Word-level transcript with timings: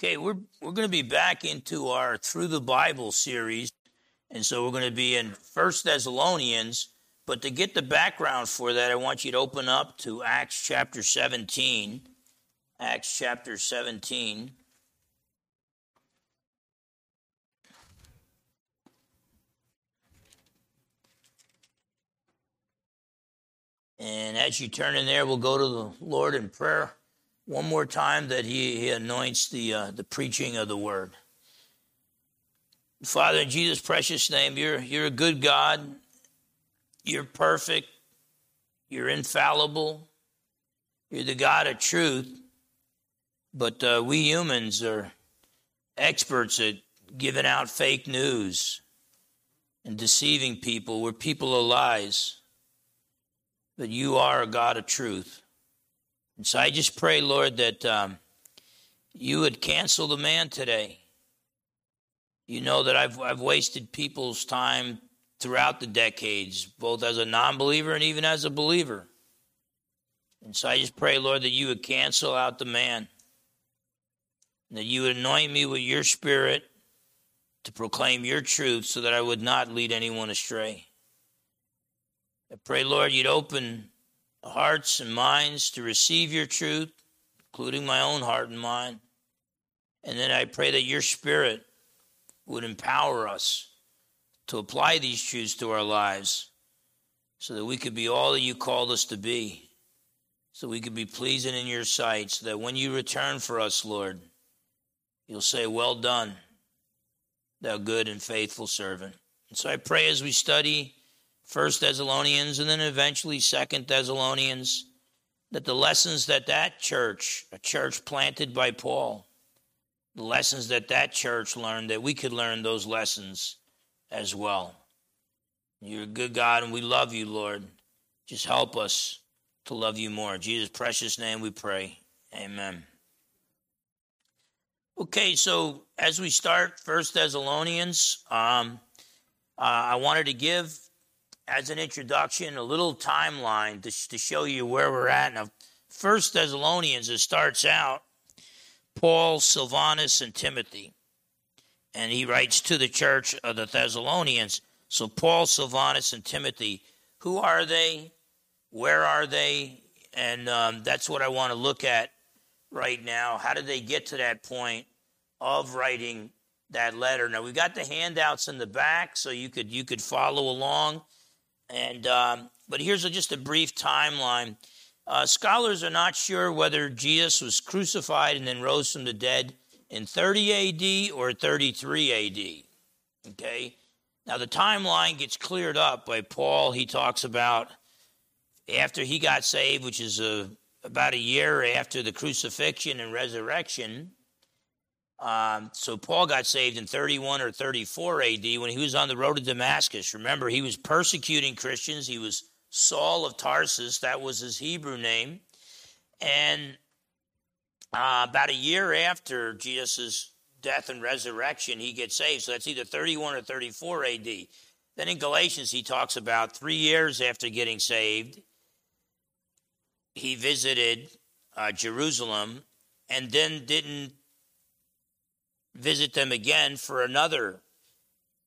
Okay, 0.00 0.16
we're 0.16 0.36
we're 0.62 0.70
going 0.70 0.86
to 0.86 0.88
be 0.88 1.02
back 1.02 1.44
into 1.44 1.88
our 1.88 2.16
Through 2.18 2.46
the 2.46 2.60
Bible 2.60 3.10
series, 3.10 3.72
and 4.30 4.46
so 4.46 4.64
we're 4.64 4.70
going 4.70 4.88
to 4.88 4.94
be 4.94 5.16
in 5.16 5.32
First 5.32 5.82
Thessalonians. 5.82 6.90
But 7.26 7.42
to 7.42 7.50
get 7.50 7.74
the 7.74 7.82
background 7.82 8.48
for 8.48 8.72
that, 8.72 8.92
I 8.92 8.94
want 8.94 9.24
you 9.24 9.32
to 9.32 9.38
open 9.38 9.68
up 9.68 9.98
to 9.98 10.22
Acts 10.22 10.64
chapter 10.64 11.02
17. 11.02 12.02
Acts 12.78 13.18
chapter 13.18 13.58
17. 13.58 14.52
And 23.98 24.38
as 24.38 24.60
you 24.60 24.68
turn 24.68 24.94
in 24.94 25.06
there, 25.06 25.26
we'll 25.26 25.38
go 25.38 25.58
to 25.58 25.66
the 25.66 26.04
Lord 26.06 26.36
in 26.36 26.50
prayer 26.50 26.92
one 27.48 27.64
more 27.64 27.86
time 27.86 28.28
that 28.28 28.44
He, 28.44 28.76
he 28.76 28.90
anoints 28.90 29.48
the, 29.48 29.74
uh, 29.74 29.90
the 29.90 30.04
preaching 30.04 30.56
of 30.56 30.68
the 30.68 30.76
word. 30.76 31.12
Father, 33.02 33.38
in 33.38 33.50
Jesus' 33.50 33.80
precious 33.80 34.30
name, 34.30 34.58
you're, 34.58 34.78
you're 34.78 35.06
a 35.06 35.10
good 35.10 35.40
God. 35.40 35.96
You're 37.04 37.24
perfect. 37.24 37.88
You're 38.90 39.08
infallible. 39.08 40.08
You're 41.10 41.24
the 41.24 41.34
God 41.34 41.66
of 41.66 41.78
truth. 41.78 42.28
But 43.54 43.82
uh, 43.82 44.02
we 44.04 44.28
humans 44.28 44.82
are 44.82 45.12
experts 45.96 46.60
at 46.60 46.74
giving 47.16 47.46
out 47.46 47.70
fake 47.70 48.06
news 48.06 48.82
and 49.86 49.96
deceiving 49.96 50.56
people. 50.56 51.00
We're 51.00 51.12
people 51.12 51.58
of 51.58 51.66
lies 51.66 52.36
But 53.78 53.88
you 53.88 54.16
are 54.16 54.42
a 54.42 54.46
God 54.46 54.76
of 54.76 54.86
truth. 54.86 55.42
And 56.38 56.46
so 56.46 56.58
I 56.58 56.70
just 56.70 56.96
pray, 56.96 57.20
Lord, 57.20 57.56
that 57.58 57.84
um, 57.84 58.18
you 59.12 59.40
would 59.40 59.60
cancel 59.60 60.06
the 60.06 60.16
man 60.16 60.48
today. 60.48 61.00
You 62.46 62.60
know 62.60 62.84
that 62.84 62.96
I've, 62.96 63.20
I've 63.20 63.40
wasted 63.40 63.92
people's 63.92 64.44
time 64.44 65.00
throughout 65.40 65.80
the 65.80 65.86
decades, 65.86 66.64
both 66.64 67.02
as 67.02 67.18
a 67.18 67.26
non 67.26 67.58
believer 67.58 67.92
and 67.92 68.04
even 68.04 68.24
as 68.24 68.44
a 68.44 68.50
believer. 68.50 69.08
And 70.44 70.54
so 70.56 70.68
I 70.68 70.78
just 70.78 70.96
pray, 70.96 71.18
Lord, 71.18 71.42
that 71.42 71.50
you 71.50 71.66
would 71.66 71.82
cancel 71.82 72.34
out 72.34 72.58
the 72.58 72.64
man, 72.64 73.08
that 74.70 74.84
you 74.84 75.02
would 75.02 75.16
anoint 75.16 75.52
me 75.52 75.66
with 75.66 75.80
your 75.80 76.04
spirit 76.04 76.62
to 77.64 77.72
proclaim 77.72 78.24
your 78.24 78.40
truth 78.40 78.84
so 78.84 79.00
that 79.00 79.12
I 79.12 79.20
would 79.20 79.42
not 79.42 79.72
lead 79.72 79.90
anyone 79.90 80.30
astray. 80.30 80.86
I 82.52 82.54
pray, 82.64 82.84
Lord, 82.84 83.12
you'd 83.12 83.26
open 83.26 83.90
hearts 84.44 85.00
and 85.00 85.14
minds 85.14 85.70
to 85.72 85.82
receive 85.82 86.32
your 86.32 86.46
truth, 86.46 86.92
including 87.52 87.84
my 87.84 88.00
own 88.00 88.22
heart 88.22 88.48
and 88.48 88.60
mind. 88.60 89.00
And 90.04 90.18
then 90.18 90.30
I 90.30 90.44
pray 90.44 90.70
that 90.70 90.84
your 90.84 91.02
spirit 91.02 91.62
would 92.46 92.64
empower 92.64 93.28
us 93.28 93.70
to 94.48 94.58
apply 94.58 94.98
these 94.98 95.22
truths 95.22 95.54
to 95.56 95.70
our 95.70 95.82
lives 95.82 96.50
so 97.38 97.54
that 97.54 97.64
we 97.64 97.76
could 97.76 97.94
be 97.94 98.08
all 98.08 98.32
that 98.32 98.40
you 98.40 98.54
called 98.54 98.90
us 98.90 99.04
to 99.06 99.16
be, 99.16 99.70
so 100.52 100.66
we 100.66 100.80
could 100.80 100.94
be 100.94 101.04
pleasing 101.04 101.54
in 101.54 101.66
your 101.66 101.84
sight, 101.84 102.30
so 102.30 102.46
that 102.46 102.58
when 102.58 102.74
you 102.74 102.94
return 102.94 103.38
for 103.38 103.60
us, 103.60 103.84
Lord, 103.84 104.22
you'll 105.26 105.40
say, 105.40 105.66
Well 105.66 105.94
done, 105.96 106.34
thou 107.60 107.76
good 107.76 108.08
and 108.08 108.20
faithful 108.20 108.66
servant. 108.66 109.14
And 109.50 109.56
so 109.56 109.70
I 109.70 109.76
pray 109.76 110.08
as 110.08 110.22
we 110.22 110.32
study 110.32 110.94
First 111.48 111.80
Thessalonians 111.80 112.58
and 112.58 112.68
then 112.68 112.80
eventually 112.80 113.40
Second 113.40 113.86
Thessalonians, 113.86 114.84
that 115.50 115.64
the 115.64 115.74
lessons 115.74 116.26
that 116.26 116.46
that 116.46 116.78
church, 116.78 117.46
a 117.52 117.58
church 117.58 118.04
planted 118.04 118.52
by 118.52 118.70
Paul, 118.70 119.26
the 120.14 120.24
lessons 120.24 120.68
that 120.68 120.88
that 120.88 121.12
church 121.12 121.56
learned, 121.56 121.88
that 121.88 122.02
we 122.02 122.12
could 122.12 122.34
learn 122.34 122.62
those 122.62 122.86
lessons 122.86 123.56
as 124.10 124.34
well. 124.34 124.74
You're 125.80 126.02
a 126.02 126.06
good 126.06 126.34
God 126.34 126.64
and 126.64 126.72
we 126.72 126.82
love 126.82 127.14
you, 127.14 127.24
Lord. 127.24 127.64
Just 128.26 128.44
help 128.44 128.76
us 128.76 129.20
to 129.66 129.74
love 129.74 129.96
you 129.96 130.10
more. 130.10 130.34
In 130.34 130.42
Jesus' 130.42 130.68
precious 130.68 131.18
name 131.18 131.40
we 131.40 131.50
pray. 131.50 131.98
Amen. 132.34 132.84
Okay, 135.00 135.34
so 135.34 135.84
as 135.96 136.20
we 136.20 136.28
start 136.28 136.80
First 136.80 137.14
Thessalonians, 137.14 138.24
um, 138.30 138.80
uh, 139.56 139.62
I 139.62 139.94
wanted 139.94 140.26
to 140.26 140.34
give 140.34 140.78
as 141.48 141.70
an 141.70 141.78
introduction, 141.78 142.56
a 142.56 142.62
little 142.62 142.94
timeline 142.94 143.82
to, 143.82 144.08
to 144.08 144.18
show 144.18 144.44
you 144.44 144.66
where 144.66 144.90
we're 144.90 145.08
at. 145.08 145.34
Now, 145.34 145.48
First 145.88 146.34
Thessalonians, 146.34 147.08
it 147.08 147.18
starts 147.18 147.64
out 147.64 148.02
Paul, 148.94 149.40
Silvanus, 149.40 150.20
and 150.20 150.34
Timothy. 150.34 150.92
And 151.94 152.12
he 152.12 152.24
writes 152.24 152.60
to 152.62 152.78
the 152.78 152.88
church 152.88 153.34
of 153.42 153.56
the 153.56 153.66
Thessalonians. 153.66 154.60
So, 154.88 155.08
Paul, 155.08 155.46
Silvanus, 155.46 156.12
and 156.12 156.24
Timothy, 156.24 156.82
who 157.18 157.38
are 157.38 157.64
they? 157.64 158.12
Where 158.70 159.04
are 159.04 159.26
they? 159.26 159.80
And 160.14 160.48
um, 160.48 160.82
that's 160.82 161.08
what 161.08 161.22
I 161.22 161.28
want 161.28 161.52
to 161.52 161.58
look 161.58 161.84
at 161.84 162.10
right 162.70 163.02
now. 163.02 163.38
How 163.38 163.54
did 163.54 163.66
they 163.66 163.80
get 163.80 164.06
to 164.06 164.18
that 164.18 164.42
point 164.42 164.86
of 165.40 165.74
writing 165.74 166.30
that 166.70 166.96
letter? 166.96 167.28
Now, 167.28 167.42
we've 167.42 167.54
got 167.54 167.74
the 167.74 167.84
handouts 167.84 168.48
in 168.48 168.58
the 168.58 168.66
back, 168.66 169.16
so 169.16 169.30
you 169.30 169.48
could 169.48 169.70
you 169.70 169.84
could 169.84 170.02
follow 170.02 170.50
along. 170.50 171.02
And 171.70 172.06
um, 172.06 172.50
but 172.68 172.80
here's 172.80 173.04
a, 173.04 173.10
just 173.10 173.32
a 173.32 173.36
brief 173.36 173.74
timeline. 173.74 174.56
Uh, 175.06 175.24
scholars 175.24 175.82
are 175.82 175.90
not 175.90 176.14
sure 176.14 176.52
whether 176.52 176.90
Jesus 176.90 177.40
was 177.40 177.60
crucified 177.60 178.36
and 178.36 178.46
then 178.46 178.60
rose 178.60 178.92
from 178.92 179.04
the 179.04 179.12
dead 179.12 179.54
in 179.88 180.04
30 180.04 181.08
AD 181.08 181.12
or 181.12 181.32
33 181.32 182.12
AD. 182.12 183.32
Okay. 183.32 183.74
Now 184.26 184.36
the 184.36 184.46
timeline 184.46 185.16
gets 185.16 185.36
cleared 185.36 185.78
up 185.78 186.04
by 186.04 186.20
Paul. 186.20 186.72
He 186.72 186.84
talks 186.84 187.24
about 187.24 187.68
after 188.76 189.02
he 189.02 189.18
got 189.18 189.44
saved, 189.44 189.84
which 189.84 190.00
is 190.00 190.20
a, 190.20 190.50
about 190.84 191.14
a 191.14 191.18
year 191.18 191.64
after 191.64 192.02
the 192.02 192.12
crucifixion 192.12 193.00
and 193.00 193.12
resurrection. 193.12 194.10
Um, 195.20 195.70
so 195.72 195.96
Paul 195.96 196.26
got 196.26 196.46
saved 196.46 196.78
in 196.78 196.86
31 196.86 197.40
or 197.40 197.50
34 197.50 198.22
AD 198.22 198.44
when 198.58 198.70
he 198.70 198.78
was 198.78 198.94
on 198.94 199.08
the 199.08 199.16
road 199.16 199.36
to 199.36 199.42
Damascus. 199.42 200.14
Remember, 200.14 200.48
he 200.48 200.62
was 200.62 200.76
persecuting 200.76 201.56
Christians. 201.56 202.06
He 202.06 202.18
was 202.18 202.44
Saul 202.70 203.26
of 203.26 203.36
Tarsus, 203.36 204.00
that 204.00 204.20
was 204.20 204.40
his 204.40 204.58
Hebrew 204.58 204.98
name. 204.98 205.40
And 206.20 206.76
uh, 207.92 208.26
about 208.28 208.50
a 208.50 208.54
year 208.54 208.92
after 208.92 209.54
Jesus' 209.54 210.32
death 210.60 210.90
and 210.90 211.00
resurrection, 211.00 211.78
he 211.78 211.92
gets 211.92 212.16
saved. 212.16 212.42
So 212.42 212.52
that's 212.52 212.66
either 212.66 212.84
31 212.84 213.36
or 213.36 213.42
34 213.42 214.04
AD. 214.04 214.26
Then 214.96 215.08
in 215.08 215.18
Galatians, 215.18 215.70
he 215.70 215.82
talks 215.82 216.16
about 216.16 216.56
three 216.56 216.74
years 216.74 217.20
after 217.20 217.48
getting 217.48 217.78
saved, 217.78 218.40
he 220.14 220.34
visited 220.34 221.08
uh, 221.56 221.70
Jerusalem 221.72 222.64
and 223.08 223.30
then 223.30 223.64
didn't 223.64 224.12
visit 225.74 226.14
them 226.14 226.32
again 226.32 226.76
for 226.76 227.02
another. 227.02 227.62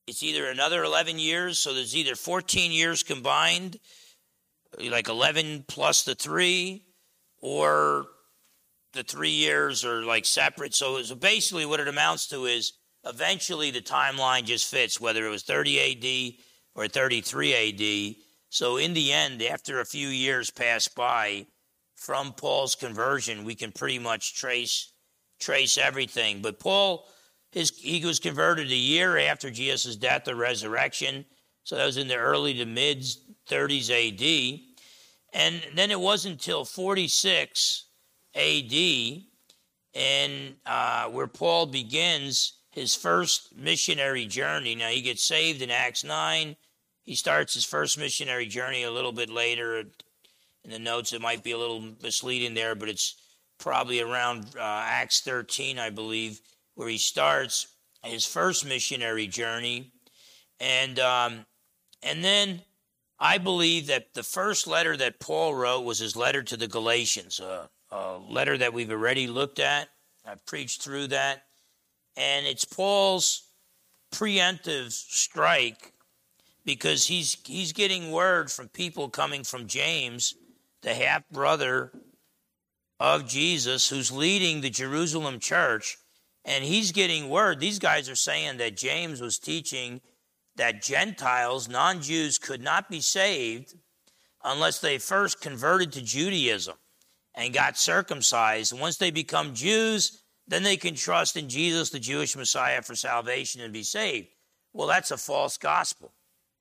It's 0.08 0.24
either 0.24 0.50
another 0.50 0.84
11 0.84 1.20
years, 1.20 1.60
so 1.60 1.74
there's 1.74 1.96
either 1.96 2.16
14 2.16 2.72
years 2.72 3.04
combined, 3.04 3.80
like 4.80 5.08
11 5.08 5.66
plus 5.68 6.04
the 6.04 6.16
three, 6.16 6.86
or 7.40 8.08
the 8.94 9.04
three 9.04 9.30
years 9.30 9.86
are 9.86 10.04
like 10.04 10.26
separate. 10.26 10.74
So, 10.74 11.02
so 11.02 11.16
basically, 11.16 11.66
what 11.66 11.80
it 11.80 11.88
amounts 11.88 12.28
to 12.28 12.46
is 12.46 12.74
eventually 13.06 13.72
the 13.72 13.82
timeline 13.82 14.44
just 14.44 14.70
fits, 14.70 15.00
whether 15.00 15.26
it 15.26 15.30
was 15.30 15.44
30 15.44 16.38
AD 16.38 16.44
or 16.76 16.88
33 16.88 17.54
AD. 17.54 18.16
So, 18.50 18.78
in 18.78 18.94
the 18.94 19.12
end, 19.12 19.42
after 19.42 19.80
a 19.80 19.86
few 19.86 20.08
years 20.08 20.50
pass 20.50 20.88
by 20.88 21.46
from 21.96 22.34
Paul's 22.34 22.76
conversion, 22.76 23.46
we 23.46 23.56
can 23.56 23.72
pretty 23.72 24.00
much 24.00 24.36
trace 24.36 24.91
trace 25.42 25.78
everything. 25.78 26.42
But 26.42 26.60
Paul 26.60 27.06
his, 27.52 27.70
he 27.78 28.06
was 28.06 28.20
converted 28.20 28.72
a 28.72 28.76
year 28.76 29.18
after 29.18 29.52
Jesus' 29.52 29.96
death 29.96 30.28
or 30.28 30.36
resurrection. 30.36 31.26
So 31.64 31.76
that 31.76 31.86
was 31.86 31.98
in 31.98 32.08
the 32.08 32.16
early 32.16 32.54
to 32.56 32.66
mid 32.66 33.06
30s 33.50 33.90
AD. 33.90 34.62
And 35.34 35.62
then 35.76 35.92
it 35.92 36.00
wasn't 36.00 36.34
until 36.34 36.66
46 36.66 37.86
AD 38.36 39.22
and 39.94 40.56
uh, 40.66 41.06
where 41.10 41.28
Paul 41.28 41.66
begins 41.66 42.54
his 42.72 42.96
first 42.96 43.56
missionary 43.56 44.26
journey. 44.26 44.76
Now 44.76 44.88
he 44.88 45.02
gets 45.02 45.24
saved 45.24 45.62
in 45.62 45.72
Acts 45.72 46.04
9. 46.04 46.56
He 47.04 47.16
starts 47.16 47.54
his 47.54 47.66
first 47.66 47.98
missionary 47.98 48.46
journey 48.46 48.84
a 48.84 48.92
little 48.92 49.12
bit 49.12 49.30
later. 49.30 49.80
In 50.64 50.70
the 50.70 50.80
notes, 50.80 51.12
it 51.12 51.22
might 51.22 51.44
be 51.44 51.52
a 51.52 51.58
little 51.58 51.84
misleading 52.02 52.54
there, 52.54 52.76
but 52.76 52.88
it's 52.88 53.16
probably 53.62 54.02
around 54.02 54.48
uh, 54.58 54.84
Acts 54.86 55.22
13, 55.22 55.80
I 55.80 55.90
believe 55.90 56.42
where 56.76 56.90
he 56.90 56.98
starts 56.98 57.68
his 58.04 58.26
first 58.26 58.66
missionary 58.66 59.28
journey, 59.28 59.92
and 60.60 61.00
um, 61.00 61.46
and 62.04 62.24
then 62.24 62.62
I 63.20 63.38
believe 63.38 63.88
that 63.88 64.14
the 64.14 64.24
first 64.24 64.66
letter 64.68 64.98
that 64.98 65.20
Paul 65.20 65.54
wrote 65.54 65.82
was 65.82 66.00
his 66.00 66.16
letter 66.16 66.42
to 66.44 66.58
the 66.58 66.68
Galatians, 66.68 67.40
a, 67.40 67.70
a 67.92 68.18
letter 68.18 68.58
that 68.58 68.74
we've 68.74 68.92
already 68.92 69.28
looked 69.28 69.60
at. 69.60 69.90
I 70.26 70.36
preached 70.46 70.82
through 70.82 71.08
that. 71.08 71.44
And 72.18 72.46
it's 72.46 72.66
Paul's 72.66 73.44
preemptive 74.12 74.92
strike 74.92 75.94
because 76.66 77.06
he's 77.06 77.38
he's 77.46 77.74
getting 77.74 78.12
word 78.12 78.52
from 78.52 78.68
people 78.70 79.10
coming 79.10 79.44
from 79.44 79.68
James, 79.68 80.36
the 80.82 80.94
half 80.94 81.30
brother 81.30 81.92
of 83.02 83.28
Jesus, 83.28 83.90
who's 83.90 84.12
leading 84.12 84.62
the 84.62 84.70
Jerusalem 84.70 85.40
church, 85.40 85.98
and 86.46 86.64
he's 86.64 86.92
getting 86.92 87.30
word. 87.30 87.60
These 87.60 87.80
guys 87.80 88.08
are 88.08 88.16
saying 88.16 88.58
that 88.58 88.78
James 88.78 89.20
was 89.20 89.40
teaching 89.40 90.02
that 90.56 90.84
Gentiles, 90.84 91.68
non 91.68 92.04
Jews, 92.04 92.38
could 92.38 92.62
not 92.62 92.92
be 92.92 93.02
saved 93.02 93.74
unless 94.44 94.78
they 94.80 95.00
first 95.00 95.42
converted 95.42 95.92
to 95.94 96.04
Judaism 96.04 96.76
and 97.34 97.56
got 97.56 97.76
circumcised. 97.76 98.80
Once 98.80 98.98
they 98.98 99.10
become 99.10 99.56
Jews, 99.56 100.22
then 100.48 100.62
they 100.62 100.78
can 100.78 100.94
trust 100.94 101.36
in 101.36 101.50
Jesus, 101.50 101.90
the 101.90 102.00
Jewish 102.00 102.36
Messiah, 102.36 102.84
for 102.84 102.94
salvation 102.94 103.62
and 103.62 103.74
be 103.74 103.84
saved. 103.84 104.28
Well, 104.74 104.88
that's 104.88 105.10
a 105.10 105.18
false 105.18 105.58
gospel. 105.58 106.14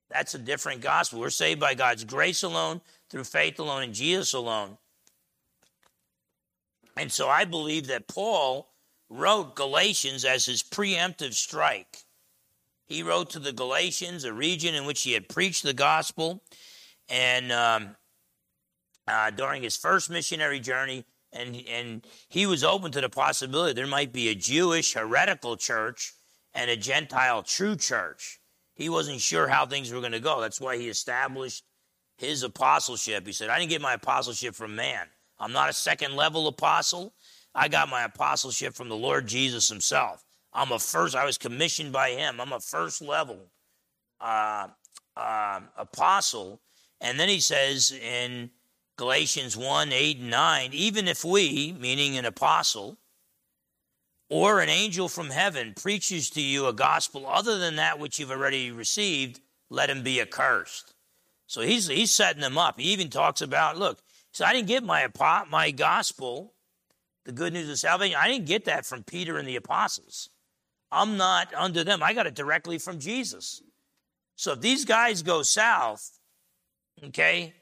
That's 0.09 0.35
a 0.35 0.39
different 0.39 0.81
gospel. 0.81 1.21
We're 1.21 1.29
saved 1.29 1.61
by 1.61 1.75
God's 1.75 2.05
grace 2.05 2.43
alone, 2.43 2.81
through 3.11 3.25
faith 3.25 3.59
alone, 3.59 3.83
in 3.83 3.93
Jesus 3.93 4.33
alone. 4.33 4.79
And 6.97 7.11
so 7.11 7.29
I 7.29 7.45
believe 7.45 7.87
that 7.87 8.09
Paul 8.09 8.69
wrote 9.09 9.57
Galatians 9.57 10.25
as 10.25 10.47
his 10.47 10.63
preemptive 10.63 11.35
strike. 11.35 12.05
He 12.87 13.03
wrote 13.03 13.31
to 13.31 13.39
the 13.39 13.53
Galatians, 13.53 14.25
a 14.25 14.33
region 14.33 14.75
in 14.75 14.85
which 14.85 15.03
he 15.03 15.13
had 15.13 15.29
preached 15.29 15.63
the 15.63 15.73
gospel, 15.73 16.43
and 17.09 17.53
um, 17.53 17.97
uh, 19.07 19.31
during 19.31 19.63
his 19.63 19.77
first 19.77 20.11
missionary 20.11 20.61
journey, 20.61 21.05
and 21.33 21.63
and 21.69 22.07
he 22.29 22.47
was 22.47 22.65
open 22.65 22.91
to 22.93 23.01
the 23.01 23.09
possibility 23.09 23.73
there 23.73 23.87
might 23.87 24.13
be 24.13 24.29
a 24.29 24.35
Jewish 24.35 24.95
heretical 24.95 25.57
church 25.57 26.15
and 26.53 26.69
a 26.69 26.77
Gentile 26.77 27.45
true 27.45 27.77
church. 27.77 28.41
He 28.75 28.89
wasn't 28.89 29.21
sure 29.21 29.47
how 29.47 29.67
things 29.67 29.93
were 29.93 30.01
going 30.01 30.13
to 30.13 30.21
go. 30.21 30.41
That's 30.41 30.61
why 30.61 30.77
he 30.77 30.89
established 30.89 31.65
his 32.17 32.43
apostleship. 32.43 33.25
He 33.27 33.33
said, 33.33 33.51
"I 33.51 33.59
didn't 33.59 33.71
get 33.71 33.81
my 33.81 33.95
apostleship 33.95 34.57
from 34.57 34.75
man. 34.75 35.07
I'm 35.41 35.53
not 35.53 35.71
a 35.71 35.73
second 35.73 36.15
level 36.15 36.47
apostle. 36.47 37.15
I 37.55 37.67
got 37.67 37.89
my 37.89 38.05
apostleship 38.05 38.75
from 38.75 38.89
the 38.89 38.97
Lord 38.97 39.27
Jesus 39.27 39.69
Himself." 39.69 40.25
I'm 40.53 40.73
a 40.73 40.79
first, 40.79 41.15
I 41.15 41.25
was 41.25 41.39
commissioned 41.39 41.93
by 41.93 42.11
him. 42.11 42.41
I'm 42.41 42.53
a 42.53 42.61
first 42.61 43.03
level 43.03 43.51
uh, 44.21 44.69
uh, 45.17 45.61
apostle. 45.77 46.61
And 47.01 47.19
then 47.19 47.29
he 47.29 47.41
says 47.41 47.93
in 47.93 48.51
Galatians 48.97 49.57
1 49.57 49.93
8 49.93 50.19
and 50.19 50.31
9, 50.31 50.71
even 50.73 51.09
if 51.09 51.25
we, 51.25 51.75
meaning 51.79 52.17
an 52.19 52.25
apostle, 52.25 52.99
or 54.29 54.61
an 54.61 54.69
angel 54.69 55.09
from 55.09 55.31
heaven 55.31 55.75
preaches 55.75 56.31
to 56.31 56.41
you 56.41 56.67
a 56.67 56.73
gospel 56.73 57.27
other 57.27 57.59
than 57.59 57.77
that 57.77 57.99
which 57.99 58.19
you've 58.19 58.31
already 58.31 58.71
received, 58.71 59.41
let 59.71 59.91
him 59.91 60.03
be 60.03 60.21
accursed. 60.21 60.95
So 61.47 61.63
he's, 61.63 61.89
he's 61.89 62.13
setting 62.13 62.43
them 62.43 62.59
up. 62.59 62.79
He 62.79 62.93
even 62.93 63.09
talks 63.09 63.41
about, 63.41 63.77
look, 63.77 63.99
so 64.33 64.45
I 64.45 64.53
didn't 64.53 64.69
get 64.69 64.85
my, 64.85 65.09
my 65.51 65.71
gospel, 65.71 66.55
the 67.25 67.33
good 67.33 67.53
news 67.53 67.69
of 67.69 67.79
salvation, 67.79 68.17
I 68.21 68.29
didn't 68.29 68.47
get 68.47 68.65
that 68.67 68.87
from 68.87 69.03
Peter 69.03 69.39
and 69.39 69.47
the 69.47 69.57
apostles. 69.57 70.31
I'm 70.93 71.17
not 71.17 71.53
under 71.55 71.85
them. 71.85 72.03
I 72.03 72.13
got 72.13 72.27
it 72.27 72.35
directly 72.35 72.79
from 72.79 72.99
Jesus. 72.99 73.63
So 74.37 74.53
if 74.53 74.61
these 74.61 74.85
guys 74.85 75.23
go 75.23 75.43
south, 75.43 76.19
okay, 77.05 77.55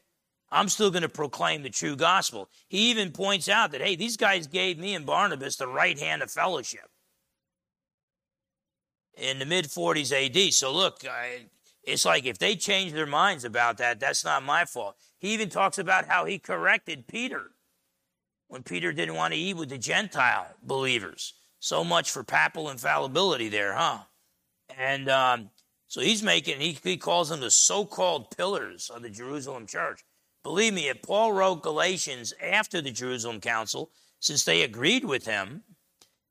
I'm 0.51 0.69
still 0.69 0.91
going 0.91 1.03
to 1.03 1.09
proclaim 1.09 1.63
the 1.63 1.71
true 1.71 1.97
gospel. 1.97 2.49
He 2.69 2.91
even 2.91 3.13
points 3.13 3.49
out 3.49 3.73
that, 3.73 3.83
hey, 3.83 3.97
these 3.97 4.17
guys 4.17 4.47
gave 4.47 4.79
me 4.79 4.95
and 4.95 5.05
Barnabas 5.05 5.57
the 5.57 5.67
right 5.67 5.99
hand 5.99 6.23
of 6.23 6.31
fellowship 6.31 6.89
in 9.17 9.39
the 9.39 9.47
mid 9.47 9.67
40s 9.67 10.13
AD. 10.13 10.55
So 10.55 10.73
look, 10.73 11.05
I, 11.05 11.47
it's 11.83 12.05
like 12.05 12.25
if 12.25 12.39
they 12.39 12.55
change 12.57 12.93
their 12.93 13.07
minds 13.07 13.45
about 13.45 13.79
that, 13.79 14.01
that's 14.01 14.25
not 14.25 14.43
my 14.43 14.65
fault. 14.65 14.97
He 15.19 15.35
even 15.35 15.49
talks 15.49 15.79
about 15.79 16.07
how 16.07 16.25
he 16.25 16.39
corrected 16.39 17.07
Peter 17.07 17.51
when 18.49 18.63
Peter 18.63 18.93
didn't 18.93 19.15
want 19.15 19.35
to 19.35 19.39
eat 19.39 19.57
with 19.57 19.69
the 19.69 19.79
Gentile 19.79 20.47
believers. 20.63 21.35
So 21.61 21.85
much 21.85 22.11
for 22.11 22.23
papal 22.23 22.71
infallibility 22.71 23.49
there, 23.49 23.75
huh? 23.75 23.99
And 24.77 25.09
um, 25.09 25.51
so 25.87 26.01
he's 26.01 26.23
making, 26.23 26.61
he, 26.61 26.79
he 26.83 26.97
calls 26.97 27.31
them 27.31 27.41
the 27.41 27.51
so 27.51 27.85
called 27.85 28.37
pillars 28.37 28.91
of 28.95 29.03
the 29.03 29.11
Jerusalem 29.11 29.67
church. 29.67 30.05
Believe 30.45 30.73
me, 30.73 30.89
if 30.89 31.03
Paul 31.03 31.33
wrote 31.33 31.63
Galatians 31.63 32.33
after 32.43 32.81
the 32.81 32.93
Jerusalem 32.93 33.41
Council, 33.41 33.91
since 34.21 34.45
they 34.45 34.63
agreed 34.63 35.05
with 35.05 35.27
him 35.27 35.63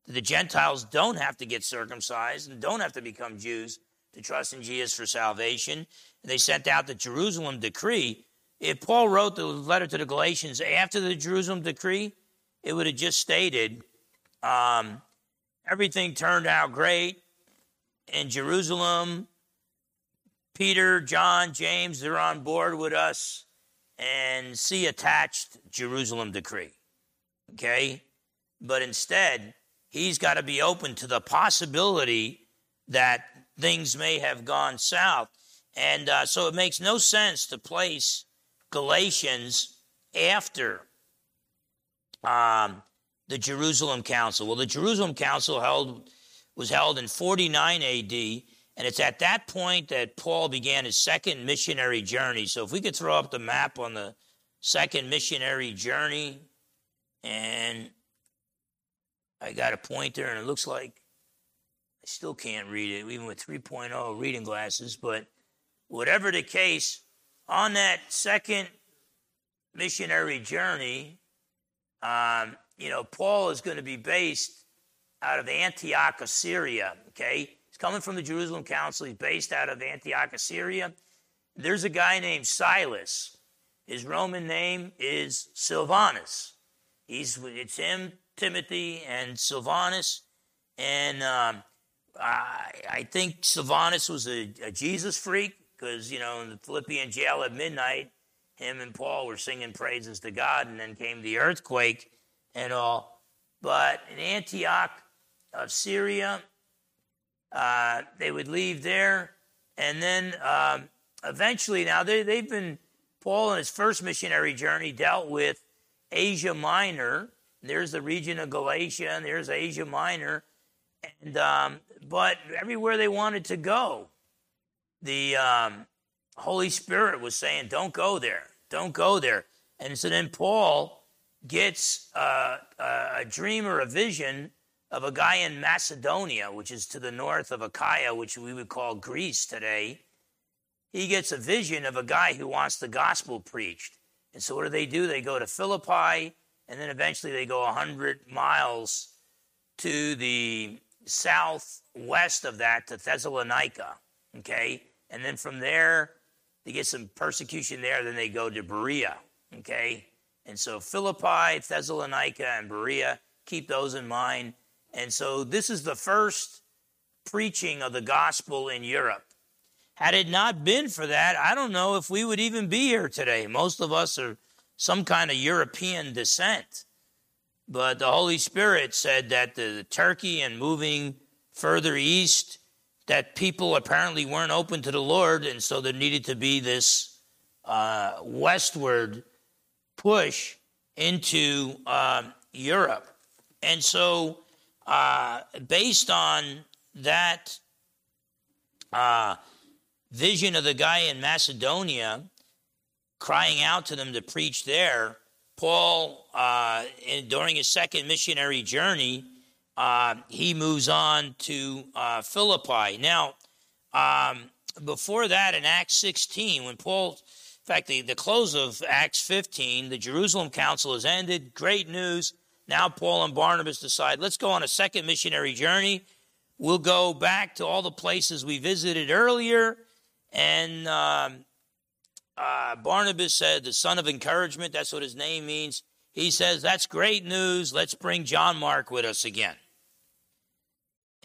that 0.05 0.13
the 0.13 0.21
Gentiles 0.21 0.85
don't 0.85 1.17
have 1.17 1.37
to 1.37 1.45
get 1.45 1.63
circumcised 1.63 2.49
and 2.49 2.61
don't 2.61 2.79
have 2.79 2.93
to 2.93 3.01
become 3.01 3.37
Jews 3.37 3.79
to 4.13 4.21
trust 4.21 4.53
in 4.53 4.61
Jesus 4.61 4.93
for 4.93 5.05
salvation, 5.05 5.79
and 5.79 6.31
they 6.31 6.37
sent 6.37 6.67
out 6.67 6.87
the 6.87 6.95
Jerusalem 6.95 7.59
decree. 7.59 8.25
If 8.59 8.81
Paul 8.81 9.09
wrote 9.09 9.35
the 9.35 9.45
letter 9.45 9.87
to 9.87 9.97
the 9.97 10.05
Galatians 10.05 10.61
after 10.61 10.99
the 10.99 11.15
Jerusalem 11.15 11.61
decree, 11.61 12.13
it 12.63 12.73
would 12.73 12.87
have 12.87 12.95
just 12.95 13.19
stated 13.19 13.83
um, 14.41 15.01
Everything 15.69 16.13
turned 16.13 16.47
out 16.47 16.71
great 16.71 17.23
in 18.13 18.29
Jerusalem. 18.29 19.27
Peter, 20.55 21.01
John, 21.01 21.53
James, 21.53 21.99
they're 21.99 22.17
on 22.17 22.39
board 22.41 22.77
with 22.77 22.93
us 22.93 23.45
and 23.99 24.57
see 24.57 24.85
attached 24.85 25.57
Jerusalem 25.69 26.31
decree. 26.31 26.71
Okay? 27.53 28.03
But 28.61 28.81
instead, 28.81 29.55
he's 29.89 30.17
got 30.17 30.35
to 30.35 30.43
be 30.43 30.61
open 30.61 30.95
to 30.95 31.07
the 31.07 31.19
possibility 31.19 32.47
that 32.87 33.25
things 33.59 33.97
may 33.97 34.19
have 34.19 34.45
gone 34.45 34.77
south. 34.77 35.27
And 35.75 36.09
uh, 36.09 36.25
so 36.25 36.47
it 36.47 36.55
makes 36.55 36.79
no 36.79 36.97
sense 36.97 37.45
to 37.47 37.57
place 37.57 38.23
Galatians 38.71 39.81
after 40.15 40.81
um, 42.23 42.81
the 43.27 43.37
Jerusalem 43.37 44.03
Council. 44.03 44.47
Well, 44.47 44.55
the 44.55 44.65
Jerusalem 44.65 45.13
Council 45.13 45.59
held 45.59 46.09
was 46.55 46.69
held 46.69 46.97
in 46.97 47.07
49 47.07 47.83
AD, 47.83 48.13
and 48.13 48.87
it's 48.87 48.99
at 48.99 49.19
that 49.19 49.47
point 49.47 49.89
that 49.89 50.17
Paul 50.17 50.49
began 50.49 50.85
his 50.85 50.97
second 50.97 51.45
missionary 51.45 52.01
journey. 52.01 52.47
So 52.47 52.65
if 52.65 52.71
we 52.71 52.81
could 52.81 52.95
throw 52.95 53.15
up 53.15 53.29
the 53.29 53.39
map 53.39 53.77
on 53.77 53.93
the 53.93 54.15
second 54.59 55.07
missionary 55.07 55.71
journey, 55.71 56.39
and 57.23 57.91
I 59.39 59.53
got 59.53 59.73
a 59.73 59.77
pointer, 59.77 60.25
and 60.25 60.39
it 60.39 60.47
looks 60.47 60.65
like 60.65 60.93
I 62.03 62.07
still 62.07 62.33
can't 62.33 62.69
read 62.69 62.89
it, 62.89 63.11
even 63.11 63.27
with 63.27 63.45
3.0 63.45 64.19
reading 64.19 64.43
glasses, 64.43 64.97
but 64.97 65.27
whatever 65.89 66.31
the 66.31 66.41
case, 66.41 67.03
on 67.47 67.73
that 67.73 67.99
second 68.09 68.67
missionary 69.73 70.39
journey, 70.39 71.19
um, 72.01 72.55
you 72.77 72.89
know, 72.89 73.03
Paul 73.03 73.49
is 73.49 73.61
going 73.61 73.77
to 73.77 73.83
be 73.83 73.97
based 73.97 74.65
out 75.21 75.39
of 75.39 75.47
Antioch, 75.47 76.21
Syria. 76.25 76.93
Okay. 77.09 77.57
He's 77.67 77.77
coming 77.77 78.01
from 78.01 78.15
the 78.15 78.21
Jerusalem 78.21 78.63
Council. 78.63 79.05
He's 79.05 79.15
based 79.15 79.51
out 79.51 79.69
of 79.69 79.81
Antioch, 79.81 80.37
Syria. 80.37 80.93
There's 81.55 81.83
a 81.83 81.89
guy 81.89 82.19
named 82.19 82.45
Silas. 82.45 83.37
His 83.87 84.05
Roman 84.05 84.47
name 84.47 84.91
is 84.99 85.49
Silvanus. 85.53 86.53
He's 87.07 87.39
it's 87.43 87.77
him, 87.77 88.13
Timothy, 88.35 89.01
and 89.07 89.39
Silvanus. 89.39 90.23
And 90.77 91.23
um, 91.23 91.63
I, 92.19 92.71
I, 92.89 93.03
think 93.03 93.37
Silvanus 93.41 94.09
was 94.09 94.27
a, 94.27 94.53
a 94.63 94.71
Jesus 94.71 95.17
freak 95.17 95.53
because, 95.77 96.11
you 96.11 96.19
know, 96.19 96.41
in 96.41 96.49
the 96.49 96.59
Philippian 96.63 97.11
jail 97.11 97.43
at 97.43 97.53
midnight, 97.53 98.11
him 98.55 98.81
and 98.81 98.93
Paul 98.93 99.27
were 99.27 99.37
singing 99.37 99.73
praises 99.73 100.19
to 100.21 100.31
God, 100.31 100.67
and 100.67 100.79
then 100.79 100.95
came 100.95 101.21
the 101.21 101.37
earthquake 101.37 102.11
and 102.55 102.73
all. 102.73 103.21
But 103.61 104.01
in 104.11 104.19
Antioch 104.19 104.91
of 105.53 105.71
Syria, 105.71 106.41
uh, 107.51 108.01
they 108.17 108.31
would 108.31 108.47
leave 108.47 108.83
there. 108.83 109.31
And 109.77 110.01
then 110.01 110.33
um, 110.41 110.89
eventually, 111.23 111.85
now 111.85 112.03
they, 112.03 112.23
they've 112.23 112.49
been, 112.49 112.79
Paul 113.21 113.51
in 113.51 113.57
his 113.59 113.69
first 113.69 114.01
missionary 114.01 114.53
journey 114.53 114.91
dealt 114.91 115.29
with 115.29 115.63
Asia 116.11 116.53
Minor. 116.53 117.29
There's 117.61 117.91
the 117.91 118.01
region 118.01 118.39
of 118.39 118.49
Galatia, 118.49 119.11
and 119.11 119.25
there's 119.25 119.49
Asia 119.49 119.85
Minor. 119.85 120.43
And, 121.21 121.37
um, 121.37 121.79
but 122.07 122.37
everywhere 122.59 122.97
they 122.97 123.07
wanted 123.07 123.45
to 123.45 123.57
go, 123.57 124.07
the 125.01 125.35
um, 125.37 125.85
Holy 126.37 126.69
Spirit 126.69 127.21
was 127.21 127.35
saying, 127.35 127.67
don't 127.69 127.93
go 127.93 128.19
there, 128.19 128.43
don't 128.69 128.93
go 128.93 129.19
there. 129.19 129.45
And 129.79 129.97
so 129.97 130.09
then 130.09 130.29
Paul 130.29 131.03
gets 131.45 132.09
uh, 132.15 132.57
a 132.79 133.25
dream 133.25 133.65
or 133.65 133.79
a 133.79 133.85
vision 133.85 134.51
of 134.89 135.03
a 135.03 135.11
guy 135.11 135.35
in 135.35 135.59
Macedonia, 135.59 136.51
which 136.51 136.71
is 136.71 136.87
to 136.87 136.99
the 136.99 137.11
north 137.11 137.51
of 137.51 137.61
Achaia, 137.61 138.15
which 138.15 138.37
we 138.37 138.53
would 138.53 138.69
call 138.69 138.95
Greece 138.95 139.45
today. 139.45 140.01
He 140.93 141.07
gets 141.07 141.31
a 141.31 141.37
vision 141.37 141.85
of 141.85 141.97
a 141.97 142.03
guy 142.03 142.33
who 142.33 142.47
wants 142.47 142.77
the 142.77 142.87
gospel 142.87 143.39
preached. 143.39 143.97
And 144.33 144.41
so 144.41 144.55
what 144.55 144.63
do 144.63 144.69
they 144.69 144.85
do? 144.85 145.07
They 145.07 145.21
go 145.21 145.37
to 145.39 145.47
Philippi, 145.47 146.35
and 146.67 146.79
then 146.79 146.89
eventually 146.89 147.33
they 147.33 147.45
go 147.45 147.61
100 147.63 148.21
miles 148.31 149.09
to 149.79 150.15
the 150.15 150.79
southwest 151.05 152.45
of 152.45 152.57
that 152.57 152.87
to 152.87 152.97
Thessalonica. 152.97 153.95
Okay. 154.39 154.83
And 155.09 155.23
then 155.23 155.37
from 155.37 155.59
there, 155.59 156.11
they 156.65 156.71
get 156.71 156.85
some 156.85 157.09
persecution 157.15 157.81
there. 157.81 158.03
Then 158.03 158.15
they 158.15 158.29
go 158.29 158.49
to 158.49 158.63
Berea. 158.63 159.17
Okay. 159.59 160.05
And 160.45 160.59
so 160.59 160.79
Philippi, 160.79 161.59
Thessalonica, 161.59 162.47
and 162.47 162.69
Berea, 162.69 163.19
keep 163.45 163.67
those 163.67 163.93
in 163.93 164.07
mind. 164.07 164.53
And 164.93 165.11
so 165.11 165.43
this 165.43 165.69
is 165.69 165.83
the 165.83 165.95
first 165.95 166.61
preaching 167.25 167.81
of 167.81 167.93
the 167.93 168.01
gospel 168.01 168.69
in 168.69 168.83
Europe. 168.83 169.23
Had 169.95 170.13
it 170.13 170.29
not 170.29 170.63
been 170.63 170.89
for 170.89 171.07
that, 171.07 171.35
I 171.35 171.55
don't 171.55 171.71
know 171.71 171.95
if 171.95 172.09
we 172.09 172.23
would 172.23 172.39
even 172.39 172.67
be 172.67 172.87
here 172.87 173.09
today. 173.09 173.47
Most 173.47 173.81
of 173.81 173.91
us 173.91 174.17
are 174.17 174.37
some 174.77 175.03
kind 175.03 175.31
of 175.31 175.37
European 175.37 176.13
descent. 176.13 176.85
But 177.67 177.99
the 177.99 178.11
Holy 178.11 178.37
Spirit 178.37 178.93
said 178.93 179.29
that 179.29 179.55
the 179.55 179.85
Turkey 179.89 180.41
and 180.41 180.57
moving 180.57 181.15
further 181.51 181.97
east, 181.97 182.59
that 183.07 183.35
people 183.35 183.75
apparently 183.75 184.25
weren't 184.25 184.51
open 184.51 184.81
to 184.83 184.91
the 184.91 185.01
Lord, 185.01 185.45
and 185.45 185.63
so 185.63 185.81
there 185.81 185.93
needed 185.93 186.25
to 186.25 186.35
be 186.35 186.59
this 186.59 187.19
uh, 187.65 188.17
westward 188.21 189.23
push 189.95 190.55
into 190.95 191.75
uh, 191.85 192.23
Europe. 192.53 193.07
And 193.63 193.83
so, 193.83 194.39
uh, 194.85 195.41
based 195.67 196.09
on 196.09 196.59
that 196.95 197.57
uh, 198.93 199.35
vision 200.11 200.55
of 200.55 200.63
the 200.63 200.73
guy 200.73 200.99
in 200.99 201.19
Macedonia 201.19 202.23
crying 203.19 203.63
out 203.63 203.85
to 203.87 203.95
them 203.95 204.13
to 204.13 204.21
preach 204.21 204.65
there, 204.65 205.17
Paul, 205.55 206.27
uh, 206.33 206.83
in, 207.05 207.27
during 207.27 207.55
his 207.55 207.67
second 207.67 208.07
missionary 208.07 208.61
journey, 208.61 209.25
uh, 209.77 210.15
he 210.27 210.55
moves 210.55 210.89
on 210.89 211.35
to 211.37 211.83
uh, 211.95 212.23
Philippi. 212.23 212.97
Now, 212.97 213.35
um, 213.93 214.49
before 214.83 215.27
that, 215.27 215.53
in 215.53 215.65
Acts 215.65 215.93
16, 215.95 216.63
when 216.63 216.77
Paul, 216.77 217.11
in 217.11 217.65
fact, 217.65 217.87
the, 217.87 218.01
the 218.01 218.15
close 218.15 218.55
of 218.55 218.81
Acts 218.89 219.21
15, 219.21 219.89
the 219.89 219.97
Jerusalem 219.99 220.49
Council 220.49 220.93
has 220.93 221.05
ended. 221.05 221.53
Great 221.53 221.87
news. 221.87 222.33
Now, 222.67 222.89
Paul 222.89 223.23
and 223.23 223.35
Barnabas 223.35 223.79
decide, 223.79 224.19
let's 224.19 224.35
go 224.35 224.49
on 224.49 224.63
a 224.63 224.67
second 224.67 225.05
missionary 225.05 225.53
journey. 225.53 226.03
We'll 226.57 226.79
go 226.79 227.13
back 227.13 227.55
to 227.55 227.65
all 227.65 227.83
the 227.83 227.91
places 227.91 228.43
we 228.43 228.57
visited 228.57 229.11
earlier. 229.11 229.77
And 230.33 230.87
um, 230.87 231.45
uh, 232.35 232.75
Barnabas 232.77 233.35
said, 233.35 233.63
the 233.63 233.73
son 233.73 233.99
of 233.99 234.07
encouragement, 234.07 234.73
that's 234.73 234.91
what 234.91 235.03
his 235.03 235.15
name 235.15 235.45
means. 235.45 235.83
He 236.13 236.31
says, 236.31 236.63
that's 236.63 236.87
great 236.87 237.25
news. 237.25 237.73
Let's 237.73 237.93
bring 237.93 238.23
John 238.23 238.57
Mark 238.57 238.89
with 238.89 239.05
us 239.05 239.23
again. 239.23 239.55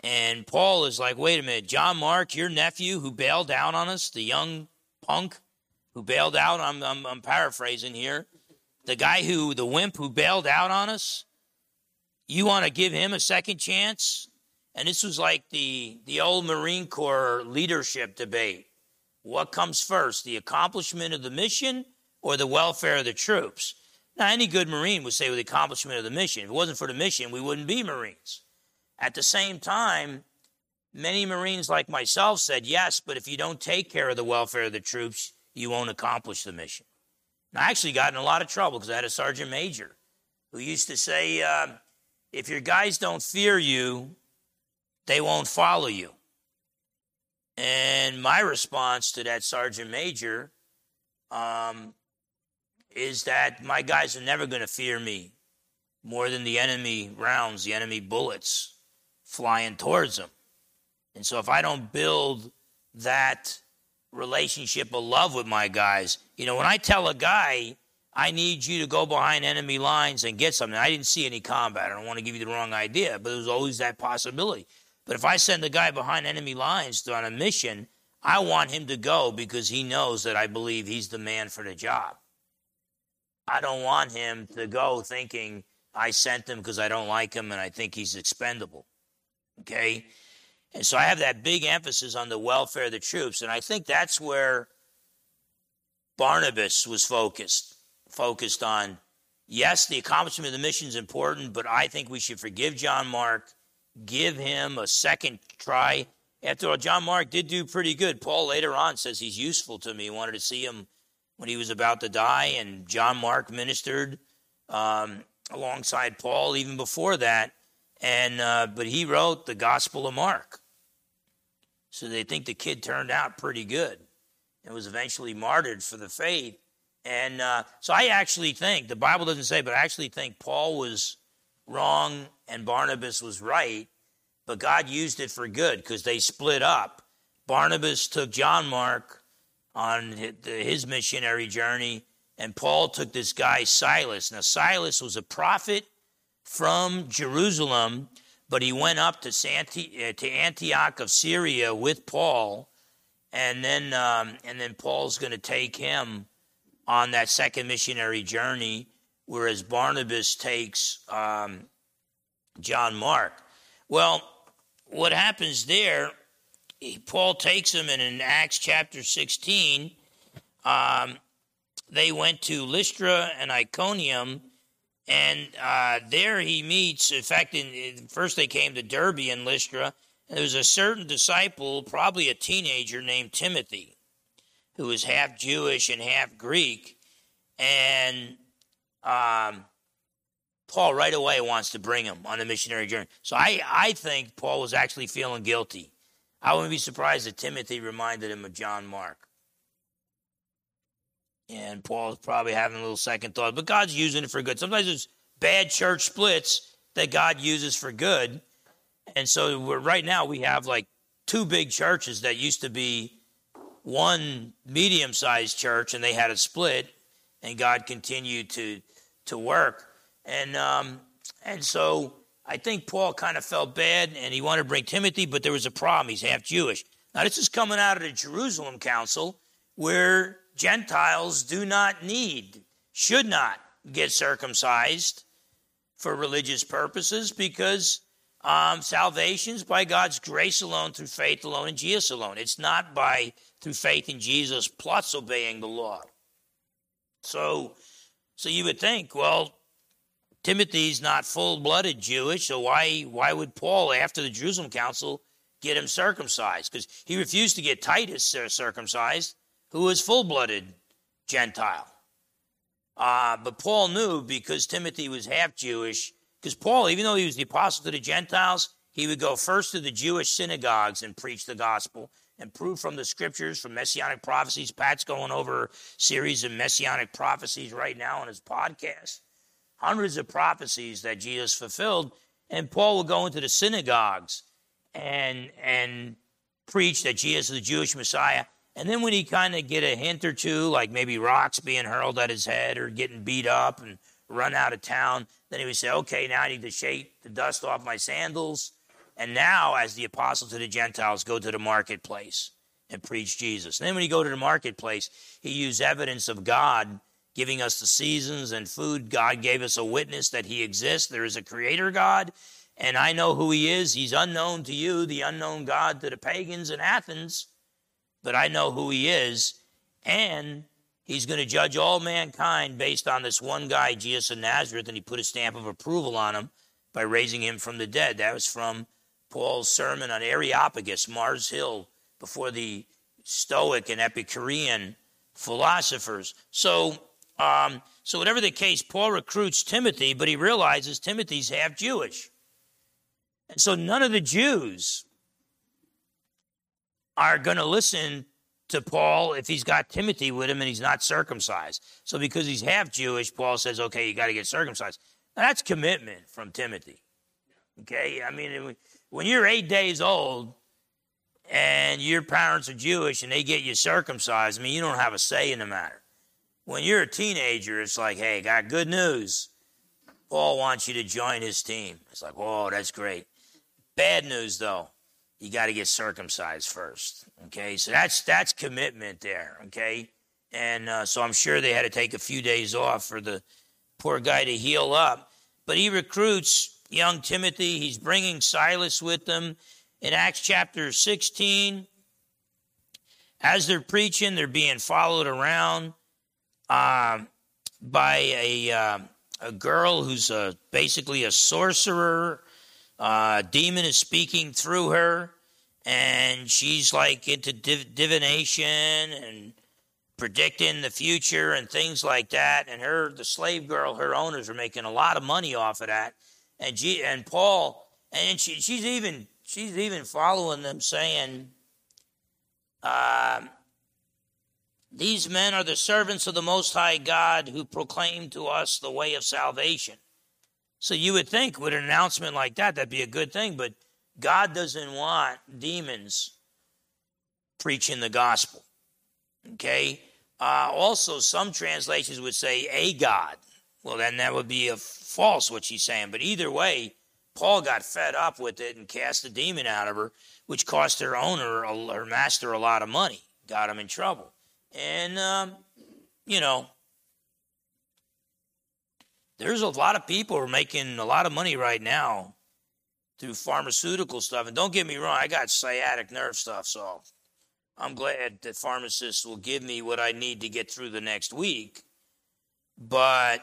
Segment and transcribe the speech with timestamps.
[0.02, 3.88] And Paul is like, wait a minute, John Mark, your nephew who bailed out on
[3.88, 4.68] us, the young
[5.02, 5.38] punk
[5.94, 8.26] who bailed out, I'm, I'm, I'm paraphrasing here,
[8.84, 11.24] the guy who, the wimp who bailed out on us,
[12.26, 14.28] you want to give him a second chance?
[14.74, 18.66] And this was like the, the old Marine Corps leadership debate.
[19.22, 21.84] What comes first, the accomplishment of the mission
[22.22, 23.74] or the welfare of the troops?
[24.16, 26.44] Now, any good Marine would say with the accomplishment of the mission.
[26.44, 28.41] If it wasn't for the mission, we wouldn't be Marines.
[29.02, 30.22] At the same time,
[30.94, 34.62] many Marines like myself said, yes, but if you don't take care of the welfare
[34.62, 36.86] of the troops, you won't accomplish the mission.
[37.52, 39.96] And I actually got in a lot of trouble because I had a sergeant major
[40.52, 41.66] who used to say, uh,
[42.32, 44.14] if your guys don't fear you,
[45.08, 46.12] they won't follow you.
[47.56, 50.52] And my response to that sergeant major
[51.32, 51.92] um,
[52.94, 55.32] is that my guys are never going to fear me
[56.04, 58.71] more than the enemy rounds, the enemy bullets
[59.32, 60.28] flying towards them.
[61.14, 62.52] And so if I don't build
[62.94, 63.58] that
[64.12, 67.76] relationship of love with my guys, you know, when I tell a guy,
[68.14, 71.40] I need you to go behind enemy lines and get something, I didn't see any
[71.40, 71.90] combat.
[71.90, 74.66] I don't want to give you the wrong idea, but there's always that possibility.
[75.06, 77.88] But if I send a guy behind enemy lines on a mission,
[78.22, 81.64] I want him to go because he knows that I believe he's the man for
[81.64, 82.16] the job.
[83.48, 87.50] I don't want him to go thinking I sent him because I don't like him
[87.50, 88.86] and I think he's expendable.
[89.60, 90.06] Okay?
[90.74, 93.42] And so I have that big emphasis on the welfare of the troops.
[93.42, 94.68] And I think that's where
[96.16, 97.76] Barnabas was focused,
[98.10, 98.98] focused on
[99.46, 103.06] yes, the accomplishment of the mission is important, but I think we should forgive John
[103.06, 103.50] Mark,
[104.06, 106.06] give him a second try.
[106.42, 108.20] After all, John Mark did do pretty good.
[108.20, 110.04] Paul later on says he's useful to me.
[110.04, 110.86] He wanted to see him
[111.36, 114.18] when he was about to die, and John Mark ministered
[114.68, 117.52] um, alongside Paul even before that.
[118.02, 120.58] And uh, but he wrote the Gospel of Mark,
[121.90, 123.98] so they think the kid turned out pretty good,
[124.64, 126.58] and was eventually martyred for the faith.
[127.04, 130.78] And uh, so I actually think the Bible doesn't say, but I actually think Paul
[130.78, 131.16] was
[131.66, 133.88] wrong and Barnabas was right,
[134.46, 137.02] but God used it for good because they split up.
[137.46, 139.22] Barnabas took John Mark
[139.74, 140.12] on
[140.44, 142.04] his missionary journey.
[142.38, 144.32] And Paul took this guy, Silas.
[144.32, 145.86] Now, Silas was a prophet
[146.52, 148.10] from Jerusalem,
[148.50, 152.68] but he went up to, uh, to Antioch of Syria with Paul.
[153.32, 156.26] And then, um, and then Paul's going to take him
[156.86, 158.88] on that second missionary journey,
[159.24, 161.60] whereas Barnabas takes um,
[162.60, 163.32] John Mark.
[163.88, 164.20] Well,
[164.88, 166.10] what happens there
[167.06, 169.92] Paul takes him, and in Acts chapter 16,
[170.66, 171.18] um,
[171.88, 174.42] they went to Lystra and Iconium,
[175.08, 177.10] and uh, there he meets.
[177.10, 179.94] In fact, in, in, first they came to Derbe and Lystra,
[180.28, 183.96] and there was a certain disciple, probably a teenager named Timothy,
[184.76, 186.98] who was half Jewish and half Greek,
[187.58, 188.36] and
[189.02, 189.64] um,
[190.68, 193.08] Paul right away wants to bring him on a missionary journey.
[193.22, 195.92] So I, I think Paul was actually feeling guilty
[196.42, 199.28] I wouldn't be surprised if Timothy reminded him of John Mark.
[201.52, 204.58] And Paul's probably having a little second thought, but God's using it for good.
[204.58, 208.40] Sometimes it's bad church splits, that God uses for good.
[209.16, 210.86] And so right now we have like
[211.26, 213.18] two big churches that used to be
[213.82, 216.88] one medium sized church and they had a split
[217.42, 218.80] and God continued to
[219.26, 219.84] to work.
[220.24, 221.00] And um,
[221.44, 222.14] and so
[222.46, 225.52] I think Paul kind of felt bad and he wanted to bring Timothy, but there
[225.52, 226.10] was a problem.
[226.10, 226.84] He's half Jewish.
[227.14, 229.38] Now this is coming out of the Jerusalem Council
[229.74, 233.58] where Gentiles do not need, should not
[233.90, 235.24] get circumcised
[235.98, 238.00] for religious purposes because
[238.44, 242.38] um, salvation is by God's grace alone, through faith alone, in Jesus alone.
[242.38, 246.02] It's not by through faith in Jesus plus obeying the law.
[247.24, 247.74] So,
[248.36, 249.58] so you would think, well,
[250.44, 255.22] Timothy's not full-blooded Jewish, so why why would Paul, after the Jerusalem Council,
[255.60, 256.70] get him circumcised?
[256.70, 259.34] Because he refused to get Titus circumcised,
[259.72, 260.74] who was full-blooded
[261.26, 261.86] Gentile.
[262.96, 267.36] Uh, but Paul knew because Timothy was half Jewish, because Paul, even though he was
[267.36, 271.46] the apostle to the Gentiles, he would go first to the Jewish synagogues and preach
[271.46, 274.70] the gospel and prove from the scriptures, from messianic prophecies.
[274.70, 279.20] Pat's going over a series of messianic prophecies right now on his podcast.
[279.76, 282.12] Hundreds of prophecies that Jesus fulfilled.
[282.50, 284.42] And Paul would go into the synagogues
[284.92, 286.16] and and
[286.66, 288.44] preach that Jesus is the Jewish Messiah.
[288.74, 291.84] And then when he kind of get a hint or two, like maybe rocks being
[291.84, 293.98] hurled at his head or getting beat up and
[294.28, 297.28] run out of town, then he would say, okay, now I need to shake the
[297.28, 298.72] dust off my sandals.
[299.16, 302.52] And now, as the apostle to the Gentiles, go to the marketplace
[302.88, 303.78] and preach Jesus.
[303.78, 305.10] And then when he go to the marketplace,
[305.42, 307.00] he used evidence of God
[307.34, 309.10] giving us the seasons and food.
[309.10, 311.08] God gave us a witness that he exists.
[311.08, 312.32] There is a creator God,
[312.76, 313.94] and I know who he is.
[313.94, 317.48] He's unknown to you, the unknown God to the pagans in Athens
[318.22, 319.54] but I know who he is.
[320.04, 320.64] And
[321.04, 324.96] he's going to judge all mankind based on this one guy, Jesus of Nazareth, and
[324.96, 326.50] he put a stamp of approval on him
[326.92, 328.18] by raising him from the dead.
[328.18, 328.86] That was from
[329.30, 332.84] Paul's sermon on Areopagus, Mars Hill, before the
[333.24, 334.96] Stoic and Epicurean
[335.34, 336.34] philosophers.
[336.50, 336.98] So,
[337.38, 342.30] um, so whatever the case, Paul recruits Timothy, but he realizes Timothy's half Jewish.
[343.48, 345.04] And so none of the Jews
[347.16, 348.26] are going to listen
[348.68, 351.84] to Paul if he's got Timothy with him and he's not circumcised.
[352.04, 354.98] So because he's half Jewish, Paul says, okay, you got to get circumcised.
[355.36, 357.02] Now that's commitment from Timothy.
[357.80, 358.22] Okay?
[358.26, 358.76] I mean,
[359.10, 360.54] when you're eight days old
[361.50, 365.14] and your parents are Jewish and they get you circumcised, I mean, you don't have
[365.14, 366.02] a say in the matter.
[366.64, 369.50] When you're a teenager, it's like, hey, got good news.
[370.30, 371.98] Paul wants you to join his team.
[372.10, 373.26] It's like, whoa, that's great.
[373.96, 374.88] Bad news, though
[375.42, 377.24] you got to get circumcised first.
[377.46, 379.58] Okay, so that's that's commitment there.
[379.66, 380.08] Okay,
[380.52, 383.42] and uh, so I'm sure they had to take a few days off for the
[383.98, 385.32] poor guy to heal up.
[385.66, 387.80] But he recruits young Timothy.
[387.80, 389.56] He's bringing Silas with them
[390.00, 391.88] in Acts chapter 16.
[393.40, 395.92] As they're preaching, they're being followed around
[396.70, 397.26] um,
[397.80, 398.98] by a uh,
[399.40, 402.44] a girl who's a, uh, basically a sorcerer
[403.02, 405.32] uh, demon is speaking through her,
[405.84, 409.52] and she's like into div- divination and
[410.16, 412.66] predicting the future and things like that.
[412.68, 415.88] And her, the slave girl, her owners are making a lot of money off of
[415.88, 416.14] that.
[416.60, 421.50] And G- and Paul, and she, she's even she's even following them, saying,
[422.84, 423.40] uh,
[424.92, 428.92] "These men are the servants of the Most High God who proclaim to us the
[428.92, 429.96] way of salvation."
[430.82, 433.72] So you would think with an announcement like that, that'd be a good thing, but
[434.18, 436.38] God doesn't want demons
[437.60, 438.64] preaching the gospel.
[439.52, 440.00] Okay?
[440.40, 443.36] Uh, also, some translations would say a God.
[443.84, 446.10] Well, then that would be a false what she's saying.
[446.10, 446.96] But either way,
[447.36, 450.10] Paul got fed up with it and cast the demon out of her,
[450.46, 454.32] which cost her owner, her master, a lot of money, got him in trouble.
[454.76, 455.52] And, um,
[456.26, 456.66] you know,
[459.42, 462.36] there's a lot of people are making a lot of money right now
[463.18, 464.46] through pharmaceutical stuff.
[464.46, 467.02] And don't get me wrong, I got sciatic nerve stuff, so
[467.76, 471.32] I'm glad that pharmacists will give me what I need to get through the next
[471.32, 471.82] week.
[472.78, 473.42] But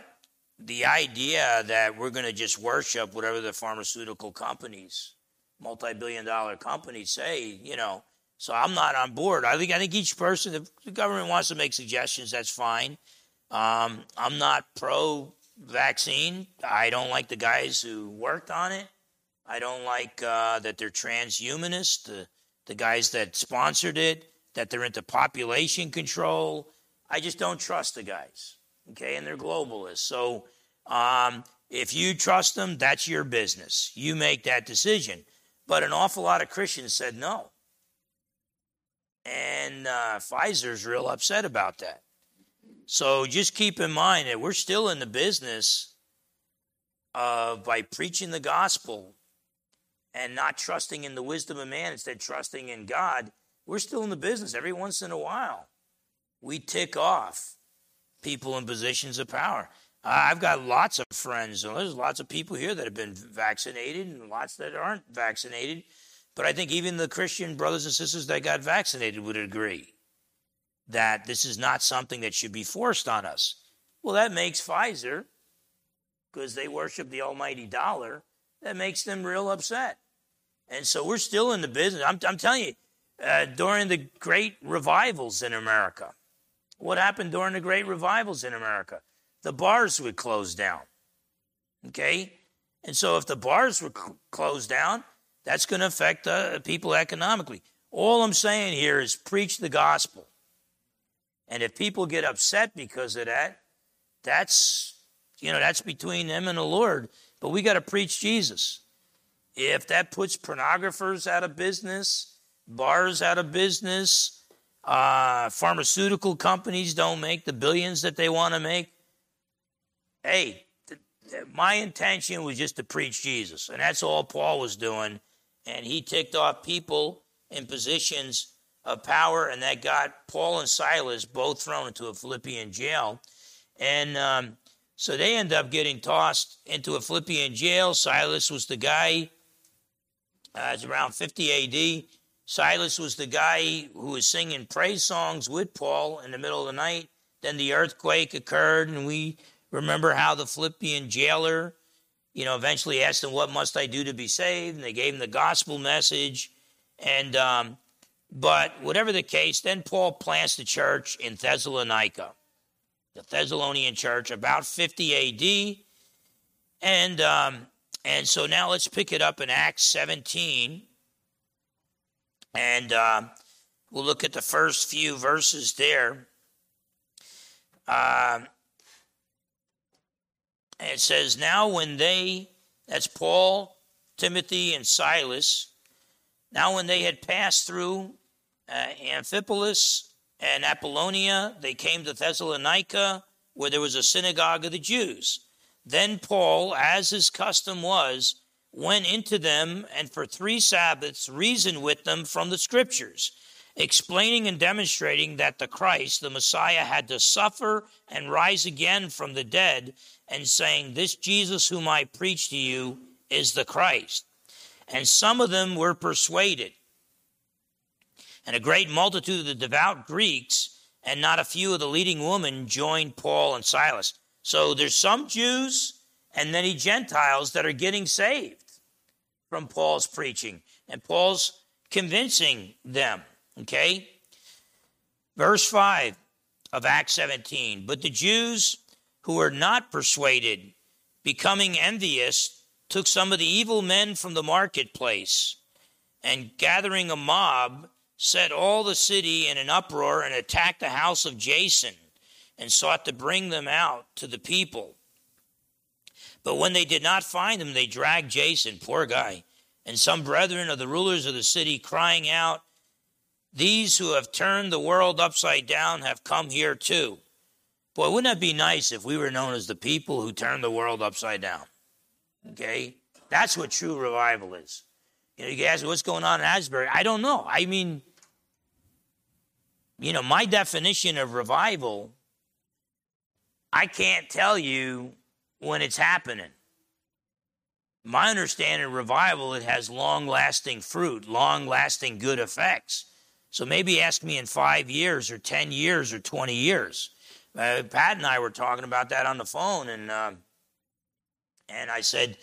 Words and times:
the 0.57 0.85
idea 0.85 1.63
that 1.67 1.97
we're 1.97 2.09
going 2.11 2.25
to 2.25 2.33
just 2.33 2.59
worship 2.59 3.13
whatever 3.13 3.41
the 3.41 3.51
pharmaceutical 3.51 4.31
companies, 4.31 5.15
multi-billion 5.59 6.25
dollar 6.25 6.55
companies 6.55 7.11
say, 7.11 7.59
you 7.61 7.75
know, 7.75 8.03
so 8.37 8.53
I'm 8.53 8.73
not 8.73 8.95
on 8.95 9.11
board. 9.11 9.43
I 9.43 9.57
think 9.57 9.73
I 9.73 9.79
think 9.79 9.93
each 9.93 10.15
person, 10.15 10.55
if 10.55 10.69
the 10.85 10.91
government 10.91 11.27
wants 11.27 11.49
to 11.49 11.55
make 11.55 11.73
suggestions, 11.73 12.31
that's 12.31 12.49
fine. 12.49 12.97
Um, 13.51 14.05
I'm 14.17 14.37
not 14.37 14.63
pro 14.77 15.33
vaccine. 15.59 16.47
I 16.63 16.89
don't 16.89 17.09
like 17.09 17.27
the 17.27 17.35
guys 17.35 17.81
who 17.81 18.09
worked 18.09 18.51
on 18.51 18.71
it. 18.71 18.87
I 19.45 19.59
don't 19.59 19.83
like 19.83 20.21
uh, 20.23 20.59
that 20.59 20.77
they're 20.77 20.89
transhumanist, 20.89 22.03
the, 22.03 22.27
the 22.65 22.75
guys 22.75 23.11
that 23.11 23.35
sponsored 23.35 23.97
it, 23.97 24.31
that 24.55 24.69
they're 24.69 24.83
into 24.83 25.01
population 25.01 25.91
control. 25.91 26.73
I 27.09 27.19
just 27.19 27.39
don't 27.39 27.59
trust 27.59 27.95
the 27.95 28.03
guys, 28.03 28.57
okay? 28.91 29.15
And 29.15 29.25
they're 29.25 29.37
globalists. 29.37 29.99
So 29.99 30.45
Um, 30.89 31.43
if 31.69 31.93
you 31.93 32.15
trust 32.15 32.55
them, 32.55 32.77
that's 32.77 33.07
your 33.07 33.23
business. 33.23 33.91
You 33.93 34.15
make 34.15 34.43
that 34.43 34.65
decision. 34.65 35.25
But 35.67 35.83
an 35.83 35.93
awful 35.93 36.23
lot 36.23 36.41
of 36.41 36.49
Christians 36.49 36.95
said 36.95 37.15
no. 37.15 37.51
And 39.23 39.85
uh, 39.85 40.19
Pfizer's 40.19 40.87
real 40.87 41.07
upset 41.07 41.45
about 41.45 41.77
that. 41.77 42.01
So 42.91 43.27
just 43.27 43.53
keep 43.53 43.79
in 43.79 43.91
mind 43.91 44.27
that 44.27 44.41
we're 44.41 44.51
still 44.51 44.89
in 44.89 44.97
the 44.97 45.05
business 45.05 45.93
of 47.13 47.63
by 47.63 47.83
preaching 47.83 48.31
the 48.31 48.39
gospel 48.39 49.13
and 50.15 50.33
not 50.33 50.57
trusting 50.57 51.03
in 51.03 51.13
the 51.13 51.21
wisdom 51.21 51.59
of 51.59 51.67
man, 51.67 51.91
instead 51.91 52.19
trusting 52.19 52.67
in 52.67 52.87
God. 52.87 53.29
We're 53.67 53.77
still 53.77 54.01
in 54.01 54.09
the 54.09 54.15
business. 54.15 54.55
Every 54.55 54.73
once 54.73 55.03
in 55.03 55.11
a 55.11 55.19
while, 55.19 55.67
we 56.41 56.57
tick 56.57 56.97
off 56.97 57.57
people 58.23 58.57
in 58.57 58.65
positions 58.65 59.19
of 59.19 59.27
power. 59.27 59.69
I've 60.03 60.39
got 60.39 60.63
lots 60.63 60.97
of 60.97 61.05
friends. 61.13 61.63
And 61.63 61.77
there's 61.77 61.93
lots 61.93 62.19
of 62.19 62.27
people 62.27 62.55
here 62.55 62.73
that 62.73 62.85
have 62.85 62.95
been 62.95 63.13
vaccinated 63.13 64.07
and 64.07 64.31
lots 64.31 64.55
that 64.55 64.73
aren't 64.73 65.03
vaccinated. 65.11 65.83
But 66.35 66.47
I 66.47 66.53
think 66.53 66.71
even 66.71 66.97
the 66.97 67.07
Christian 67.07 67.55
brothers 67.55 67.85
and 67.85 67.93
sisters 67.93 68.25
that 68.25 68.41
got 68.41 68.61
vaccinated 68.61 69.19
would 69.23 69.37
agree 69.37 69.93
that 70.89 71.25
this 71.25 71.45
is 71.45 71.57
not 71.57 71.81
something 71.81 72.21
that 72.21 72.33
should 72.33 72.51
be 72.51 72.63
forced 72.63 73.07
on 73.07 73.25
us. 73.25 73.55
Well, 74.03 74.15
that 74.15 74.31
makes 74.31 74.65
Pfizer, 74.65 75.25
because 76.31 76.55
they 76.55 76.67
worship 76.67 77.09
the 77.09 77.21
almighty 77.21 77.65
dollar, 77.65 78.23
that 78.61 78.75
makes 78.75 79.03
them 79.03 79.23
real 79.23 79.49
upset. 79.49 79.99
And 80.67 80.85
so 80.85 81.05
we're 81.05 81.17
still 81.17 81.51
in 81.53 81.61
the 81.61 81.67
business. 81.67 82.03
I'm, 82.05 82.19
I'm 82.27 82.37
telling 82.37 82.63
you, 82.63 82.73
uh, 83.23 83.45
during 83.45 83.87
the 83.87 84.09
great 84.19 84.57
revivals 84.63 85.41
in 85.41 85.53
America, 85.53 86.13
what 86.77 86.97
happened 86.97 87.31
during 87.31 87.53
the 87.53 87.59
great 87.59 87.85
revivals 87.85 88.43
in 88.43 88.53
America? 88.53 89.01
The 89.43 89.53
bars 89.53 89.99
would 89.99 90.15
close 90.15 90.55
down. 90.55 90.81
Okay? 91.87 92.33
And 92.83 92.95
so 92.95 93.17
if 93.17 93.25
the 93.25 93.35
bars 93.35 93.81
were 93.81 93.91
cl- 93.95 94.17
closed 94.31 94.69
down, 94.69 95.03
that's 95.45 95.65
going 95.65 95.81
to 95.81 95.87
affect 95.87 96.27
uh, 96.27 96.59
people 96.59 96.95
economically. 96.95 97.61
All 97.91 98.23
I'm 98.23 98.33
saying 98.33 98.73
here 98.73 98.99
is 98.99 99.15
preach 99.15 99.57
the 99.57 99.69
gospel. 99.69 100.28
And 101.49 101.63
if 101.63 101.75
people 101.75 102.05
get 102.05 102.23
upset 102.23 102.75
because 102.75 103.15
of 103.15 103.25
that, 103.25 103.59
that's 104.23 105.01
you 105.39 105.51
know 105.51 105.59
that's 105.59 105.81
between 105.81 106.27
them 106.27 106.47
and 106.47 106.57
the 106.57 106.63
Lord. 106.63 107.09
But 107.41 107.49
we 107.49 107.61
got 107.61 107.73
to 107.73 107.81
preach 107.81 108.19
Jesus. 108.19 108.81
If 109.55 109.87
that 109.87 110.11
puts 110.11 110.37
pornographers 110.37 111.27
out 111.27 111.43
of 111.43 111.55
business, 111.55 112.37
bars 112.67 113.21
out 113.21 113.37
of 113.37 113.51
business, 113.51 114.43
uh, 114.83 115.49
pharmaceutical 115.49 116.35
companies 116.35 116.93
don't 116.93 117.19
make 117.19 117.45
the 117.45 117.53
billions 117.53 118.03
that 118.03 118.15
they 118.15 118.29
want 118.29 118.53
to 118.53 118.59
make. 118.59 118.93
Hey, 120.23 120.65
th- 120.87 120.99
th- 121.29 121.43
my 121.53 121.75
intention 121.75 122.43
was 122.43 122.57
just 122.57 122.75
to 122.75 122.83
preach 122.83 123.23
Jesus, 123.23 123.69
and 123.69 123.79
that's 123.79 124.03
all 124.03 124.23
Paul 124.23 124.59
was 124.59 124.75
doing. 124.75 125.19
And 125.65 125.85
he 125.85 126.01
ticked 126.01 126.35
off 126.35 126.63
people 126.63 127.23
in 127.49 127.65
positions 127.65 128.53
of 128.85 129.03
power, 129.03 129.47
and 129.47 129.61
that 129.61 129.81
got 129.81 130.27
Paul 130.27 130.59
and 130.59 130.69
Silas 130.69 131.25
both 131.25 131.61
thrown 131.61 131.87
into 131.87 132.07
a 132.07 132.13
Philippian 132.13 132.71
jail. 132.71 133.21
And 133.79 134.17
um, 134.17 134.57
so 134.95 135.15
they 135.15 135.37
end 135.37 135.53
up 135.53 135.71
getting 135.71 135.99
tossed 135.99 136.57
into 136.65 136.95
a 136.95 137.01
Philippian 137.01 137.55
jail. 137.55 137.93
Silas 137.93 138.51
was 138.51 138.65
the 138.65 138.77
guy, 138.77 139.29
uh, 140.55 140.71
it's 140.73 140.83
around 140.83 141.13
50 141.13 142.03
AD. 142.03 142.03
Silas 142.45 142.97
was 142.99 143.15
the 143.15 143.27
guy 143.27 143.87
who 143.93 144.07
was 144.07 144.25
singing 144.27 144.65
praise 144.65 145.03
songs 145.03 145.49
with 145.49 145.73
Paul 145.73 146.19
in 146.19 146.31
the 146.31 146.37
middle 146.37 146.61
of 146.61 146.65
the 146.67 146.73
night. 146.73 147.09
Then 147.41 147.57
the 147.57 147.73
earthquake 147.73 148.33
occurred, 148.33 148.89
and 148.89 149.05
we 149.05 149.37
remember 149.71 150.13
how 150.13 150.35
the 150.35 150.45
Philippian 150.45 151.09
jailer, 151.09 151.75
you 152.33 152.45
know, 152.45 152.55
eventually 152.55 153.03
asked 153.03 153.23
him, 153.23 153.31
What 153.31 153.51
must 153.51 153.77
I 153.77 153.85
do 153.85 154.03
to 154.03 154.13
be 154.13 154.27
saved? 154.27 154.75
And 154.75 154.83
they 154.83 154.93
gave 154.93 155.13
him 155.13 155.19
the 155.19 155.27
gospel 155.27 155.77
message. 155.77 156.51
And 156.97 157.35
um, 157.35 157.77
but 158.31 158.81
whatever 158.81 159.11
the 159.11 159.23
case, 159.23 159.61
then 159.61 159.81
Paul 159.83 160.11
plants 160.13 160.55
the 160.55 160.63
church 160.63 161.15
in 161.17 161.35
Thessalonica, 161.35 162.33
the 163.15 163.23
Thessalonian 163.23 163.95
church, 163.95 164.29
about 164.29 164.65
50 164.65 165.15
AD. 165.71 165.77
And, 166.81 167.21
um, 167.21 167.67
and 168.05 168.27
so 168.27 168.45
now 168.45 168.69
let's 168.69 168.87
pick 168.87 169.11
it 169.11 169.21
up 169.21 169.41
in 169.41 169.49
Acts 169.49 169.83
17. 169.83 170.83
And 172.53 172.93
uh, 172.93 173.23
we'll 173.91 174.05
look 174.05 174.23
at 174.23 174.33
the 174.33 174.41
first 174.41 174.89
few 174.89 175.17
verses 175.17 175.73
there. 175.73 176.27
Uh, 177.87 178.41
it 180.79 180.99
says, 180.99 181.37
Now 181.37 181.67
when 181.67 181.97
they, 181.97 182.49
that's 182.87 183.07
Paul, 183.07 183.75
Timothy, 184.17 184.75
and 184.75 184.85
Silas, 184.85 185.73
now 186.51 186.75
when 186.75 186.87
they 186.87 187.03
had 187.03 187.21
passed 187.21 187.67
through 187.67 188.13
uh, 188.69 188.87
Amphipolis 189.03 190.09
and 190.39 190.63
Apollonia. 190.63 191.55
They 191.61 191.73
came 191.73 192.03
to 192.03 192.13
Thessalonica, 192.13 193.23
where 193.53 193.69
there 193.69 193.81
was 193.81 193.95
a 193.95 194.03
synagogue 194.03 194.65
of 194.65 194.71
the 194.71 194.79
Jews. 194.79 195.45
Then 195.85 196.19
Paul, 196.19 196.75
as 196.75 197.09
his 197.09 197.29
custom 197.29 197.81
was, 197.81 198.35
went 198.71 199.11
into 199.11 199.39
them 199.39 199.85
and 199.95 200.11
for 200.11 200.25
three 200.25 200.59
Sabbaths 200.59 201.27
reasoned 201.27 201.81
with 201.81 202.03
them 202.03 202.25
from 202.25 202.49
the 202.49 202.57
Scriptures, 202.57 203.31
explaining 203.75 204.47
and 204.47 204.59
demonstrating 204.59 205.37
that 205.37 205.57
the 205.57 205.67
Christ, 205.67 206.21
the 206.21 206.29
Messiah, 206.29 206.85
had 206.85 207.07
to 207.07 207.19
suffer 207.19 207.85
and 208.07 208.31
rise 208.31 208.65
again 208.65 209.09
from 209.09 209.33
the 209.33 209.43
dead, 209.43 209.93
and 210.27 210.47
saying, 210.47 210.93
This 210.93 211.15
Jesus 211.15 211.67
whom 211.67 211.87
I 211.87 212.05
preach 212.05 212.49
to 212.49 212.57
you 212.57 212.99
is 213.29 213.53
the 213.53 213.65
Christ. 213.65 214.25
And 214.91 215.07
some 215.07 215.39
of 215.39 215.49
them 215.49 215.75
were 215.75 215.93
persuaded 215.93 216.73
and 218.45 218.55
a 218.55 218.59
great 218.59 218.89
multitude 218.89 219.41
of 219.41 219.45
the 219.45 219.55
devout 219.55 220.07
Greeks 220.07 220.79
and 221.03 221.21
not 221.21 221.39
a 221.39 221.45
few 221.45 221.73
of 221.73 221.79
the 221.79 221.87
leading 221.87 222.27
women 222.27 222.67
joined 222.67 223.15
Paul 223.15 223.55
and 223.55 223.63
Silas. 223.63 224.15
So 224.41 224.73
there's 224.73 224.95
some 224.95 225.27
Jews 225.27 226.01
and 226.33 226.51
many 226.51 226.73
Gentiles 226.73 227.53
that 227.53 227.65
are 227.65 227.71
getting 227.71 228.05
saved 228.05 228.63
from 229.49 229.67
Paul's 229.67 230.07
preaching, 230.07 230.61
and 230.87 231.03
Paul's 231.03 231.63
convincing 231.89 232.75
them. 232.85 233.21
Okay? 233.59 234.09
Verse 235.37 235.67
5 235.69 236.17
of 236.73 236.85
Acts 236.85 237.13
17. 237.13 237.85
But 237.85 238.01
the 238.01 238.09
Jews 238.09 238.77
who 239.21 239.35
were 239.35 239.51
not 239.51 239.91
persuaded, 239.91 240.73
becoming 241.23 241.77
envious, 241.79 242.58
took 242.89 243.07
some 243.07 243.31
of 243.31 243.39
the 243.39 243.45
evil 243.45 243.81
men 243.81 244.15
from 244.15 244.33
the 244.33 244.43
marketplace, 244.43 245.57
and 246.23 246.57
gathering 246.57 247.09
a 247.09 247.15
mob, 247.15 247.87
set 248.17 248.51
all 248.51 248.83
the 248.83 248.95
city 248.95 249.47
in 249.47 249.57
an 249.57 249.69
uproar 249.69 250.23
and 250.23 250.33
attacked 250.33 250.81
the 250.81 250.89
house 250.89 251.25
of 251.25 251.37
Jason 251.37 251.93
and 252.57 252.69
sought 252.69 253.05
to 253.05 253.13
bring 253.13 253.47
them 253.49 253.67
out 253.67 254.07
to 254.15 254.27
the 254.27 254.37
people. 254.37 254.97
But 256.43 256.55
when 256.55 256.73
they 256.73 256.83
did 256.83 257.01
not 257.01 257.23
find 257.23 257.61
them, 257.61 257.73
they 257.73 257.85
dragged 257.87 258.29
Jason, 258.29 258.79
poor 258.81 259.05
guy, 259.05 259.43
and 259.85 259.97
some 259.97 260.23
brethren 260.23 260.69
of 260.69 260.79
the 260.79 260.87
rulers 260.87 261.25
of 261.25 261.33
the 261.33 261.43
city, 261.43 261.79
crying 261.79 262.29
out, 262.29 262.61
These 263.53 263.97
who 263.97 264.13
have 264.13 264.31
turned 264.31 264.73
the 264.73 264.79
world 264.79 265.21
upside 265.21 265.65
down 265.65 266.01
have 266.01 266.23
come 266.23 266.49
here 266.49 266.75
too. 266.75 267.19
Boy, 267.95 268.09
wouldn't 268.09 268.33
that 268.33 268.41
be 268.41 268.53
nice 268.53 268.91
if 268.91 269.05
we 269.05 269.17
were 269.17 269.31
known 269.31 269.53
as 269.53 269.67
the 269.67 269.75
people 269.75 270.21
who 270.21 270.31
turned 270.31 270.63
the 270.63 270.71
world 270.71 271.01
upside 271.01 271.41
down? 271.41 271.63
Okay? 272.51 272.97
That's 273.29 273.57
what 273.57 273.71
true 273.71 273.97
revival 273.97 274.53
is. 274.55 274.83
You 275.37 275.45
know, 275.45 275.51
you 275.51 275.65
ask 275.65 275.85
what's 275.85 276.01
going 276.01 276.23
on 276.23 276.41
in 276.41 276.45
Asbury. 276.45 276.87
I 276.91 277.03
don't 277.03 277.21
know. 277.21 277.45
I 277.47 277.65
mean, 277.65 278.01
you 279.99 280.13
know, 280.13 280.23
my 280.23 280.45
definition 280.45 281.17
of 281.17 281.33
revival, 281.33 282.13
I 283.71 283.85
can't 283.85 284.29
tell 284.29 284.57
you 284.57 285.13
when 285.59 285.81
it's 285.81 285.97
happening. 285.97 286.51
My 288.03 288.29
understanding 288.29 288.87
of 288.87 288.93
revival, 288.93 289.53
it 289.53 289.63
has 289.63 289.89
long 289.89 290.25
lasting 290.25 290.81
fruit, 290.81 291.27
long 291.27 291.67
lasting 291.67 292.17
good 292.17 292.39
effects. 292.39 293.05
So 293.51 293.65
maybe 293.65 294.01
ask 294.01 294.23
me 294.23 294.37
in 294.37 294.45
five 294.45 294.89
years 294.89 295.31
or 295.31 295.37
10 295.37 295.71
years 295.71 296.13
or 296.13 296.19
20 296.19 296.53
years. 296.53 297.11
Uh, 297.57 297.83
Pat 297.89 298.17
and 298.17 298.25
I 298.25 298.39
were 298.39 298.51
talking 298.51 298.85
about 298.85 299.09
that 299.09 299.25
on 299.25 299.37
the 299.37 299.45
phone, 299.45 299.89
and, 299.89 300.11
uh, 300.11 300.31
and 301.71 301.89
I 301.89 302.01
said, 302.01 302.37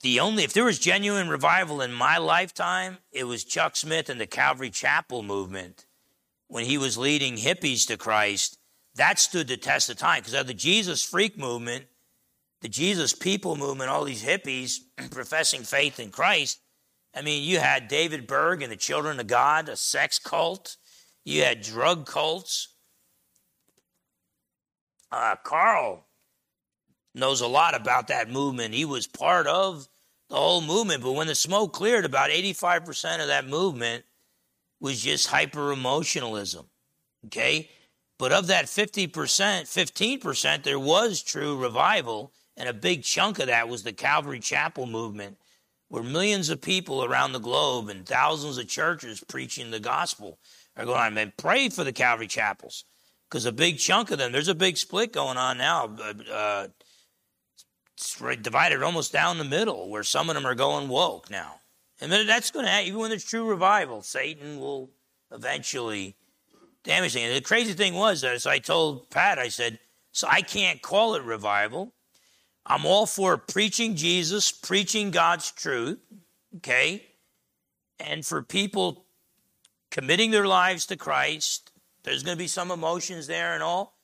the 0.00 0.20
only, 0.20 0.44
if 0.44 0.52
there 0.52 0.64
was 0.64 0.78
genuine 0.78 1.28
revival 1.28 1.80
in 1.80 1.92
my 1.92 2.18
lifetime, 2.18 2.98
it 3.10 3.24
was 3.24 3.44
Chuck 3.44 3.74
Smith 3.74 4.08
and 4.08 4.20
the 4.20 4.26
Calvary 4.26 4.70
Chapel 4.70 5.22
movement 5.22 5.86
when 6.48 6.64
he 6.64 6.78
was 6.78 6.96
leading 6.98 7.36
hippies 7.36 7.86
to 7.86 7.96
Christ, 7.96 8.58
that 8.94 9.18
stood 9.18 9.48
the 9.48 9.56
test 9.56 9.90
of 9.90 9.96
time 9.96 10.20
because 10.20 10.34
of 10.34 10.46
the 10.46 10.54
Jesus 10.54 11.04
freak 11.04 11.38
movement, 11.38 11.84
the 12.62 12.68
Jesus 12.68 13.12
people 13.12 13.54
movement, 13.54 13.90
all 13.90 14.04
these 14.04 14.24
hippies 14.24 14.78
professing 15.10 15.62
faith 15.62 16.00
in 16.00 16.10
Christ. 16.10 16.60
I 17.14 17.22
mean, 17.22 17.44
you 17.44 17.58
had 17.58 17.88
David 17.88 18.26
Berg 18.26 18.62
and 18.62 18.72
the 18.72 18.76
Children 18.76 19.20
of 19.20 19.26
God, 19.26 19.68
a 19.68 19.76
sex 19.76 20.18
cult. 20.18 20.76
You 21.24 21.42
had 21.42 21.60
drug 21.60 22.06
cults. 22.06 22.74
Uh, 25.10 25.36
Carl 25.42 26.07
knows 27.14 27.40
a 27.40 27.46
lot 27.46 27.74
about 27.74 28.08
that 28.08 28.30
movement. 28.30 28.74
He 28.74 28.84
was 28.84 29.06
part 29.06 29.46
of 29.46 29.88
the 30.28 30.36
whole 30.36 30.60
movement, 30.60 31.02
but 31.02 31.12
when 31.12 31.26
the 31.26 31.34
smoke 31.34 31.72
cleared, 31.72 32.04
about 32.04 32.30
85% 32.30 33.20
of 33.20 33.28
that 33.28 33.46
movement 33.46 34.04
was 34.80 35.00
just 35.00 35.28
hyper 35.28 35.72
emotionalism. 35.72 36.66
Okay? 37.26 37.70
But 38.18 38.32
of 38.32 38.48
that 38.48 38.66
50%, 38.66 39.10
15%, 39.12 40.62
there 40.62 40.78
was 40.78 41.22
true 41.22 41.56
revival, 41.56 42.32
and 42.56 42.68
a 42.68 42.74
big 42.74 43.04
chunk 43.04 43.38
of 43.38 43.46
that 43.46 43.68
was 43.68 43.84
the 43.84 43.92
Calvary 43.92 44.40
Chapel 44.40 44.86
movement, 44.86 45.38
where 45.88 46.02
millions 46.02 46.50
of 46.50 46.60
people 46.60 47.04
around 47.04 47.32
the 47.32 47.38
globe 47.38 47.88
and 47.88 48.04
thousands 48.04 48.58
of 48.58 48.68
churches 48.68 49.24
preaching 49.26 49.70
the 49.70 49.80
gospel 49.80 50.38
are 50.76 50.84
going 50.84 50.98
on. 50.98 51.16
And 51.18 51.36
pray 51.36 51.68
for 51.68 51.84
the 51.84 51.92
Calvary 51.92 52.26
Chapels, 52.26 52.84
because 53.28 53.46
a 53.46 53.52
big 53.52 53.78
chunk 53.78 54.10
of 54.10 54.18
them, 54.18 54.32
there's 54.32 54.48
a 54.48 54.54
big 54.54 54.76
split 54.76 55.12
going 55.12 55.36
on 55.36 55.56
now. 55.58 55.88
Uh, 56.30 56.68
divided 58.42 58.82
almost 58.82 59.12
down 59.12 59.38
the 59.38 59.44
middle, 59.44 59.88
where 59.88 60.02
some 60.02 60.28
of 60.28 60.34
them 60.34 60.46
are 60.46 60.54
going 60.54 60.88
woke 60.88 61.30
now. 61.30 61.56
And 62.00 62.12
that's 62.12 62.50
going 62.50 62.64
to 62.64 62.70
happen. 62.70 62.86
Even 62.86 63.00
when 63.00 63.10
there's 63.10 63.24
true 63.24 63.48
revival, 63.48 64.02
Satan 64.02 64.60
will 64.60 64.90
eventually 65.32 66.16
damage 66.84 67.14
things. 67.14 67.26
And 67.26 67.36
the 67.36 67.40
crazy 67.40 67.72
thing 67.72 67.94
was, 67.94 68.22
as 68.22 68.46
I 68.46 68.58
told 68.60 69.10
Pat, 69.10 69.38
I 69.38 69.48
said, 69.48 69.78
so 70.12 70.28
I 70.30 70.42
can't 70.42 70.80
call 70.80 71.16
it 71.16 71.22
revival. 71.22 71.92
I'm 72.64 72.86
all 72.86 73.06
for 73.06 73.36
preaching 73.36 73.96
Jesus, 73.96 74.52
preaching 74.52 75.10
God's 75.10 75.50
truth, 75.50 75.98
okay? 76.56 77.04
And 77.98 78.24
for 78.24 78.42
people 78.42 79.06
committing 79.90 80.30
their 80.30 80.46
lives 80.46 80.86
to 80.86 80.96
Christ, 80.96 81.72
there's 82.04 82.22
going 82.22 82.36
to 82.36 82.42
be 82.42 82.46
some 82.48 82.70
emotions 82.70 83.26
there 83.26 83.54
and 83.54 83.62
all. 83.62 83.98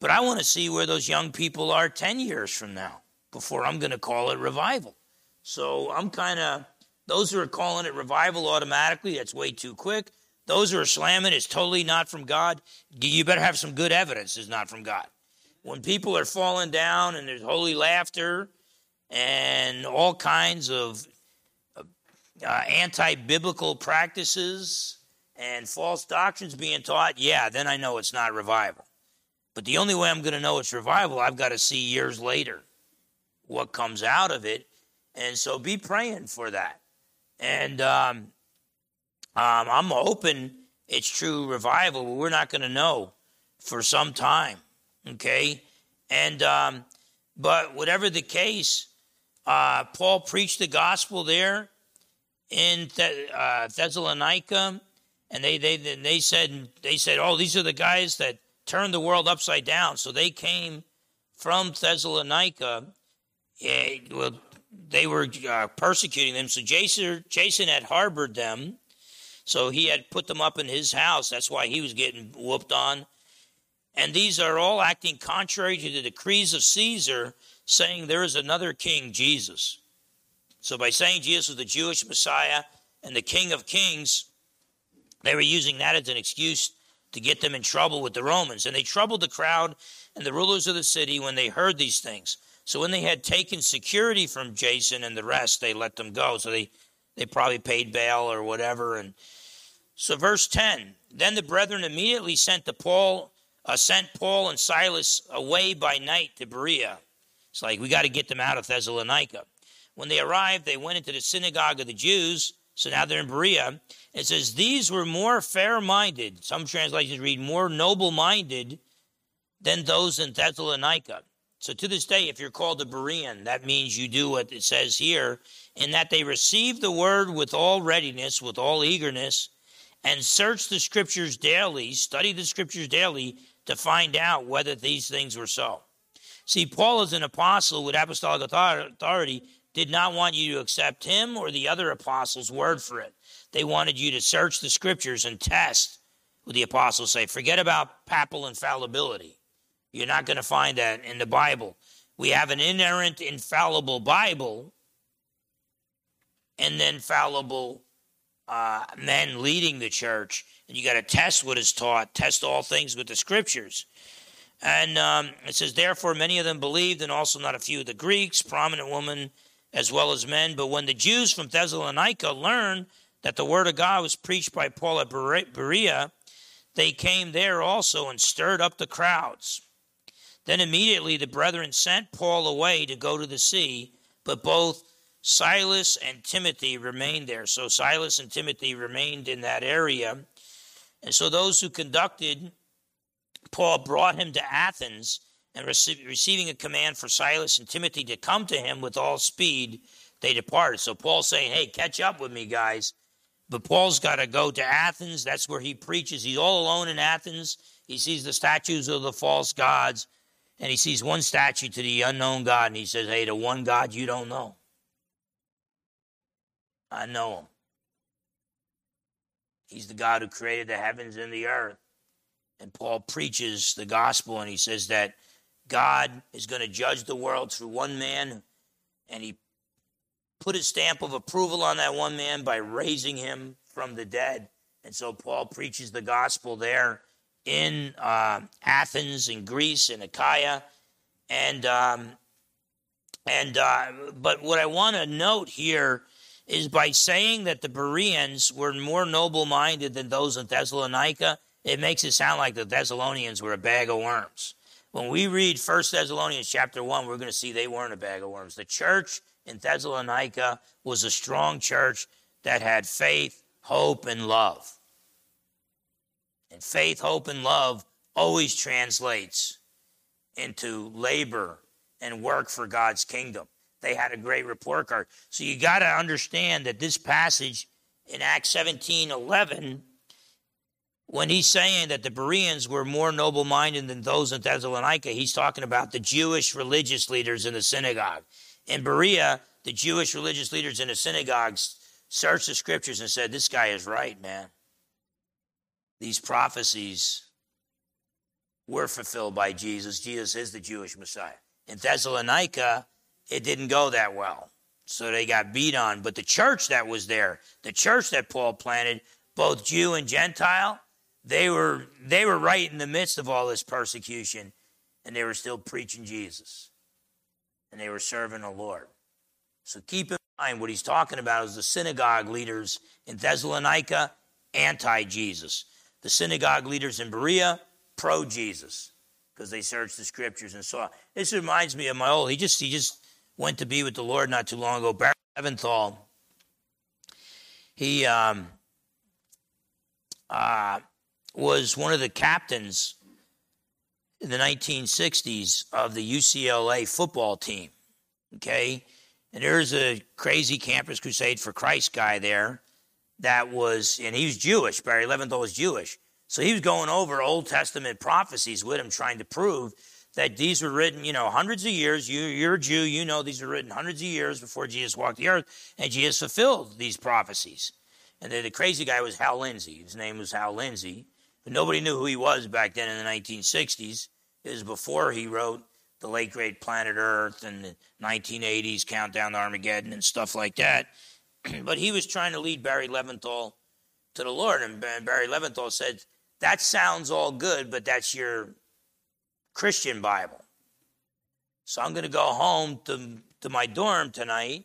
But 0.00 0.10
I 0.10 0.20
want 0.20 0.38
to 0.40 0.44
see 0.44 0.68
where 0.68 0.86
those 0.86 1.08
young 1.08 1.30
people 1.32 1.70
are 1.70 1.88
10 1.88 2.20
years 2.20 2.50
from 2.50 2.74
now 2.74 3.02
before 3.32 3.64
I'm 3.64 3.78
going 3.78 3.90
to 3.90 3.98
call 3.98 4.30
it 4.30 4.38
revival. 4.38 4.96
So 5.42 5.90
I'm 5.90 6.10
kind 6.10 6.38
of, 6.38 6.64
those 7.06 7.30
who 7.30 7.40
are 7.40 7.46
calling 7.46 7.86
it 7.86 7.94
revival 7.94 8.48
automatically, 8.48 9.16
that's 9.16 9.34
way 9.34 9.52
too 9.52 9.74
quick. 9.74 10.10
Those 10.46 10.72
who 10.72 10.78
are 10.78 10.86
slamming 10.86 11.32
it's 11.32 11.46
totally 11.46 11.84
not 11.84 12.08
from 12.08 12.24
God, 12.24 12.60
you 12.90 13.24
better 13.24 13.40
have 13.40 13.58
some 13.58 13.72
good 13.72 13.92
evidence 13.92 14.36
it's 14.36 14.48
not 14.48 14.68
from 14.68 14.82
God. 14.82 15.06
When 15.62 15.80
people 15.82 16.16
are 16.16 16.24
falling 16.24 16.70
down 16.70 17.14
and 17.14 17.28
there's 17.28 17.42
holy 17.42 17.74
laughter 17.74 18.48
and 19.10 19.84
all 19.86 20.14
kinds 20.14 20.70
of 20.70 21.06
uh, 21.76 21.82
anti 22.44 23.14
biblical 23.14 23.76
practices 23.76 24.98
and 25.36 25.68
false 25.68 26.04
doctrines 26.04 26.54
being 26.54 26.82
taught, 26.82 27.18
yeah, 27.18 27.48
then 27.48 27.66
I 27.66 27.76
know 27.76 27.98
it's 27.98 28.12
not 28.12 28.32
revival. 28.32 28.84
But 29.54 29.64
the 29.64 29.78
only 29.78 29.94
way 29.94 30.08
I'm 30.10 30.22
going 30.22 30.32
to 30.34 30.40
know 30.40 30.58
it's 30.58 30.72
revival, 30.72 31.18
I've 31.18 31.36
got 31.36 31.50
to 31.50 31.58
see 31.58 31.78
years 31.78 32.20
later 32.20 32.62
what 33.50 33.72
comes 33.72 34.02
out 34.04 34.30
of 34.30 34.44
it. 34.44 34.68
And 35.14 35.36
so 35.36 35.58
be 35.58 35.76
praying 35.76 36.26
for 36.26 36.50
that. 36.50 36.80
And 37.40 37.80
um, 37.80 38.16
um, 39.34 39.66
I'm 39.68 39.86
hoping 39.86 40.52
it's 40.86 41.08
true 41.08 41.50
revival, 41.50 42.04
but 42.04 42.12
we're 42.12 42.30
not 42.30 42.48
going 42.48 42.62
to 42.62 42.68
know 42.68 43.12
for 43.60 43.82
some 43.82 44.12
time. 44.12 44.58
Okay? 45.06 45.62
And, 46.08 46.42
um, 46.44 46.84
but 47.36 47.74
whatever 47.74 48.08
the 48.08 48.22
case, 48.22 48.86
uh, 49.46 49.84
Paul 49.96 50.20
preached 50.20 50.60
the 50.60 50.68
gospel 50.68 51.24
there 51.24 51.70
in 52.50 52.88
uh, 53.34 53.68
Thessalonica, 53.68 54.80
and 55.30 55.44
they, 55.44 55.58
they, 55.58 55.76
they 55.76 56.20
said, 56.20 56.68
they 56.82 56.96
said, 56.96 57.18
oh, 57.18 57.36
these 57.36 57.56
are 57.56 57.64
the 57.64 57.72
guys 57.72 58.16
that 58.18 58.38
turned 58.66 58.94
the 58.94 59.00
world 59.00 59.26
upside 59.26 59.64
down. 59.64 59.96
So 59.96 60.12
they 60.12 60.30
came 60.30 60.84
from 61.36 61.72
Thessalonica 61.72 62.86
yeah, 63.60 63.88
well, 64.10 64.32
they 64.88 65.06
were 65.06 65.28
uh, 65.48 65.68
persecuting 65.68 66.34
them. 66.34 66.48
So 66.48 66.62
Jason, 66.62 67.24
Jason 67.28 67.68
had 67.68 67.84
harbored 67.84 68.34
them. 68.34 68.76
So 69.44 69.70
he 69.70 69.86
had 69.86 70.10
put 70.10 70.26
them 70.26 70.40
up 70.40 70.58
in 70.58 70.68
his 70.68 70.92
house. 70.92 71.28
That's 71.28 71.50
why 71.50 71.66
he 71.66 71.80
was 71.80 71.92
getting 71.92 72.32
whooped 72.36 72.72
on. 72.72 73.06
And 73.94 74.14
these 74.14 74.38
are 74.40 74.58
all 74.58 74.80
acting 74.80 75.18
contrary 75.18 75.76
to 75.76 75.90
the 75.90 76.02
decrees 76.02 76.54
of 76.54 76.62
Caesar, 76.62 77.34
saying 77.64 78.06
there 78.06 78.22
is 78.22 78.36
another 78.36 78.72
king, 78.72 79.12
Jesus. 79.12 79.80
So 80.60 80.78
by 80.78 80.90
saying 80.90 81.22
Jesus 81.22 81.48
was 81.48 81.56
the 81.56 81.64
Jewish 81.64 82.06
Messiah 82.06 82.62
and 83.02 83.14
the 83.14 83.22
King 83.22 83.52
of 83.52 83.66
Kings, 83.66 84.26
they 85.22 85.34
were 85.34 85.40
using 85.40 85.78
that 85.78 85.96
as 85.96 86.08
an 86.08 86.16
excuse 86.16 86.72
to 87.12 87.20
get 87.20 87.40
them 87.40 87.54
in 87.54 87.62
trouble 87.62 88.02
with 88.02 88.14
the 88.14 88.22
Romans. 88.22 88.66
And 88.66 88.74
they 88.74 88.82
troubled 88.82 89.20
the 89.20 89.28
crowd 89.28 89.74
and 90.14 90.24
the 90.24 90.32
rulers 90.32 90.66
of 90.66 90.76
the 90.76 90.84
city 90.84 91.18
when 91.18 91.34
they 91.34 91.48
heard 91.48 91.76
these 91.76 92.00
things. 92.00 92.36
So 92.70 92.78
when 92.78 92.92
they 92.92 93.00
had 93.00 93.24
taken 93.24 93.62
security 93.62 94.28
from 94.28 94.54
Jason 94.54 95.02
and 95.02 95.16
the 95.16 95.24
rest, 95.24 95.60
they 95.60 95.74
let 95.74 95.96
them 95.96 96.12
go. 96.12 96.38
So 96.38 96.52
they, 96.52 96.70
they 97.16 97.26
probably 97.26 97.58
paid 97.58 97.92
bail 97.92 98.30
or 98.30 98.44
whatever. 98.44 98.94
And 98.94 99.14
so 99.96 100.14
verse 100.14 100.46
10, 100.46 100.94
then 101.12 101.34
the 101.34 101.42
brethren 101.42 101.82
immediately 101.82 102.36
sent 102.36 102.66
to 102.66 102.72
Paul, 102.72 103.32
uh, 103.64 103.76
sent 103.76 104.14
Paul 104.14 104.50
and 104.50 104.56
Silas 104.56 105.20
away 105.30 105.74
by 105.74 105.98
night 105.98 106.36
to 106.36 106.46
Berea. 106.46 106.98
It's 107.50 107.60
like, 107.60 107.80
we 107.80 107.88
got 107.88 108.02
to 108.02 108.08
get 108.08 108.28
them 108.28 108.38
out 108.38 108.56
of 108.56 108.68
Thessalonica. 108.68 109.46
When 109.96 110.08
they 110.08 110.20
arrived, 110.20 110.64
they 110.64 110.76
went 110.76 110.96
into 110.96 111.10
the 111.10 111.20
synagogue 111.20 111.80
of 111.80 111.88
the 111.88 111.92
Jews. 111.92 112.52
So 112.76 112.88
now 112.88 113.04
they're 113.04 113.18
in 113.18 113.26
Berea. 113.26 113.80
It 114.14 114.26
says, 114.26 114.54
These 114.54 114.92
were 114.92 115.04
more 115.04 115.40
fair 115.40 115.80
minded. 115.80 116.44
Some 116.44 116.66
translations 116.66 117.18
read 117.18 117.40
more 117.40 117.68
noble 117.68 118.12
minded 118.12 118.78
than 119.60 119.82
those 119.82 120.20
in 120.20 120.34
Thessalonica. 120.34 121.24
So 121.60 121.74
to 121.74 121.88
this 121.88 122.06
day, 122.06 122.30
if 122.30 122.40
you're 122.40 122.50
called 122.50 122.80
a 122.80 122.86
Berean, 122.86 123.44
that 123.44 123.66
means 123.66 123.96
you 123.96 124.08
do 124.08 124.30
what 124.30 124.50
it 124.50 124.62
says 124.62 124.96
here, 124.96 125.40
in 125.76 125.90
that 125.90 126.08
they 126.08 126.24
receive 126.24 126.80
the 126.80 126.90
word 126.90 127.28
with 127.28 127.52
all 127.52 127.82
readiness, 127.82 128.40
with 128.40 128.56
all 128.56 128.82
eagerness, 128.82 129.50
and 130.02 130.24
search 130.24 130.70
the 130.70 130.80
scriptures 130.80 131.36
daily, 131.36 131.92
study 131.92 132.32
the 132.32 132.46
scriptures 132.46 132.88
daily 132.88 133.36
to 133.66 133.76
find 133.76 134.16
out 134.16 134.46
whether 134.46 134.74
these 134.74 135.06
things 135.06 135.36
were 135.36 135.46
so. 135.46 135.82
See, 136.46 136.64
Paul, 136.64 137.02
as 137.02 137.12
an 137.12 137.24
apostle 137.24 137.84
with 137.84 137.94
apostolic 137.94 138.50
authority, 138.50 139.42
did 139.74 139.90
not 139.90 140.14
want 140.14 140.34
you 140.34 140.54
to 140.54 140.60
accept 140.60 141.04
him 141.04 141.36
or 141.36 141.50
the 141.50 141.68
other 141.68 141.90
apostles' 141.90 142.50
word 142.50 142.80
for 142.80 143.00
it. 143.00 143.12
They 143.52 143.64
wanted 143.64 144.00
you 144.00 144.10
to 144.12 144.22
search 144.22 144.60
the 144.60 144.70
scriptures 144.70 145.26
and 145.26 145.38
test 145.38 145.98
what 146.44 146.54
the 146.54 146.62
apostles 146.62 147.10
say. 147.10 147.26
Forget 147.26 147.58
about 147.58 148.06
papal 148.06 148.46
infallibility. 148.46 149.36
You're 149.92 150.06
not 150.06 150.26
going 150.26 150.36
to 150.36 150.42
find 150.42 150.78
that 150.78 151.04
in 151.04 151.18
the 151.18 151.26
Bible. 151.26 151.76
We 152.16 152.30
have 152.30 152.50
an 152.50 152.60
inerrant, 152.60 153.20
infallible 153.20 154.00
Bible 154.00 154.72
and 156.58 156.78
then 156.78 156.98
fallible 156.98 157.82
uh, 158.46 158.84
men 158.98 159.42
leading 159.42 159.78
the 159.78 159.88
church. 159.88 160.44
And 160.68 160.76
you 160.76 160.84
got 160.84 160.94
to 160.94 161.02
test 161.02 161.44
what 161.44 161.58
is 161.58 161.72
taught, 161.72 162.14
test 162.14 162.44
all 162.44 162.62
things 162.62 162.96
with 162.96 163.06
the 163.06 163.16
scriptures. 163.16 163.86
And 164.62 164.98
um, 164.98 165.30
it 165.46 165.54
says, 165.54 165.74
therefore, 165.74 166.14
many 166.14 166.38
of 166.38 166.44
them 166.44 166.60
believed, 166.60 167.00
and 167.00 167.10
also 167.10 167.38
not 167.38 167.54
a 167.54 167.60
few 167.60 167.80
of 167.80 167.86
the 167.86 167.94
Greeks, 167.94 168.42
prominent 168.42 168.90
women 168.90 169.30
as 169.72 169.90
well 169.90 170.12
as 170.12 170.26
men. 170.26 170.54
But 170.54 170.66
when 170.66 170.86
the 170.86 170.94
Jews 170.94 171.32
from 171.32 171.48
Thessalonica 171.48 172.32
learned 172.32 172.86
that 173.22 173.36
the 173.36 173.44
word 173.44 173.66
of 173.66 173.76
God 173.76 174.02
was 174.02 174.16
preached 174.16 174.52
by 174.52 174.68
Paul 174.68 175.00
at 175.00 175.08
Berea, 175.08 176.12
they 176.74 176.92
came 176.92 177.32
there 177.32 177.62
also 177.62 178.10
and 178.10 178.20
stirred 178.20 178.60
up 178.60 178.76
the 178.76 178.86
crowds. 178.86 179.62
Then 180.46 180.60
immediately 180.60 181.16
the 181.16 181.26
brethren 181.26 181.72
sent 181.72 182.12
Paul 182.12 182.48
away 182.48 182.86
to 182.86 182.96
go 182.96 183.18
to 183.18 183.26
the 183.26 183.38
sea, 183.38 183.92
but 184.24 184.42
both 184.42 184.82
Silas 185.22 185.98
and 186.04 186.24
Timothy 186.24 186.78
remained 186.78 187.28
there. 187.28 187.46
So 187.46 187.68
Silas 187.68 188.18
and 188.18 188.30
Timothy 188.30 188.74
remained 188.74 189.28
in 189.28 189.42
that 189.42 189.62
area. 189.62 190.18
And 191.02 191.14
so 191.14 191.28
those 191.28 191.60
who 191.60 191.68
conducted 191.68 192.52
Paul 193.50 193.78
brought 193.78 194.18
him 194.18 194.32
to 194.32 194.52
Athens, 194.52 195.20
and 195.54 195.66
rece- 195.66 196.06
receiving 196.06 196.48
a 196.48 196.54
command 196.54 196.96
for 196.96 197.08
Silas 197.08 197.58
and 197.58 197.68
Timothy 197.68 198.04
to 198.04 198.16
come 198.16 198.46
to 198.46 198.56
him 198.56 198.80
with 198.80 198.96
all 198.96 199.18
speed, 199.18 199.80
they 200.20 200.32
departed. 200.32 200.78
So 200.78 200.94
Paul's 200.94 201.28
saying, 201.28 201.52
Hey, 201.52 201.66
catch 201.66 202.00
up 202.00 202.20
with 202.20 202.32
me, 202.32 202.46
guys. 202.46 202.92
But 203.48 203.64
Paul's 203.64 203.98
got 203.98 204.16
to 204.16 204.28
go 204.28 204.52
to 204.52 204.64
Athens. 204.64 205.24
That's 205.24 205.48
where 205.48 205.60
he 205.60 205.74
preaches. 205.74 206.22
He's 206.22 206.38
all 206.38 206.62
alone 206.62 206.86
in 206.86 207.00
Athens. 207.00 207.56
He 207.88 207.98
sees 207.98 208.22
the 208.22 208.32
statues 208.32 208.86
of 208.86 209.02
the 209.02 209.12
false 209.12 209.52
gods 209.52 210.06
and 210.60 210.70
he 210.70 210.76
sees 210.76 211.02
one 211.02 211.22
statue 211.22 211.68
to 211.68 211.82
the 211.82 212.02
unknown 212.02 212.44
God, 212.44 212.66
and 212.66 212.76
he 212.76 212.84
says, 212.84 213.08
Hey, 213.08 213.24
the 213.24 213.34
one 213.34 213.64
God 213.64 213.94
you 213.94 214.06
don't 214.06 214.28
know. 214.28 214.56
I 216.90 217.06
know 217.06 217.38
him. 217.38 217.44
He's 219.66 219.86
the 219.86 219.94
God 219.94 220.22
who 220.22 220.28
created 220.28 220.66
the 220.66 220.76
heavens 220.76 221.16
and 221.16 221.32
the 221.32 221.46
earth. 221.46 221.78
And 222.58 222.74
Paul 222.74 223.00
preaches 223.00 223.74
the 223.74 223.86
gospel, 223.86 224.40
and 224.40 224.50
he 224.50 224.58
says 224.58 224.88
that 224.88 225.14
God 225.66 226.22
is 226.34 226.46
going 226.46 226.60
to 226.60 226.68
judge 226.68 227.04
the 227.04 227.16
world 227.16 227.52
through 227.52 227.68
one 227.68 227.98
man, 227.98 228.42
and 229.08 229.22
he 229.22 229.38
put 230.40 230.56
his 230.56 230.68
stamp 230.68 231.00
of 231.00 231.14
approval 231.14 231.62
on 231.62 231.78
that 231.78 231.94
one 231.94 232.16
man 232.16 232.42
by 232.42 232.56
raising 232.56 233.16
him 233.16 233.56
from 233.72 233.94
the 233.94 234.04
dead. 234.04 234.48
And 234.84 234.94
so 234.94 235.12
Paul 235.12 235.46
preaches 235.46 235.92
the 235.92 236.02
gospel 236.02 236.56
there 236.56 237.02
in 237.44 237.94
uh, 237.98 238.42
Athens 238.64 239.28
in 239.28 239.44
Greece 239.44 239.90
and 239.90 240.02
Achaia. 240.02 240.62
And 241.28 241.66
um, 241.66 242.12
And 243.26 243.56
uh, 243.56 243.86
but 244.20 244.42
what 244.42 244.58
I 244.58 244.66
want 244.66 244.96
to 244.96 245.06
note 245.06 245.48
here 245.48 246.02
is 246.46 246.68
by 246.68 246.90
saying 246.90 247.44
that 247.44 247.60
the 247.60 247.68
Bereans 247.68 248.52
were 248.52 248.74
more 248.74 249.06
noble-minded 249.06 249.94
than 249.94 250.08
those 250.08 250.36
in 250.36 250.46
Thessalonica, 250.46 251.38
it 251.64 251.78
makes 251.78 252.02
it 252.04 252.12
sound 252.12 252.38
like 252.40 252.54
the 252.54 252.64
Thessalonians 252.64 253.40
were 253.42 253.52
a 253.52 253.58
bag 253.58 253.88
of 253.90 253.98
worms. 253.98 254.54
When 254.90 255.08
we 255.08 255.28
read 255.28 255.60
1 255.60 255.84
Thessalonians 255.92 256.48
chapter 256.48 256.82
1, 256.82 257.06
we're 257.06 257.18
going 257.18 257.28
to 257.28 257.32
see 257.32 257.52
they 257.52 257.68
weren't 257.68 257.92
a 257.92 257.96
bag 257.96 258.24
of 258.24 258.30
worms. 258.30 258.56
The 258.56 258.64
church 258.64 259.20
in 259.46 259.58
Thessalonica 259.58 260.60
was 260.82 261.04
a 261.04 261.10
strong 261.10 261.60
church 261.60 262.08
that 262.42 262.62
had 262.62 262.86
faith, 262.88 263.44
hope, 263.62 264.06
and 264.06 264.26
love. 264.26 264.79
And 266.50 266.62
faith, 266.62 267.00
hope, 267.00 267.28
and 267.28 267.44
love 267.44 267.84
always 268.16 268.54
translates 268.54 269.58
into 270.36 270.90
labor 270.94 271.60
and 272.00 272.22
work 272.22 272.48
for 272.48 272.66
God's 272.66 273.04
kingdom. 273.04 273.46
They 273.82 273.94
had 273.94 274.12
a 274.12 274.16
great 274.16 274.46
report 274.46 274.88
card. 274.88 275.06
So 275.30 275.44
you 275.44 275.56
got 275.56 275.80
to 275.80 275.86
understand 275.86 276.66
that 276.66 276.80
this 276.80 276.98
passage 276.98 277.68
in 278.06 278.22
Acts 278.22 278.50
17 278.50 279.10
11, 279.10 279.82
when 281.06 281.28
he's 281.28 281.46
saying 281.46 281.88
that 281.88 282.02
the 282.02 282.10
Bereans 282.10 282.68
were 282.68 282.84
more 282.84 283.12
noble 283.12 283.44
minded 283.44 283.88
than 283.88 284.02
those 284.02 284.32
in 284.32 284.40
Thessalonica, 284.40 285.10
he's 285.10 285.32
talking 285.32 285.64
about 285.64 285.92
the 285.92 286.00
Jewish 286.00 286.54
religious 286.54 287.10
leaders 287.10 287.46
in 287.46 287.54
the 287.54 287.62
synagogue. 287.62 288.22
In 288.66 288.82
Berea, 288.82 289.40
the 289.64 289.72
Jewish 289.72 290.14
religious 290.14 290.52
leaders 290.52 290.80
in 290.80 290.88
the 290.88 290.94
synagogues 290.94 291.76
searched 292.08 292.46
the 292.46 292.54
scriptures 292.54 293.00
and 293.00 293.10
said, 293.10 293.32
This 293.32 293.48
guy 293.48 293.68
is 293.68 293.86
right, 293.86 294.20
man. 294.20 294.48
These 296.00 296.18
prophecies 296.18 297.24
were 298.66 298.88
fulfilled 298.88 299.34
by 299.34 299.52
Jesus. 299.52 300.00
Jesus 300.00 300.34
is 300.34 300.52
the 300.52 300.60
Jewish 300.60 300.96
Messiah. 300.96 301.34
In 301.66 301.78
Thessalonica, 301.78 302.86
it 303.30 303.44
didn't 303.44 303.68
go 303.68 303.90
that 303.90 304.14
well. 304.14 304.50
So 304.86 305.12
they 305.12 305.26
got 305.26 305.52
beat 305.52 305.74
on. 305.74 306.00
But 306.00 306.14
the 306.14 306.22
church 306.22 306.68
that 306.68 306.86
was 306.86 307.06
there, 307.06 307.40
the 307.62 307.72
church 307.72 308.10
that 308.10 308.28
Paul 308.28 308.54
planted, 308.54 309.02
both 309.36 309.64
Jew 309.64 309.94
and 309.94 310.08
Gentile, 310.08 310.80
they 311.24 311.50
were 311.50 311.86
they 312.02 312.24
were 312.24 312.38
right 312.38 312.70
in 312.70 312.78
the 312.78 312.86
midst 312.86 313.18
of 313.18 313.28
all 313.28 313.46
this 313.46 313.62
persecution, 313.62 314.52
and 315.04 315.14
they 315.14 315.22
were 315.22 315.34
still 315.34 315.58
preaching 315.58 316.04
Jesus. 316.04 316.70
And 317.70 317.80
they 317.80 317.88
were 317.88 318.00
serving 318.00 318.40
the 318.40 318.50
Lord. 318.50 318.88
So 319.62 319.80
keep 319.86 320.10
in 320.10 320.16
mind 320.40 320.60
what 320.60 320.70
he's 320.70 320.82
talking 320.82 321.20
about 321.20 321.44
is 321.44 321.54
the 321.54 321.62
synagogue 321.62 322.28
leaders 322.28 322.80
in 323.06 323.16
Thessalonica, 323.16 324.12
anti-Jesus. 324.54 325.66
The 326.02 326.08
synagogue 326.08 326.66
leaders 326.66 327.00
in 327.00 327.10
Berea, 327.10 327.60
pro 327.96 328.24
Jesus 328.24 328.92
because 329.40 329.50
they 329.50 329.62
searched 329.62 329.96
the 329.96 330.04
scriptures 330.04 330.52
and 330.52 330.62
saw. 330.62 330.86
This 331.14 331.32
reminds 331.32 331.74
me 331.74 331.86
of 331.86 331.96
my 331.96 332.10
old. 332.10 332.30
He 332.30 332.36
just 332.36 332.60
he 332.60 332.70
just 332.70 333.06
went 333.38 333.56
to 333.58 333.66
be 333.66 333.82
with 333.82 333.94
the 333.94 334.04
Lord 334.04 334.28
not 334.28 334.46
too 334.46 334.56
long 334.56 334.80
ago. 334.80 334.92
Barry 334.92 335.14
Leventhal. 335.38 335.96
He 337.74 338.04
um, 338.04 338.48
uh, 340.28 340.80
was 341.34 341.74
one 341.74 341.94
of 341.94 342.00
the 342.00 342.10
captains 342.10 342.96
in 344.20 344.28
the 344.28 344.36
1960s 344.36 345.64
of 345.72 345.94
the 345.94 346.16
UCLA 346.16 346.86
football 346.86 347.38
team. 347.38 347.70
Okay, 348.36 348.84
and 349.32 349.42
there's 349.42 349.72
a 349.72 350.02
crazy 350.16 350.58
Campus 350.58 351.00
Crusade 351.00 351.40
for 351.40 351.54
Christ 351.54 351.94
guy 351.94 352.18
there 352.18 352.60
that 353.20 353.50
was, 353.50 354.00
and 354.02 354.14
he 354.14 354.26
was 354.26 354.36
Jewish. 354.36 354.80
Barry 354.80 355.06
Leventhal 355.06 355.40
was 355.40 355.52
Jewish 355.52 355.98
so 356.30 356.42
he 356.42 356.52
was 356.52 356.60
going 356.60 356.88
over 356.88 357.20
Old 357.20 357.48
Testament 357.48 357.98
prophecies 357.98 358.64
with 358.64 358.78
him, 358.78 358.88
trying 358.88 359.18
to 359.18 359.24
prove 359.24 359.72
that 360.14 360.36
these 360.36 360.62
were 360.62 360.70
written, 360.70 361.04
you 361.04 361.12
know, 361.12 361.28
hundreds 361.28 361.64
of 361.64 361.72
years. 361.72 362.08
You, 362.08 362.20
you're 362.20 362.54
a 362.54 362.58
Jew, 362.58 362.82
you 362.82 363.04
know 363.04 363.24
these 363.24 363.42
were 363.42 363.48
written 363.48 363.72
hundreds 363.72 364.00
of 364.00 364.06
years 364.06 364.40
before 364.40 364.68
Jesus 364.68 364.96
walked 364.96 365.16
the 365.16 365.26
earth, 365.26 365.72
and 365.76 365.90
Jesus 365.90 366.20
fulfilled 366.20 366.78
these 366.78 366.96
prophecies. 366.96 367.72
And 368.20 368.30
then 368.30 368.44
the 368.44 368.50
crazy 368.50 368.84
guy 368.84 369.00
was 369.00 369.18
Hal 369.18 369.40
Lindsey. 369.40 369.82
His 369.82 369.96
name 369.96 370.18
was 370.18 370.30
Hal 370.30 370.54
Lindsey, 370.54 371.04
but 371.42 371.52
nobody 371.52 371.80
knew 371.80 371.98
who 371.98 372.06
he 372.06 372.14
was 372.14 372.46
back 372.46 372.74
then 372.74 372.88
in 372.88 373.04
the 373.04 373.10
1960s. 373.10 374.06
It 374.44 374.50
was 374.50 374.62
before 374.62 375.10
he 375.10 375.26
wrote 375.26 375.62
the 375.98 376.06
late 376.06 376.30
great 376.30 376.60
Planet 376.60 376.94
Earth 376.96 377.42
and 377.42 377.64
the 377.64 377.76
1980s 378.00 378.86
Countdown 378.86 379.32
to 379.32 379.38
Armageddon 379.38 379.92
and 379.92 380.04
stuff 380.04 380.36
like 380.36 380.54
that. 380.56 380.86
but 381.64 381.78
he 381.78 381.92
was 381.92 382.06
trying 382.06 382.32
to 382.32 382.40
lead 382.40 382.62
Barry 382.62 382.88
Leventhal 382.88 383.52
to 384.14 384.24
the 384.24 384.30
Lord, 384.30 384.62
and 384.62 384.80
Barry 384.80 385.28
Leventhal 385.28 385.70
said, 385.70 386.02
that 386.40 386.60
sounds 386.60 387.10
all 387.10 387.32
good, 387.32 387.70
but 387.70 387.84
that's 387.84 388.14
your 388.14 388.54
Christian 389.54 390.00
Bible. 390.00 390.42
So 391.64 391.82
I'm 391.82 391.92
going 391.92 392.04
to 392.04 392.10
go 392.10 392.32
home 392.32 392.80
to, 392.86 393.18
to 393.42 393.48
my 393.48 393.66
dorm 393.66 394.10
tonight 394.10 394.64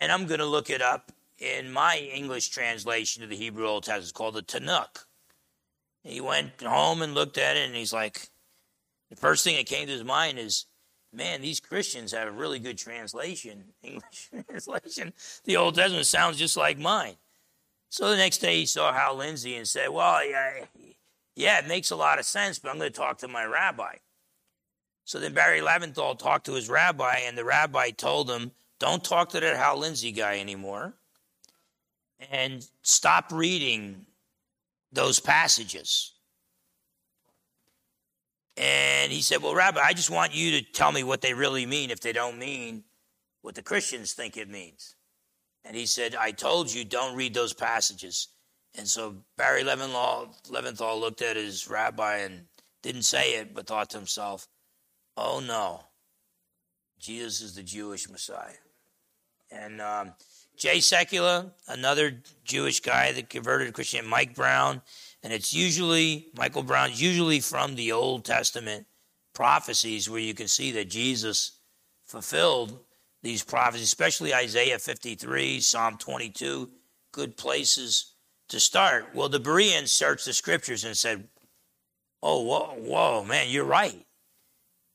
and 0.00 0.12
I'm 0.12 0.26
going 0.26 0.40
to 0.40 0.46
look 0.46 0.70
it 0.70 0.82
up 0.82 1.10
in 1.38 1.72
my 1.72 1.98
English 1.98 2.48
translation 2.48 3.22
of 3.22 3.30
the 3.30 3.36
Hebrew 3.36 3.66
Old 3.66 3.84
Testament. 3.84 4.04
It's 4.04 4.12
called 4.12 4.34
the 4.34 4.42
Tanakh. 4.42 5.06
He 6.02 6.20
went 6.20 6.60
home 6.62 7.02
and 7.02 7.14
looked 7.14 7.38
at 7.38 7.56
it 7.56 7.66
and 7.66 7.74
he's 7.74 7.92
like, 7.92 8.28
the 9.10 9.16
first 9.16 9.42
thing 9.42 9.56
that 9.56 9.66
came 9.66 9.86
to 9.86 9.92
his 9.92 10.04
mind 10.04 10.38
is, 10.38 10.66
man, 11.14 11.42
these 11.42 11.60
Christians 11.60 12.12
have 12.12 12.28
a 12.28 12.32
really 12.32 12.58
good 12.58 12.78
translation, 12.78 13.64
English 13.82 14.30
translation. 14.48 15.12
The 15.44 15.56
Old 15.56 15.74
Testament 15.74 16.06
sounds 16.06 16.38
just 16.38 16.56
like 16.56 16.78
mine. 16.78 17.16
So 17.88 18.10
the 18.10 18.16
next 18.16 18.38
day 18.38 18.56
he 18.56 18.66
saw 18.66 18.92
Hal 18.92 19.16
Lindsey 19.16 19.54
and 19.56 19.68
said, 19.68 19.90
Well, 19.90 20.26
yeah, 20.26 20.64
yeah, 21.36 21.58
it 21.58 21.68
makes 21.68 21.90
a 21.90 21.96
lot 21.96 22.18
of 22.18 22.24
sense, 22.24 22.58
but 22.58 22.70
I'm 22.70 22.78
going 22.78 22.90
to 22.92 22.98
talk 22.98 23.18
to 23.18 23.28
my 23.28 23.44
rabbi. 23.44 23.96
So 25.04 25.20
then 25.20 25.34
Barry 25.34 25.60
Leventhal 25.60 26.18
talked 26.18 26.46
to 26.46 26.54
his 26.54 26.68
rabbi, 26.68 27.20
and 27.24 27.36
the 27.36 27.44
rabbi 27.44 27.90
told 27.90 28.30
him, 28.30 28.50
Don't 28.80 29.04
talk 29.04 29.30
to 29.30 29.40
that 29.40 29.56
Hal 29.56 29.78
Lindsey 29.78 30.12
guy 30.12 30.40
anymore, 30.40 30.94
and 32.30 32.66
stop 32.82 33.30
reading 33.30 34.06
those 34.92 35.20
passages. 35.20 36.13
And 38.56 39.10
he 39.10 39.20
said, 39.20 39.42
Well, 39.42 39.54
Rabbi, 39.54 39.80
I 39.82 39.92
just 39.92 40.10
want 40.10 40.34
you 40.34 40.60
to 40.60 40.72
tell 40.72 40.92
me 40.92 41.02
what 41.02 41.20
they 41.20 41.34
really 41.34 41.66
mean 41.66 41.90
if 41.90 42.00
they 42.00 42.12
don't 42.12 42.38
mean 42.38 42.84
what 43.42 43.54
the 43.54 43.62
Christians 43.62 44.12
think 44.12 44.36
it 44.36 44.48
means. 44.48 44.94
And 45.64 45.76
he 45.76 45.86
said, 45.86 46.14
I 46.14 46.30
told 46.30 46.72
you, 46.72 46.84
don't 46.84 47.16
read 47.16 47.34
those 47.34 47.52
passages. 47.52 48.28
And 48.76 48.86
so 48.86 49.16
Barry 49.36 49.62
Leventhal, 49.62 50.28
Leventhal 50.48 51.00
looked 51.00 51.22
at 51.22 51.36
his 51.36 51.68
rabbi 51.68 52.18
and 52.18 52.46
didn't 52.82 53.02
say 53.02 53.34
it, 53.36 53.54
but 53.54 53.66
thought 53.66 53.90
to 53.90 53.96
himself, 53.96 54.48
oh 55.16 55.40
no, 55.40 55.80
Jesus 56.98 57.40
is 57.40 57.54
the 57.54 57.62
Jewish 57.62 58.08
Messiah. 58.08 58.56
And 59.50 59.80
um, 59.80 60.12
Jay 60.56 60.78
Sekulow, 60.78 61.50
another 61.68 62.22
Jewish 62.44 62.80
guy 62.80 63.12
that 63.12 63.30
converted 63.30 63.68
to 63.68 63.72
Christian, 63.72 64.06
Mike 64.06 64.34
Brown, 64.34 64.82
and 65.24 65.32
it's 65.32 65.54
usually, 65.54 66.26
Michael 66.36 66.62
Brown's 66.62 67.00
usually 67.00 67.40
from 67.40 67.74
the 67.74 67.92
Old 67.92 68.26
Testament 68.26 68.86
prophecies 69.34 70.08
where 70.08 70.20
you 70.20 70.34
can 70.34 70.48
see 70.48 70.70
that 70.72 70.90
Jesus 70.90 71.58
fulfilled 72.04 72.78
these 73.22 73.42
prophecies, 73.42 73.86
especially 73.86 74.34
Isaiah 74.34 74.78
53, 74.78 75.60
Psalm 75.60 75.96
22, 75.96 76.70
good 77.10 77.38
places 77.38 78.12
to 78.50 78.60
start. 78.60 79.06
Well, 79.14 79.30
the 79.30 79.40
Bereans 79.40 79.90
searched 79.90 80.26
the 80.26 80.34
scriptures 80.34 80.84
and 80.84 80.94
said, 80.94 81.26
Oh, 82.22 82.42
whoa, 82.42 82.74
whoa, 82.76 83.24
man, 83.24 83.48
you're 83.48 83.64
right. 83.64 84.04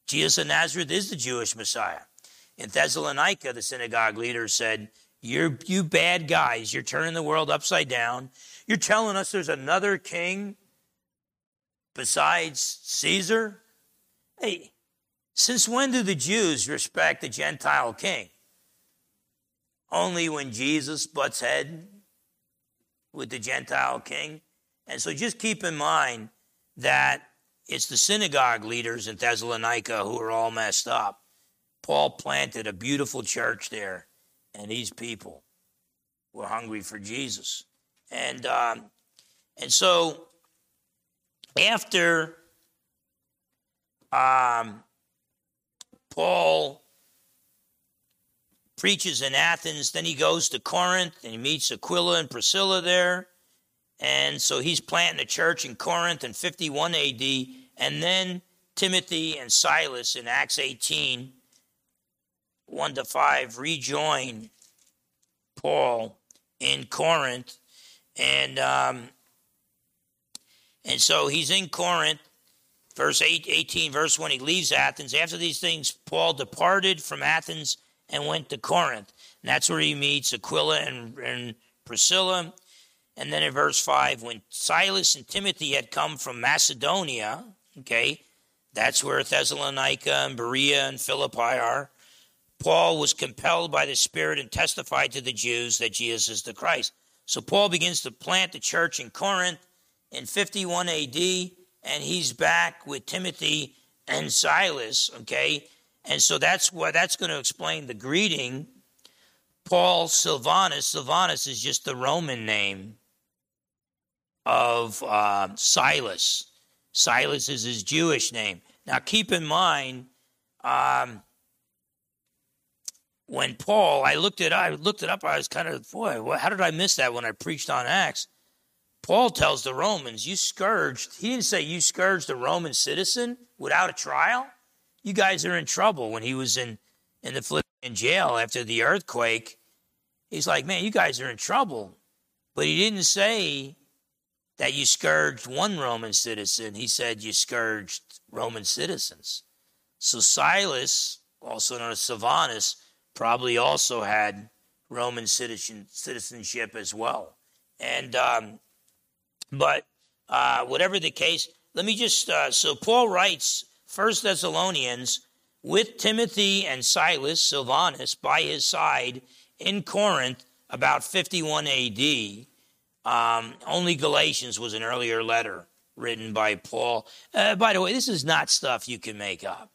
Jesus 0.08 0.38
of 0.38 0.48
Nazareth 0.48 0.92
is 0.92 1.10
the 1.10 1.16
Jewish 1.16 1.56
Messiah. 1.56 2.02
In 2.56 2.70
Thessalonica, 2.70 3.52
the 3.52 3.64
synagogue 3.64 4.18
leader 4.18 4.48
said, 4.48 4.90
You're 5.24 5.58
you 5.66 5.84
bad 5.84 6.28
guys, 6.28 6.72
you're 6.72 6.84
turning 6.84 7.16
the 7.16 7.24
world 7.24 7.50
upside 7.50 7.90
down. 7.90 8.30
You're 8.70 8.78
telling 8.78 9.16
us 9.16 9.32
there's 9.32 9.50
another 9.50 9.98
king 9.98 10.56
besides 11.96 12.80
Caesar? 12.84 13.64
Hey, 14.40 14.74
since 15.34 15.68
when 15.68 15.92
do 15.92 16.04
the 16.04 16.14
Jews 16.14 16.70
respect 16.70 17.22
the 17.22 17.30
Gentile 17.30 17.94
king? 17.94 18.30
Only 19.92 20.30
when 20.30 20.52
Jesus 20.52 21.08
butts 21.08 21.42
head 21.42 21.88
with 23.12 23.32
the 23.32 23.40
Gentile 23.40 24.02
king. 24.02 24.42
And 24.86 25.02
so 25.02 25.16
just 25.16 25.40
keep 25.40 25.64
in 25.64 25.76
mind 25.76 26.30
that 26.78 27.24
it's 27.68 27.88
the 27.88 27.98
synagogue 27.98 28.66
leaders 28.66 29.08
in 29.08 29.16
Thessalonica 29.16 30.04
who 30.04 30.20
are 30.22 30.30
all 30.30 30.52
messed 30.52 30.88
up. 30.88 31.22
Paul 31.82 32.12
planted 32.12 32.68
a 32.68 32.74
beautiful 32.74 33.24
church 33.24 33.72
there, 33.72 34.06
and 34.54 34.70
these 34.70 34.94
people 34.94 35.44
were 36.34 36.46
hungry 36.46 36.82
for 36.82 37.00
Jesus. 37.00 37.64
And 38.12 38.46
um, 38.46 38.86
and 39.58 39.72
so 39.72 40.28
after 41.60 42.38
um, 44.12 44.84
Paul 46.10 46.84
preaches 48.78 49.22
in 49.22 49.36
Athens, 49.36 49.92
then 49.92 50.06
he 50.06 50.14
goes 50.14 50.50
to 50.50 50.60
Corinth 50.60 51.24
and 51.24 51.32
he 51.32 51.38
meets 51.38 51.72
Aquila 51.72 52.20
and 52.20 52.30
Priscilla 52.30 52.82
there. 52.82 53.28
And 54.00 54.42
so 54.42 54.62
he's 54.62 54.80
planting 54.80 55.22
a 55.22 55.26
church 55.26 55.66
in 55.66 55.76
Corinth 55.76 56.24
in 56.24 56.34
51 56.34 56.96
AD. 56.96 57.22
And 57.78 58.02
then 58.02 58.42
Timothy 58.76 59.38
and 59.38 59.52
Silas 59.52 60.16
in 60.16 60.28
Acts 60.28 60.58
18 60.58 61.34
1 62.68 62.94
to 62.94 63.04
5 63.04 63.58
rejoin 63.58 64.50
Paul 65.56 66.18
in 66.60 66.86
Corinth. 66.86 67.58
And 68.20 68.60
um, 68.60 69.10
and 70.86 71.02
so 71.02 71.28
he's 71.28 71.50
in 71.50 71.70
Corinth, 71.70 72.20
verse 72.96 73.22
8, 73.22 73.46
18, 73.48 73.92
verse 73.92 74.20
1. 74.20 74.32
He 74.32 74.40
leaves 74.40 74.72
Athens. 74.72 75.14
After 75.14 75.38
these 75.38 75.60
things, 75.60 75.92
Paul 75.92 76.34
departed 76.34 77.02
from 77.02 77.24
Athens 77.24 77.78
and 78.10 78.28
went 78.28 78.50
to 78.50 78.58
Corinth. 78.58 79.14
And 79.42 79.50
that's 79.50 79.70
where 79.70 79.80
he 79.80 79.96
meets 79.96 80.34
Aquila 80.34 80.80
and, 80.80 81.18
and 81.20 81.56
Priscilla. 81.86 82.54
And 83.16 83.32
then 83.32 83.44
in 83.44 83.54
verse 83.54 83.80
5, 83.80 84.24
when 84.24 84.42
Silas 84.50 85.16
and 85.16 85.28
Timothy 85.28 85.74
had 85.74 85.92
come 85.92 86.18
from 86.18 86.42
Macedonia, 86.42 87.44
okay, 87.80 88.22
that's 88.74 89.04
where 89.04 89.24
Thessalonica 89.24 90.14
and 90.14 90.38
Berea 90.38 90.88
and 90.88 91.00
Philippi 91.00 91.40
are. 91.40 91.92
Paul 92.60 93.00
was 93.00 93.14
compelled 93.14 93.72
by 93.72 93.86
the 93.86 93.96
Spirit 93.96 94.40
and 94.40 94.52
testified 94.52 95.12
to 95.14 95.22
the 95.22 95.32
Jews 95.32 95.78
that 95.78 95.94
Jesus 95.94 96.30
is 96.30 96.44
the 96.44 96.54
Christ. 96.54 96.94
So 97.30 97.42
Paul 97.42 97.70
begins 97.70 98.02
to 98.02 98.12
plant 98.12 98.54
the 98.54 98.60
church 98.60 99.00
in 99.00 99.12
Corinth 99.12 99.60
in 100.12 100.26
51 100.26 100.90
AD, 100.90 101.16
and 101.84 102.04
he's 102.04 102.34
back 102.34 102.88
with 102.88 103.06
Timothy 103.06 103.76
and 104.08 104.34
Silas, 104.34 105.12
okay? 105.22 105.68
And 106.06 106.20
so 106.20 106.40
that's 106.40 106.74
what 106.74 106.96
that's 106.96 107.16
going 107.16 107.30
to 107.30 107.38
explain 107.38 107.86
the 107.86 107.94
greeting. 107.94 108.66
Paul 109.64 110.08
Silvanus, 110.08 110.88
Silvanus 110.88 111.46
is 111.46 111.62
just 111.62 111.86
the 111.86 111.96
Roman 111.96 112.48
name 112.48 112.96
of 114.48 115.04
uh, 115.04 115.50
Silas. 115.56 116.46
Silas 116.94 117.48
is 117.48 117.62
his 117.62 117.84
Jewish 117.84 118.34
name. 118.34 118.60
Now, 118.88 118.98
keep 118.98 119.32
in 119.32 119.46
mind, 119.46 120.08
um, 120.64 121.22
when 123.30 123.54
Paul, 123.56 124.04
I 124.04 124.16
looked 124.16 124.42
it, 124.42 124.52
I 124.52 124.70
looked 124.70 125.04
it 125.04 125.10
up. 125.10 125.24
I 125.24 125.38
was 125.38 125.48
kind 125.48 125.68
of, 125.68 125.90
boy, 125.92 126.36
how 126.38 126.50
did 126.50 126.62
I 126.62 126.72
miss 126.72 126.96
that 126.96 127.14
when 127.14 127.26
I 127.26 127.32
preached 127.32 127.70
on 127.70 127.86
Acts? 127.86 128.28
Paul 129.04 129.30
tells 129.30 129.64
the 129.64 129.74
Romans, 129.74 130.28
"You 130.28 130.36
scourged." 130.36 131.16
He 131.20 131.30
didn't 131.30 131.46
say 131.46 131.62
you 131.62 131.80
scourged 131.80 132.30
a 132.30 132.36
Roman 132.36 132.74
citizen 132.74 133.38
without 133.58 133.90
a 133.90 133.94
trial. 133.94 134.48
You 135.04 135.14
guys 135.14 135.46
are 135.46 135.56
in 135.56 135.66
trouble. 135.66 136.10
When 136.12 136.24
he 136.24 136.34
was 136.34 136.58
in 136.58 136.80
in 137.22 137.36
the 137.36 137.42
Philippian 137.42 137.96
jail 137.96 138.38
after 138.38 138.64
the 138.64 138.82
earthquake, 138.82 139.58
he's 140.30 140.48
like, 140.48 140.66
"Man, 140.66 140.84
you 140.84 140.92
guys 140.92 141.22
are 141.22 141.30
in 141.30 141.38
trouble." 141.38 141.98
But 142.56 142.66
he 142.66 142.78
didn't 142.78 143.04
say 143.04 143.78
that 144.58 144.74
you 144.74 144.86
scourged 144.86 145.48
one 145.48 145.80
Roman 145.80 146.14
citizen. 146.14 146.76
He 146.76 146.88
said 146.88 147.24
you 147.24 147.32
scourged 147.32 148.20
Roman 148.30 148.66
citizens. 148.66 149.44
So 150.00 150.20
Silas, 150.20 151.20
also 151.42 151.78
known 151.78 151.92
as 151.92 152.02
Silvanus, 152.02 152.76
probably 153.16 153.58
also 153.58 154.02
had 154.02 154.50
Roman 154.90 155.28
citizen, 155.28 155.88
citizenship 155.90 156.76
as 156.76 156.94
well. 156.94 157.38
And, 157.80 158.16
um, 158.16 158.60
but 159.52 159.86
uh, 160.28 160.66
whatever 160.66 161.00
the 161.00 161.12
case, 161.12 161.48
let 161.74 161.86
me 161.86 161.96
just, 161.96 162.30
uh, 162.30 162.52
so 162.52 162.76
Paul 162.76 163.10
writes 163.10 163.66
First 163.86 164.24
Thessalonians 164.24 165.22
with 165.64 165.98
Timothy 165.98 166.66
and 166.66 166.86
Silas, 166.86 167.42
Silvanus, 167.42 168.16
by 168.16 168.42
his 168.42 168.66
side 168.66 169.22
in 169.60 169.84
Corinth 169.84 170.46
about 170.70 171.04
51 171.04 171.68
AD. 171.68 172.46
Um, 173.06 173.54
only 173.66 173.96
Galatians 173.96 174.60
was 174.60 174.74
an 174.74 174.84
earlier 174.84 175.24
letter 175.24 175.68
written 175.96 176.34
by 176.34 176.56
Paul. 176.56 177.08
Uh, 177.34 177.56
by 177.56 177.74
the 177.74 177.82
way, 177.82 177.94
this 177.94 178.08
is 178.08 178.24
not 178.24 178.50
stuff 178.50 178.88
you 178.88 179.00
can 179.00 179.18
make 179.18 179.44
up. 179.44 179.72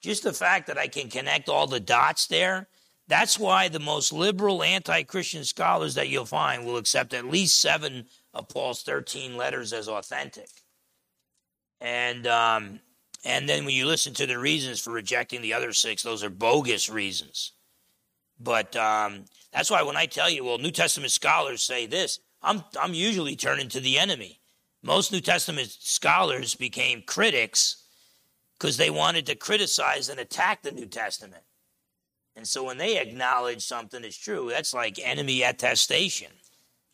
Just 0.00 0.22
the 0.22 0.32
fact 0.32 0.66
that 0.66 0.78
I 0.78 0.88
can 0.88 1.08
connect 1.08 1.48
all 1.48 1.66
the 1.66 1.80
dots 1.80 2.26
there, 2.26 2.68
that's 3.06 3.38
why 3.38 3.68
the 3.68 3.80
most 3.80 4.12
liberal 4.12 4.62
anti 4.62 5.02
Christian 5.02 5.44
scholars 5.44 5.94
that 5.96 6.08
you'll 6.08 6.24
find 6.24 6.64
will 6.64 6.76
accept 6.76 7.12
at 7.12 7.26
least 7.26 7.60
seven 7.60 8.06
of 8.32 8.48
Paul's 8.48 8.82
13 8.82 9.36
letters 9.36 9.72
as 9.72 9.88
authentic. 9.88 10.48
And, 11.80 12.26
um, 12.26 12.80
and 13.24 13.48
then 13.48 13.64
when 13.64 13.74
you 13.74 13.86
listen 13.86 14.14
to 14.14 14.26
the 14.26 14.38
reasons 14.38 14.80
for 14.80 14.92
rejecting 14.92 15.42
the 15.42 15.54
other 15.54 15.72
six, 15.72 16.02
those 16.02 16.22
are 16.22 16.30
bogus 16.30 16.88
reasons. 16.88 17.52
But 18.38 18.74
um, 18.76 19.24
that's 19.52 19.70
why 19.70 19.82
when 19.82 19.96
I 19.96 20.06
tell 20.06 20.30
you, 20.30 20.44
well, 20.44 20.58
New 20.58 20.70
Testament 20.70 21.12
scholars 21.12 21.62
say 21.62 21.86
this, 21.86 22.20
I'm, 22.42 22.64
I'm 22.80 22.94
usually 22.94 23.36
turning 23.36 23.68
to 23.70 23.80
the 23.80 23.98
enemy. 23.98 24.40
Most 24.82 25.12
New 25.12 25.20
Testament 25.20 25.68
scholars 25.68 26.54
became 26.54 27.02
critics 27.06 27.84
because 28.60 28.76
they 28.76 28.90
wanted 28.90 29.24
to 29.26 29.34
criticize 29.34 30.10
and 30.10 30.20
attack 30.20 30.62
the 30.62 30.70
New 30.70 30.86
Testament. 30.86 31.42
And 32.36 32.46
so 32.46 32.62
when 32.62 32.76
they 32.76 32.98
acknowledge 32.98 33.62
something 33.62 34.04
is 34.04 34.16
true, 34.16 34.50
that's 34.50 34.74
like 34.74 35.00
enemy 35.02 35.42
attestation. 35.42 36.30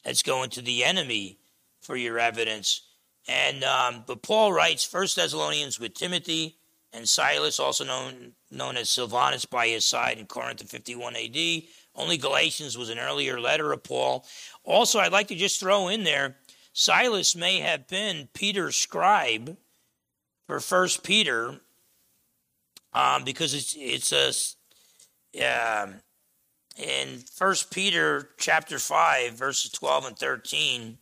That's 0.05 0.23
going 0.23 0.51
to 0.51 0.63
the 0.63 0.85
enemy 0.85 1.39
for 1.81 1.97
your 1.97 2.21
evidence. 2.21 2.83
And 3.29 3.65
um, 3.65 4.05
but 4.07 4.23
Paul 4.23 4.53
writes 4.53 4.85
First 4.85 5.17
Thessalonians 5.17 5.81
with 5.81 5.95
Timothy 5.95 6.57
and 6.93 7.09
Silas, 7.09 7.59
also 7.59 7.85
known 7.85 8.33
known 8.51 8.77
as 8.77 8.89
Silvanus, 8.89 9.45
by 9.45 9.67
his 9.67 9.85
side 9.85 10.19
in 10.19 10.27
Corinth 10.27 10.61
in 10.61 10.69
51 10.69 11.17
AD. 11.17 11.63
Only 11.97 12.17
Galatians 12.17 12.79
was 12.79 12.91
an 12.91 12.99
earlier 12.99 13.41
letter 13.41 13.73
of 13.73 13.83
Paul. 13.83 14.25
Also, 14.63 15.01
I'd 15.01 15.13
like 15.13 15.29
to 15.29 15.35
just 15.35 15.59
throw 15.59 15.89
in 15.89 16.05
there 16.05 16.37
Silas 16.79 17.35
may 17.35 17.61
have 17.61 17.89
been 17.89 18.29
Peter's 18.35 18.77
scribe 18.77 19.57
for 20.47 20.61
First 20.61 21.03
Peter, 21.03 21.61
um, 22.93 23.25
because 23.25 23.55
it's 23.55 23.75
it's 23.79 24.13
a 24.13 25.83
um, 25.83 25.95
in 26.77 27.19
First 27.35 27.71
Peter 27.71 28.31
chapter 28.39 28.79
five 28.79 29.35
verses 29.35 29.71
twelve 29.71 30.05
and 30.07 30.19
thirteen. 30.19 30.99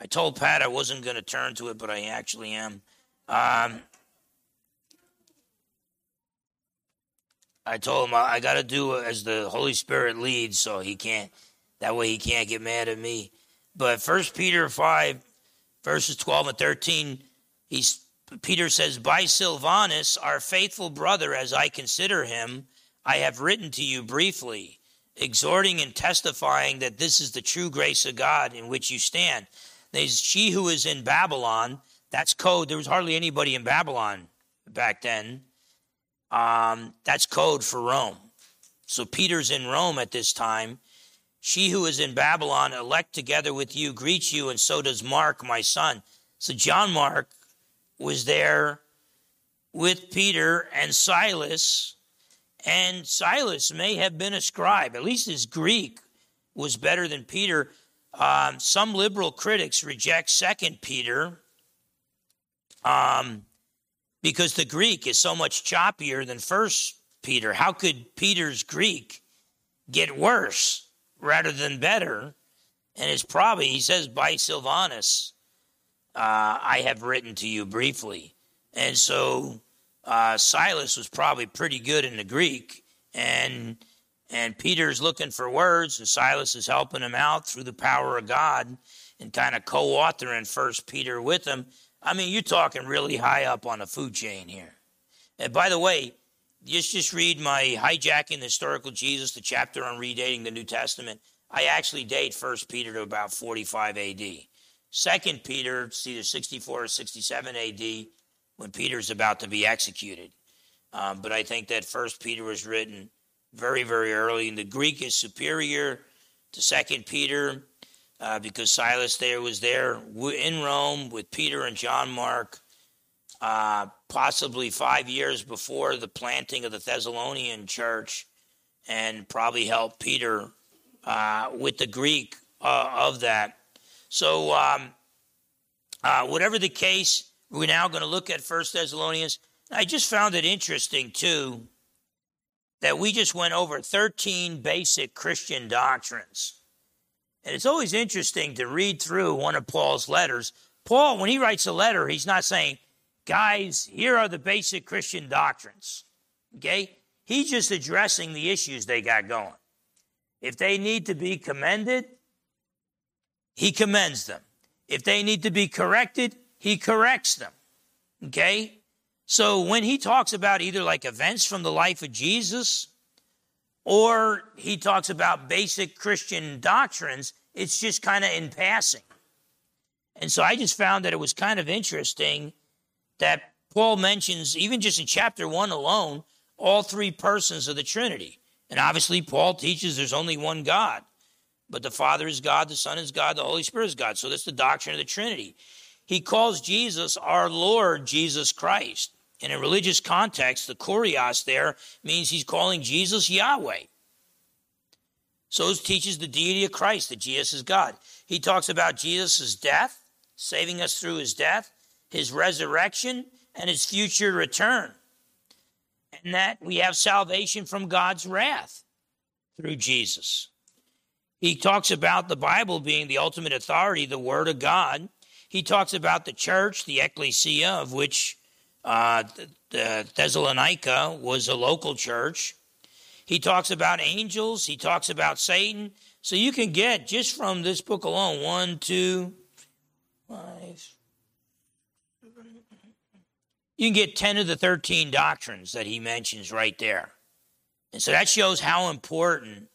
I 0.00 0.06
told 0.06 0.38
Pat 0.38 0.62
I 0.62 0.68
wasn't 0.68 1.04
going 1.04 1.16
to 1.16 1.22
turn 1.22 1.54
to 1.54 1.68
it, 1.68 1.78
but 1.78 1.90
I 1.90 2.06
actually 2.06 2.52
am. 2.52 2.82
Um, 3.28 3.80
I 7.64 7.78
told 7.78 8.08
him 8.08 8.14
I, 8.16 8.40
got 8.40 8.54
to 8.54 8.64
do 8.64 8.96
as 8.96 9.22
the 9.22 9.48
Holy 9.48 9.74
Spirit 9.74 10.18
leads, 10.18 10.58
so 10.58 10.80
he 10.80 10.96
can't. 10.96 11.30
That 11.80 11.94
way 11.94 12.08
he 12.08 12.18
can't 12.18 12.48
get 12.48 12.60
mad 12.60 12.88
at 12.88 12.98
me. 12.98 13.30
But 13.76 14.02
First 14.02 14.36
Peter 14.36 14.68
five, 14.68 15.22
verses 15.84 16.16
twelve 16.16 16.48
and 16.48 16.58
thirteen, 16.58 17.22
he's 17.68 18.04
Peter 18.40 18.70
says, 18.70 18.98
"By 18.98 19.26
Silvanus, 19.26 20.16
our 20.16 20.40
faithful 20.40 20.90
brother, 20.90 21.34
as 21.34 21.52
I 21.52 21.68
consider 21.68 22.24
him, 22.24 22.68
I 23.04 23.18
have 23.18 23.40
written 23.40 23.70
to 23.72 23.84
you 23.84 24.02
briefly, 24.02 24.78
exhorting 25.16 25.80
and 25.80 25.94
testifying 25.94 26.78
that 26.78 26.98
this 26.98 27.20
is 27.20 27.32
the 27.32 27.42
true 27.42 27.68
grace 27.68 28.06
of 28.06 28.16
God 28.16 28.54
in 28.54 28.68
which 28.68 28.90
you 28.90 28.98
stand." 28.98 29.46
There's 29.92 30.20
she 30.20 30.50
who 30.50 30.68
is 30.68 30.86
in 30.86 31.04
Babylon. 31.04 31.82
That's 32.10 32.32
code. 32.32 32.68
There 32.68 32.78
was 32.78 32.86
hardly 32.86 33.14
anybody 33.14 33.54
in 33.54 33.62
Babylon 33.62 34.28
back 34.66 35.02
then. 35.02 35.44
Um, 36.30 36.94
that's 37.04 37.26
code 37.26 37.62
for 37.62 37.80
Rome. 37.80 38.16
So 38.86 39.04
Peter's 39.04 39.50
in 39.50 39.66
Rome 39.66 39.98
at 39.98 40.10
this 40.10 40.32
time. 40.32 40.80
She 41.40 41.70
who 41.70 41.86
is 41.86 41.98
in 41.98 42.14
Babylon, 42.14 42.72
elect 42.72 43.14
together 43.14 43.52
with 43.52 43.74
you, 43.74 43.92
greets 43.92 44.32
you, 44.32 44.48
and 44.48 44.60
so 44.60 44.80
does 44.80 45.02
Mark, 45.02 45.44
my 45.44 45.60
son. 45.60 46.02
So 46.38 46.54
John 46.54 46.92
Mark 46.92 47.30
was 47.98 48.24
there 48.24 48.80
with 49.72 50.10
Peter 50.10 50.68
and 50.74 50.94
Silas, 50.94 51.96
and 52.64 53.06
Silas 53.06 53.72
may 53.72 53.96
have 53.96 54.18
been 54.18 54.34
a 54.34 54.40
scribe. 54.40 54.94
At 54.94 55.04
least 55.04 55.28
his 55.28 55.46
Greek 55.46 56.00
was 56.54 56.76
better 56.76 57.08
than 57.08 57.24
Peter. 57.24 57.70
Um, 58.14 58.60
some 58.60 58.94
liberal 58.94 59.32
critics 59.32 59.82
reject 59.82 60.30
Second 60.30 60.82
Peter. 60.82 61.40
Um, 62.84 63.46
because 64.22 64.54
the 64.54 64.64
Greek 64.64 65.06
is 65.06 65.18
so 65.18 65.34
much 65.34 65.64
choppier 65.64 66.26
than 66.26 66.38
First 66.38 67.00
Peter. 67.22 67.52
How 67.52 67.72
could 67.72 68.14
Peter's 68.16 68.62
Greek 68.62 69.22
get 69.90 70.16
worse 70.16 70.88
rather 71.20 71.52
than 71.52 71.80
better? 71.80 72.34
And 72.96 73.10
it's 73.10 73.24
probably, 73.24 73.68
he 73.68 73.80
says, 73.80 74.08
by 74.08 74.36
Silvanus, 74.36 75.32
uh, 76.14 76.58
I 76.60 76.82
have 76.86 77.02
written 77.02 77.34
to 77.36 77.48
you 77.48 77.64
briefly. 77.64 78.34
And 78.74 78.96
so 78.96 79.60
uh, 80.04 80.36
Silas 80.36 80.96
was 80.96 81.08
probably 81.08 81.46
pretty 81.46 81.78
good 81.78 82.04
in 82.04 82.16
the 82.16 82.24
Greek. 82.24 82.84
And 83.14 83.76
and 84.30 84.56
Peter's 84.56 85.02
looking 85.02 85.30
for 85.30 85.50
words, 85.50 85.98
and 85.98 86.08
Silas 86.08 86.54
is 86.54 86.66
helping 86.66 87.02
him 87.02 87.14
out 87.14 87.46
through 87.46 87.64
the 87.64 87.72
power 87.72 88.16
of 88.16 88.26
God 88.26 88.78
and 89.20 89.30
kind 89.30 89.54
of 89.54 89.66
co-authoring 89.66 90.50
First 90.50 90.86
Peter 90.86 91.20
with 91.20 91.44
him. 91.44 91.66
I 92.02 92.14
mean, 92.14 92.32
you're 92.32 92.40
talking 92.40 92.86
really 92.86 93.16
high 93.16 93.44
up 93.44 93.66
on 93.66 93.80
the 93.80 93.86
food 93.86 94.14
chain 94.14 94.48
here. 94.48 94.74
And 95.38 95.52
by 95.52 95.68
the 95.68 95.78
way, 95.78 96.14
just 96.64 96.92
just 96.92 97.12
read 97.12 97.40
my 97.40 97.76
hijacking 97.78 98.38
the 98.38 98.44
historical 98.44 98.90
Jesus, 98.90 99.32
the 99.32 99.40
chapter 99.40 99.84
on 99.84 100.00
redating 100.00 100.44
the 100.44 100.50
New 100.50 100.64
Testament. 100.64 101.20
I 101.50 101.64
actually 101.64 102.04
date 102.04 102.32
First 102.32 102.70
Peter 102.70 102.92
to 102.94 103.02
about 103.02 103.32
45 103.32 103.98
A.D. 103.98 104.48
Second 104.92 105.42
Peter, 105.42 105.84
it's 105.84 106.06
either 106.06 106.22
64 106.22 106.84
or 106.84 106.86
67 106.86 107.56
A.D. 107.56 108.10
when 108.58 108.70
Peter's 108.70 109.10
about 109.10 109.40
to 109.40 109.48
be 109.48 109.66
executed. 109.66 110.30
Um, 110.92 111.20
but 111.22 111.32
I 111.32 111.42
think 111.42 111.68
that 111.68 111.86
First 111.86 112.22
Peter 112.22 112.44
was 112.44 112.66
written 112.66 113.08
very, 113.54 113.84
very 113.84 114.12
early, 114.12 114.50
and 114.50 114.58
the 114.58 114.64
Greek 114.64 115.02
is 115.02 115.14
superior 115.14 116.00
to 116.52 116.60
Second 116.60 117.06
Peter 117.06 117.64
uh, 118.20 118.38
because 118.38 118.70
Silas 118.70 119.16
there 119.16 119.40
was 119.40 119.60
there 119.60 119.98
in 120.14 120.62
Rome 120.62 121.08
with 121.08 121.30
Peter 121.30 121.64
and 121.64 121.74
John 121.74 122.10
Mark, 122.10 122.58
uh, 123.40 123.86
possibly 124.10 124.68
five 124.68 125.08
years 125.08 125.42
before 125.42 125.96
the 125.96 126.06
planting 126.06 126.66
of 126.66 126.72
the 126.72 126.78
Thessalonian 126.78 127.66
church, 127.66 128.26
and 128.86 129.26
probably 129.26 129.64
helped 129.64 130.00
Peter 130.00 130.50
uh, 131.04 131.48
with 131.54 131.78
the 131.78 131.86
Greek 131.86 132.36
uh, 132.60 132.90
of 132.94 133.20
that. 133.20 133.56
So, 134.12 134.52
um, 134.52 134.92
uh, 136.04 136.26
whatever 136.26 136.58
the 136.58 136.68
case, 136.68 137.32
we're 137.50 137.66
now 137.66 137.88
going 137.88 138.02
to 138.02 138.06
look 138.06 138.28
at 138.28 138.42
First 138.42 138.74
Thessalonians. 138.74 139.38
I 139.70 139.86
just 139.86 140.10
found 140.10 140.34
it 140.34 140.44
interesting 140.44 141.12
too 141.12 141.66
that 142.82 142.98
we 142.98 143.12
just 143.12 143.34
went 143.34 143.54
over 143.54 143.80
13 143.80 144.60
basic 144.60 145.14
Christian 145.14 145.66
doctrines. 145.66 146.60
And 147.42 147.54
it's 147.54 147.64
always 147.64 147.94
interesting 147.94 148.52
to 148.56 148.66
read 148.66 149.00
through 149.00 149.32
one 149.36 149.54
of 149.54 149.66
Paul's 149.66 150.10
letters. 150.10 150.52
Paul, 150.84 151.16
when 151.16 151.30
he 151.30 151.38
writes 151.38 151.66
a 151.66 151.72
letter, 151.72 152.06
he's 152.06 152.26
not 152.26 152.44
saying, 152.44 152.76
guys, 153.24 153.88
here 153.90 154.18
are 154.18 154.28
the 154.28 154.38
basic 154.38 154.84
Christian 154.84 155.30
doctrines. 155.30 156.04
Okay? 156.56 156.98
He's 157.24 157.50
just 157.50 157.70
addressing 157.70 158.34
the 158.34 158.50
issues 158.50 158.84
they 158.84 159.00
got 159.00 159.26
going. 159.26 159.54
If 160.42 160.58
they 160.58 160.76
need 160.76 161.06
to 161.06 161.14
be 161.14 161.38
commended, 161.38 162.04
he 163.54 163.72
commends 163.72 164.26
them. 164.26 164.40
If 164.88 165.02
they 165.02 165.22
need 165.22 165.42
to 165.42 165.50
be 165.50 165.68
corrected, 165.68 166.36
he 166.58 166.76
corrects 166.76 167.36
them. 167.36 167.52
Okay? 168.24 168.80
So 169.26 169.62
when 169.62 169.82
he 169.82 169.98
talks 169.98 170.32
about 170.32 170.60
either 170.60 170.82
like 170.82 171.04
events 171.04 171.44
from 171.44 171.62
the 171.62 171.72
life 171.72 172.02
of 172.02 172.12
Jesus 172.12 172.88
or 173.84 174.42
he 174.56 174.76
talks 174.76 175.10
about 175.10 175.48
basic 175.48 175.96
Christian 175.96 176.60
doctrines, 176.60 177.32
it's 177.54 177.80
just 177.80 178.02
kind 178.02 178.24
of 178.24 178.30
in 178.30 178.50
passing. 178.50 179.02
And 180.16 180.30
so 180.30 180.42
I 180.42 180.56
just 180.56 180.76
found 180.76 181.04
that 181.04 181.12
it 181.12 181.18
was 181.18 181.32
kind 181.32 181.58
of 181.58 181.68
interesting 181.68 182.52
that 183.18 183.54
Paul 183.72 183.96
mentions, 183.96 184.56
even 184.56 184.80
just 184.80 185.00
in 185.00 185.06
chapter 185.06 185.48
one 185.48 185.70
alone, 185.70 186.24
all 186.58 186.82
three 186.82 187.10
persons 187.10 187.68
of 187.68 187.76
the 187.76 187.82
Trinity. 187.82 188.38
And 188.68 188.78
obviously, 188.78 189.22
Paul 189.22 189.54
teaches 189.54 189.96
there's 189.96 190.12
only 190.12 190.36
one 190.36 190.62
God, 190.62 191.02
but 191.72 191.82
the 191.82 191.90
Father 191.90 192.28
is 192.28 192.40
God, 192.40 192.68
the 192.68 192.76
Son 192.76 192.98
is 192.98 193.10
God, 193.10 193.36
the 193.36 193.42
Holy 193.42 193.62
Spirit 193.62 193.86
is 193.86 193.94
God. 193.94 194.18
So 194.18 194.28
that's 194.28 194.44
the 194.44 194.52
doctrine 194.52 194.94
of 194.94 194.98
the 194.98 195.04
Trinity. 195.04 195.56
He 196.04 196.20
calls 196.20 196.60
Jesus 196.60 197.16
our 197.16 197.48
Lord 197.48 198.06
Jesus 198.06 198.52
Christ. 198.52 199.14
In 199.40 199.50
a 199.50 199.58
religious 199.58 199.98
context, 199.98 200.68
the 200.68 200.74
kurios 200.74 201.44
there 201.44 201.76
means 202.04 202.28
he's 202.28 202.44
calling 202.44 202.82
Jesus 202.82 203.30
Yahweh. 203.30 203.84
So 205.48 205.70
it 205.70 205.78
teaches 205.78 206.18
the 206.18 206.28
deity 206.28 206.64
of 206.64 206.72
Christ, 206.72 207.08
that 207.08 207.18
Jesus 207.18 207.54
is 207.54 207.62
God. 207.62 207.96
He 208.26 208.38
talks 208.38 208.68
about 208.68 208.96
Jesus' 208.96 209.56
death, 209.56 210.04
saving 210.36 210.80
us 210.82 211.00
through 211.00 211.16
his 211.16 211.34
death, 211.34 211.72
his 212.10 212.32
resurrection, 212.32 213.24
and 213.54 213.68
his 213.68 213.86
future 213.86 214.32
return. 214.32 214.92
And 216.22 216.34
that 216.34 216.58
we 216.60 216.76
have 216.76 216.96
salvation 216.96 217.64
from 217.64 217.88
God's 217.88 218.26
wrath 218.26 218.84
through 219.56 219.76
Jesus. 219.76 220.48
He 221.42 221.56
talks 221.56 221.90
about 221.90 222.28
the 222.28 222.36
Bible 222.36 222.80
being 222.80 223.08
the 223.08 223.18
ultimate 223.18 223.52
authority, 223.52 224.06
the 224.06 224.18
Word 224.18 224.48
of 224.48 224.58
God, 224.58 225.10
he 225.52 225.62
talks 225.62 225.92
about 225.92 226.24
the 226.24 226.32
church, 226.32 226.86
the 226.86 227.02
ecclesia, 227.02 227.72
of 227.72 227.92
which 227.92 228.38
uh, 228.86 229.24
the 229.68 230.08
Thessalonica 230.14 231.18
was 231.20 231.46
a 231.46 231.54
local 231.54 231.94
church. 231.94 232.54
He 233.26 233.38
talks 233.38 233.70
about 233.70 234.00
angels. 234.00 234.64
He 234.64 234.78
talks 234.78 235.10
about 235.10 235.38
Satan. 235.38 235.90
So 236.22 236.36
you 236.36 236.52
can 236.52 236.72
get 236.72 237.06
just 237.06 237.36
from 237.36 237.62
this 237.62 237.82
book 237.82 238.04
alone 238.04 238.42
one, 238.42 238.78
two, 238.78 239.34
five. 240.26 240.88
You 243.76 243.88
can 243.88 243.92
get 243.92 244.16
10 244.16 244.38
of 244.38 244.46
the 244.46 244.56
13 244.56 245.10
doctrines 245.10 245.72
that 245.72 245.84
he 245.84 246.00
mentions 246.00 246.50
right 246.50 246.78
there. 246.78 247.12
And 247.92 248.00
so 248.00 248.12
that 248.12 248.26
shows 248.26 248.58
how 248.58 248.88
important 248.88 249.68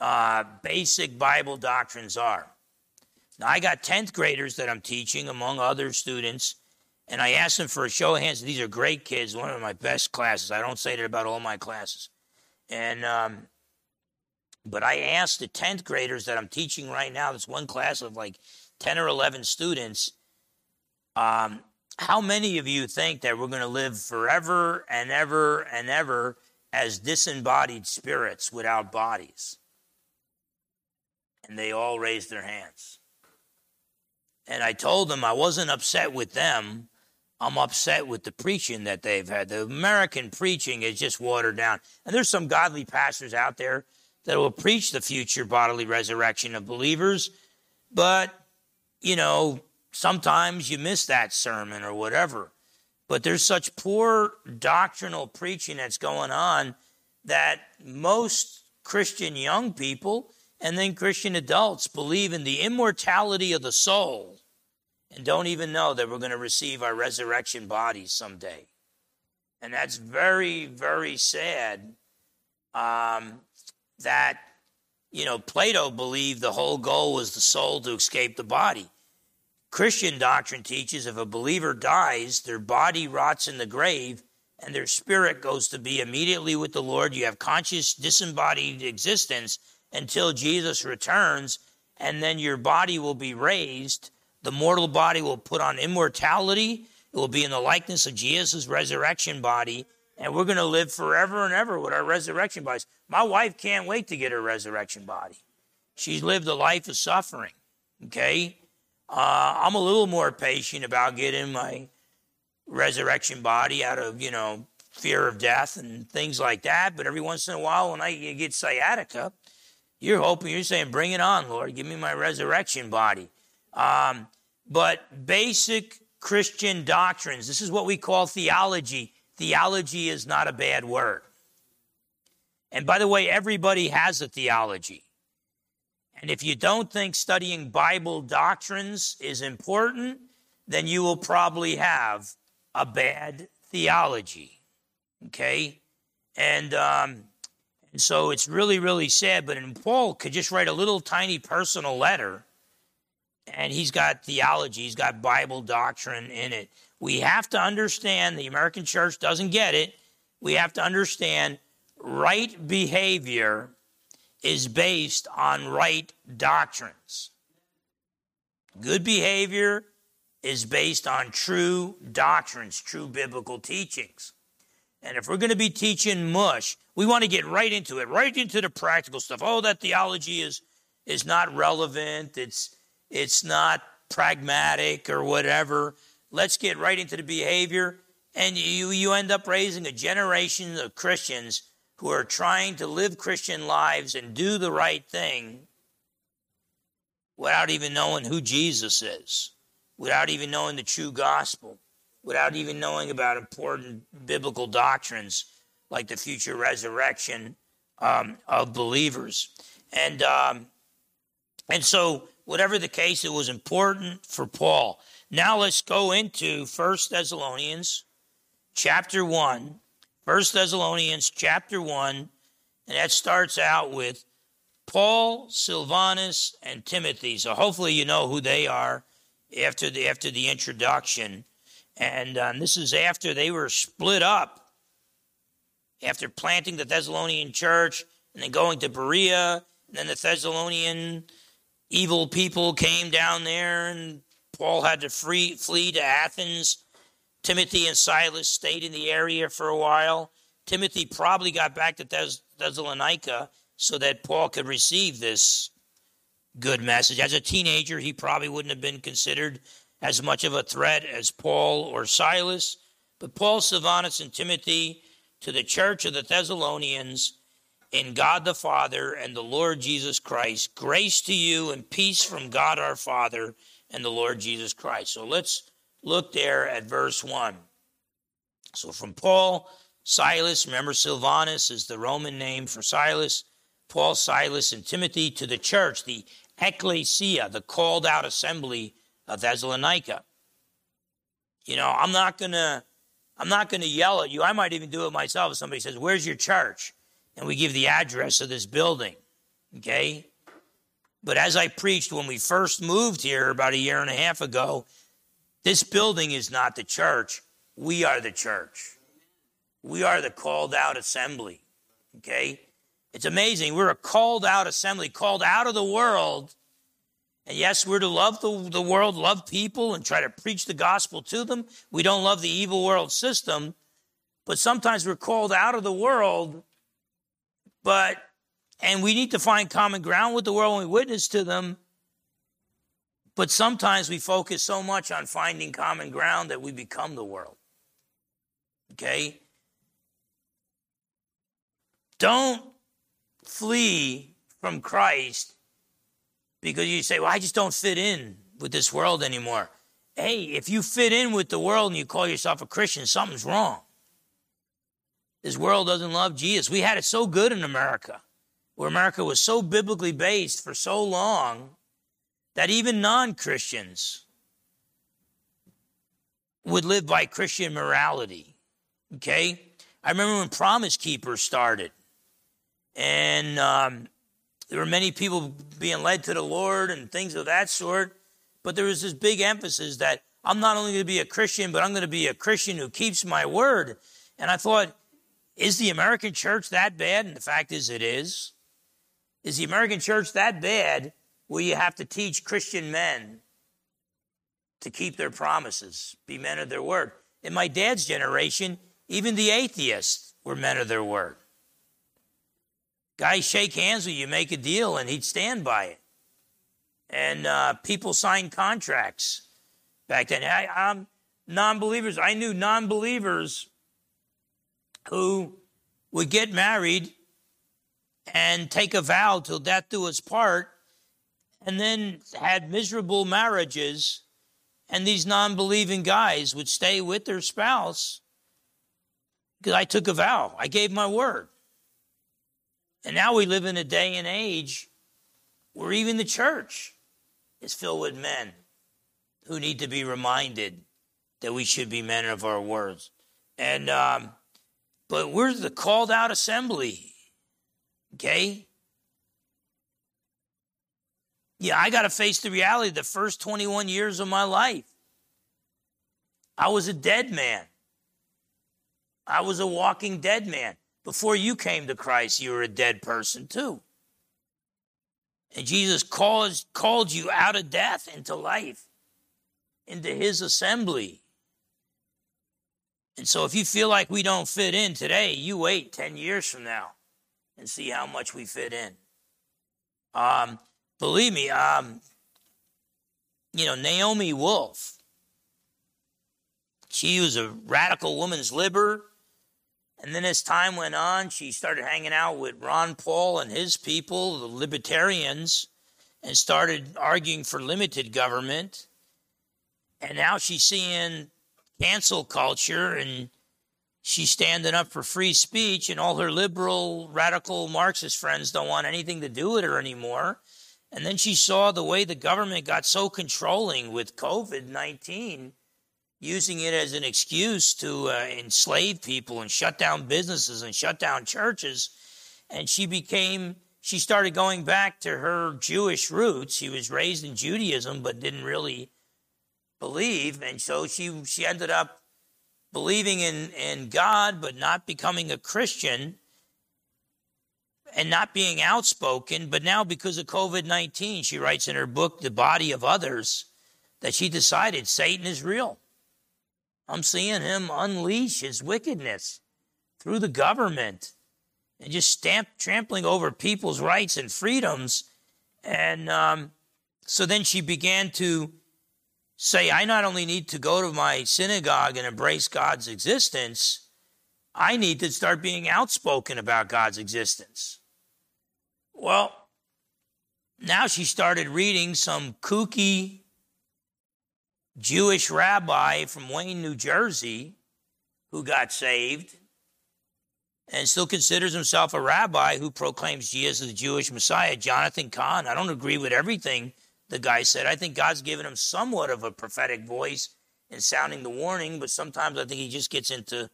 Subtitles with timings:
[0.00, 2.50] uh, basic Bible doctrines are.
[3.38, 6.56] Now, I got 10th graders that I'm teaching, among other students,
[7.08, 8.42] and I asked them for a show of hands.
[8.42, 10.50] These are great kids, one of my best classes.
[10.50, 12.08] I don't say that about all my classes.
[12.68, 13.46] And, um,
[14.64, 18.16] but I asked the 10th graders that I'm teaching right now, this one class of
[18.16, 18.38] like
[18.80, 20.12] 10 or 11 students,
[21.14, 21.60] um,
[21.98, 26.36] how many of you think that we're going to live forever and ever and ever
[26.72, 29.58] as disembodied spirits without bodies?
[31.48, 32.98] And they all raised their hands.
[34.46, 36.88] And I told them I wasn't upset with them.
[37.40, 39.48] I'm upset with the preaching that they've had.
[39.48, 41.80] The American preaching is just watered down.
[42.04, 43.84] And there's some godly pastors out there
[44.24, 47.30] that will preach the future bodily resurrection of believers.
[47.92, 48.32] But,
[49.00, 49.60] you know,
[49.92, 52.52] sometimes you miss that sermon or whatever.
[53.08, 56.74] But there's such poor doctrinal preaching that's going on
[57.24, 60.30] that most Christian young people
[60.60, 64.38] and then Christian adults believe in the immortality of the soul
[65.14, 68.66] and don't even know that we're going to receive our resurrection bodies someday.
[69.62, 71.94] And that's very, very sad
[72.74, 73.40] um,
[74.00, 74.38] that,
[75.10, 78.88] you know, Plato believed the whole goal was the soul to escape the body.
[79.70, 84.22] Christian doctrine teaches if a believer dies, their body rots in the grave
[84.58, 87.14] and their spirit goes to be immediately with the Lord.
[87.14, 89.58] You have conscious, disembodied existence
[89.96, 91.58] until Jesus returns,
[91.96, 94.10] and then your body will be raised.
[94.42, 96.84] The mortal body will put on immortality.
[97.12, 99.86] It will be in the likeness of Jesus' resurrection body,
[100.18, 102.86] and we're going to live forever and ever with our resurrection bodies.
[103.08, 105.36] My wife can't wait to get her resurrection body.
[105.94, 107.52] She's lived a life of suffering.
[108.04, 108.56] Okay?
[109.08, 111.88] Uh, I'm a little more patient about getting my
[112.66, 116.96] resurrection body out of, you know, fear of death and things like that.
[116.96, 119.32] But every once in a while, when I get sciatica,
[120.00, 121.74] you're hoping, you're saying, bring it on, Lord.
[121.74, 123.28] Give me my resurrection body.
[123.72, 124.28] Um,
[124.68, 129.14] but basic Christian doctrines, this is what we call theology.
[129.36, 131.22] Theology is not a bad word.
[132.72, 135.04] And by the way, everybody has a theology.
[136.20, 140.18] And if you don't think studying Bible doctrines is important,
[140.66, 142.28] then you will probably have
[142.74, 144.62] a bad theology.
[145.26, 145.80] Okay?
[146.36, 147.24] And um,
[147.96, 149.46] and so it's really, really sad.
[149.46, 152.44] But Paul could just write a little tiny personal letter,
[153.46, 156.68] and he's got theology, he's got Bible doctrine in it.
[157.00, 159.94] we have to understand the American church doesn't get it.
[160.42, 161.58] We have to understand
[161.98, 163.70] right behavior
[164.42, 167.30] is based on right doctrines.
[168.78, 169.84] Good behavior
[170.42, 174.34] is based on true doctrines, true biblical teachings.
[175.02, 178.08] And if we're going to be teaching mush, we want to get right into it,
[178.08, 179.40] right into the practical stuff.
[179.42, 180.62] Oh, that theology is
[181.04, 182.36] is not relevant.
[182.36, 182.76] It's
[183.10, 185.94] it's not pragmatic or whatever.
[186.30, 188.00] Let's get right into the behavior.
[188.34, 191.62] And you, you end up raising a generation of Christians
[191.96, 195.68] who are trying to live Christian lives and do the right thing
[197.36, 199.52] without even knowing who Jesus is,
[199.96, 201.78] without even knowing the true gospel,
[202.26, 205.46] without even knowing about important biblical doctrines
[205.88, 207.56] like the future resurrection
[208.00, 209.50] um, of believers.
[209.92, 210.66] And um,
[211.70, 215.00] and so whatever the case, it was important for Paul.
[215.30, 218.04] Now let's go into First Thessalonians
[218.74, 219.80] chapter 1.
[220.24, 222.28] 1 Thessalonians chapter 1, and
[222.88, 224.24] that starts out with
[224.86, 227.38] Paul, Silvanus, and Timothy.
[227.38, 229.04] So hopefully you know who they are
[229.64, 231.44] after the, after the introduction.
[231.96, 234.60] And um, this is after they were split up,
[236.02, 241.24] after planting the Thessalonian church and then going to Berea, and then the Thessalonian
[241.90, 244.20] evil people came down there, and
[244.58, 246.84] Paul had to free, flee to Athens.
[247.42, 250.32] Timothy and Silas stayed in the area for a while.
[250.66, 255.70] Timothy probably got back to Thess- Thessalonica so that Paul could receive this
[256.58, 257.20] good message.
[257.20, 259.60] As a teenager, he probably wouldn't have been considered
[260.02, 262.76] as much of a threat as Paul or Silas.
[263.18, 265.02] But Paul, Silvanus, and Timothy
[265.40, 267.38] to the church of the Thessalonians
[267.92, 270.74] in God the Father and the Lord Jesus Christ.
[270.74, 273.54] Grace to you and peace from God our Father
[273.90, 275.12] and the Lord Jesus Christ.
[275.12, 275.70] So let's
[276.02, 277.54] look there at verse 1.
[278.74, 279.70] So from Paul,
[280.02, 283.44] Silas, remember Silvanus is the Roman name for Silas,
[283.88, 286.24] Paul, Silas, and Timothy to the church, the
[286.60, 288.94] ecclesia, the called out assembly
[289.28, 290.24] of Thessalonica.
[291.64, 292.84] You know, I'm not gonna
[293.38, 294.42] I'm not gonna yell at you.
[294.42, 296.94] I might even do it myself if somebody says, Where's your church?
[297.36, 299.14] and we give the address of this building.
[299.76, 300.26] Okay?
[301.22, 304.40] But as I preached when we first moved here about a year and a half
[304.40, 304.86] ago,
[305.64, 307.42] this building is not the church.
[307.76, 308.96] We are the church.
[309.82, 311.60] We are the called out assembly.
[312.18, 312.60] Okay?
[313.12, 313.74] It's amazing.
[313.74, 316.54] We're a called out assembly, called out of the world.
[317.46, 320.74] And yes, we're to love the, the world, love people, and try to preach the
[320.74, 321.66] gospel to them.
[321.90, 323.74] We don't love the evil world system,
[324.44, 326.64] but sometimes we're called out of the world
[327.86, 328.16] but,
[328.80, 331.76] and we need to find common ground with the world when we witness to them.
[333.36, 337.54] But sometimes we focus so much on finding common ground that we become the world.
[338.90, 339.40] Okay?
[342.18, 342.60] Don't
[343.44, 345.54] flee from Christ
[346.66, 349.70] because you say, well, I just don't fit in with this world anymore.
[350.16, 353.44] Hey, if you fit in with the world and you call yourself a Christian, something's
[353.44, 353.82] wrong.
[355.44, 356.68] This world doesn't love Jesus.
[356.68, 358.20] We had it so good in America,
[358.74, 361.76] where America was so biblically based for so long
[362.56, 364.24] that even non Christians
[366.64, 368.56] would live by Christian morality.
[369.14, 369.60] Okay?
[370.02, 371.92] I remember when Promise Keepers started,
[372.96, 374.08] and um,
[374.68, 378.16] there were many people being led to the Lord and things of that sort,
[378.62, 381.72] but there was this big emphasis that I'm not only going to be a Christian,
[381.72, 383.96] but I'm going to be a Christian who keeps my word.
[384.38, 384.96] And I thought,
[385.56, 387.26] is the American church that bad?
[387.26, 388.52] And the fact is, it is.
[389.42, 391.12] Is the American church that bad
[391.46, 393.40] where you have to teach Christian men
[394.80, 397.12] to keep their promises, be men of their word?
[397.42, 401.36] In my dad's generation, even the atheists were men of their word.
[403.16, 406.00] Guys shake hands with you, make a deal, and he'd stand by it.
[407.08, 409.48] And uh, people signed contracts
[410.08, 410.44] back then.
[410.44, 411.06] I, I'm
[411.46, 412.18] non believers.
[412.18, 413.68] I knew non believers
[415.08, 415.54] who
[416.12, 417.12] would get married
[418.34, 420.68] and take a vow till death do us part,
[421.64, 424.22] and then had miserable marriages,
[424.88, 428.20] and these non believing guys would stay with their spouse
[429.58, 431.48] because I took a vow, I gave my word.
[433.06, 434.88] And now we live in a day and age
[435.74, 436.96] where even the church
[437.60, 438.52] is filled with men
[439.46, 440.80] who need to be reminded
[441.40, 443.12] that we should be men of our words.
[443.58, 444.30] And um,
[445.08, 447.12] but we're the called out assembly.
[448.14, 448.66] Okay?
[451.60, 454.84] Yeah, I got to face the reality the first 21 years of my life.
[456.58, 457.66] I was a dead man.
[459.28, 460.76] I was a walking dead man.
[461.06, 463.80] Before you came to Christ, you were a dead person too.
[465.54, 468.86] And Jesus called, called you out of death into life,
[469.86, 471.22] into his assembly.
[473.16, 476.44] And so if you feel like we don't fit in today, you wait 10 years
[476.44, 476.90] from now
[477.56, 478.90] and see how much we fit in.
[480.12, 480.58] Um,
[480.98, 482.00] believe me, um,
[483.52, 484.94] you know, Naomi Wolf,
[486.88, 489.04] she was a radical woman's liber.
[490.02, 493.76] And then as time went on, she started hanging out with Ron Paul and his
[493.76, 495.68] people, the libertarians,
[496.22, 498.86] and started arguing for limited government.
[500.00, 501.30] And now she's seeing
[501.80, 503.30] cancel culture and
[504.06, 508.86] she's standing up for free speech, and all her liberal, radical Marxist friends don't want
[508.86, 510.38] anything to do with her anymore.
[510.92, 515.52] And then she saw the way the government got so controlling with COVID 19,
[516.18, 520.98] using it as an excuse to uh, enslave people and shut down businesses and shut
[520.98, 521.90] down churches.
[522.48, 526.54] And she became, she started going back to her Jewish roots.
[526.54, 528.90] She was raised in Judaism, but didn't really
[529.78, 530.42] believe.
[530.42, 532.02] And so she, she ended up
[532.72, 536.16] believing in, in God, but not becoming a Christian
[537.94, 539.48] and not being outspoken.
[539.48, 543.46] But now, because of COVID 19, she writes in her book, The Body of Others,
[544.00, 545.78] that she decided Satan is real.
[546.88, 549.40] I'm seeing him unleash his wickedness
[550.00, 551.12] through the government
[551.80, 555.10] and just stamp, trampling over people's rights and freedoms.
[555.64, 556.52] And um,
[557.06, 558.52] so then she began to
[559.36, 563.88] say, I not only need to go to my synagogue and embrace God's existence,
[564.54, 567.80] I need to start being outspoken about God's existence.
[568.94, 569.32] Well,
[570.58, 573.25] now she started reading some kooky
[574.78, 577.54] Jewish rabbi from Wayne, New Jersey,
[578.30, 579.36] who got saved
[580.68, 585.46] and still considers himself a rabbi who proclaims Jesus as the Jewish Messiah, Jonathan Cahn.
[585.46, 586.72] I don't agree with everything
[587.08, 587.66] the guy said.
[587.66, 590.30] I think God's given him somewhat of a prophetic voice
[590.70, 593.48] in sounding the warning, but sometimes I think he just gets into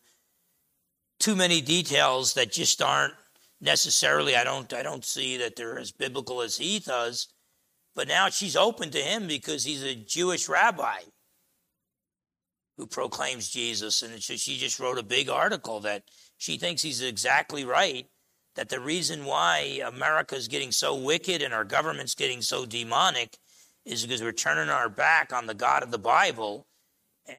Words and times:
too 1.21 1.37
many 1.37 1.61
details 1.61 2.35
that 2.35 2.51
just 2.51 2.83
aren't 2.83 3.15
necessarily 3.61 4.35
I 4.35 4.43
don't 4.43 4.73
I 4.73 4.83
don't 4.83 5.05
see 5.05 5.37
that 5.37 5.55
they're 5.55 5.79
as 5.79 5.93
biblical 5.93 6.41
as 6.41 6.57
he 6.57 6.81
does. 6.81 7.29
But 7.95 8.09
now 8.09 8.31
she's 8.31 8.57
open 8.57 8.91
to 8.91 8.99
him 8.99 9.27
because 9.29 9.65
he's 9.65 9.85
a 9.85 9.95
Jewish 9.95 10.49
rabbi 10.49 11.03
who 12.77 12.87
proclaims 12.87 13.51
Jesus. 13.51 14.03
And 14.03 14.23
she 14.23 14.59
just 14.59 14.81
wrote 14.81 14.99
a 14.99 15.03
big 15.03 15.29
article 15.29 15.81
that 15.81 16.05
she 16.39 16.57
thinks 16.57 16.83
he's 16.83 17.03
exactly 17.03 17.65
right 17.65 18.07
that 18.55 18.69
the 18.69 18.81
reason 18.81 19.25
why 19.25 19.81
America 19.85 20.35
is 20.35 20.49
getting 20.49 20.73
so 20.73 20.95
wicked 20.95 21.43
and 21.43 21.55
our 21.55 21.65
government's 21.65 22.15
getting 22.15 22.43
so 22.43 22.67
demonic 22.67 23.39
is 23.85 24.03
because 24.03 24.23
we're 24.23 24.33
turning 24.33 24.69
our 24.69 24.89
back 24.89 25.33
on 25.33 25.47
the 25.47 25.55
God 25.55 25.83
of 25.83 25.91
the 25.91 25.99
Bible, 25.99 26.67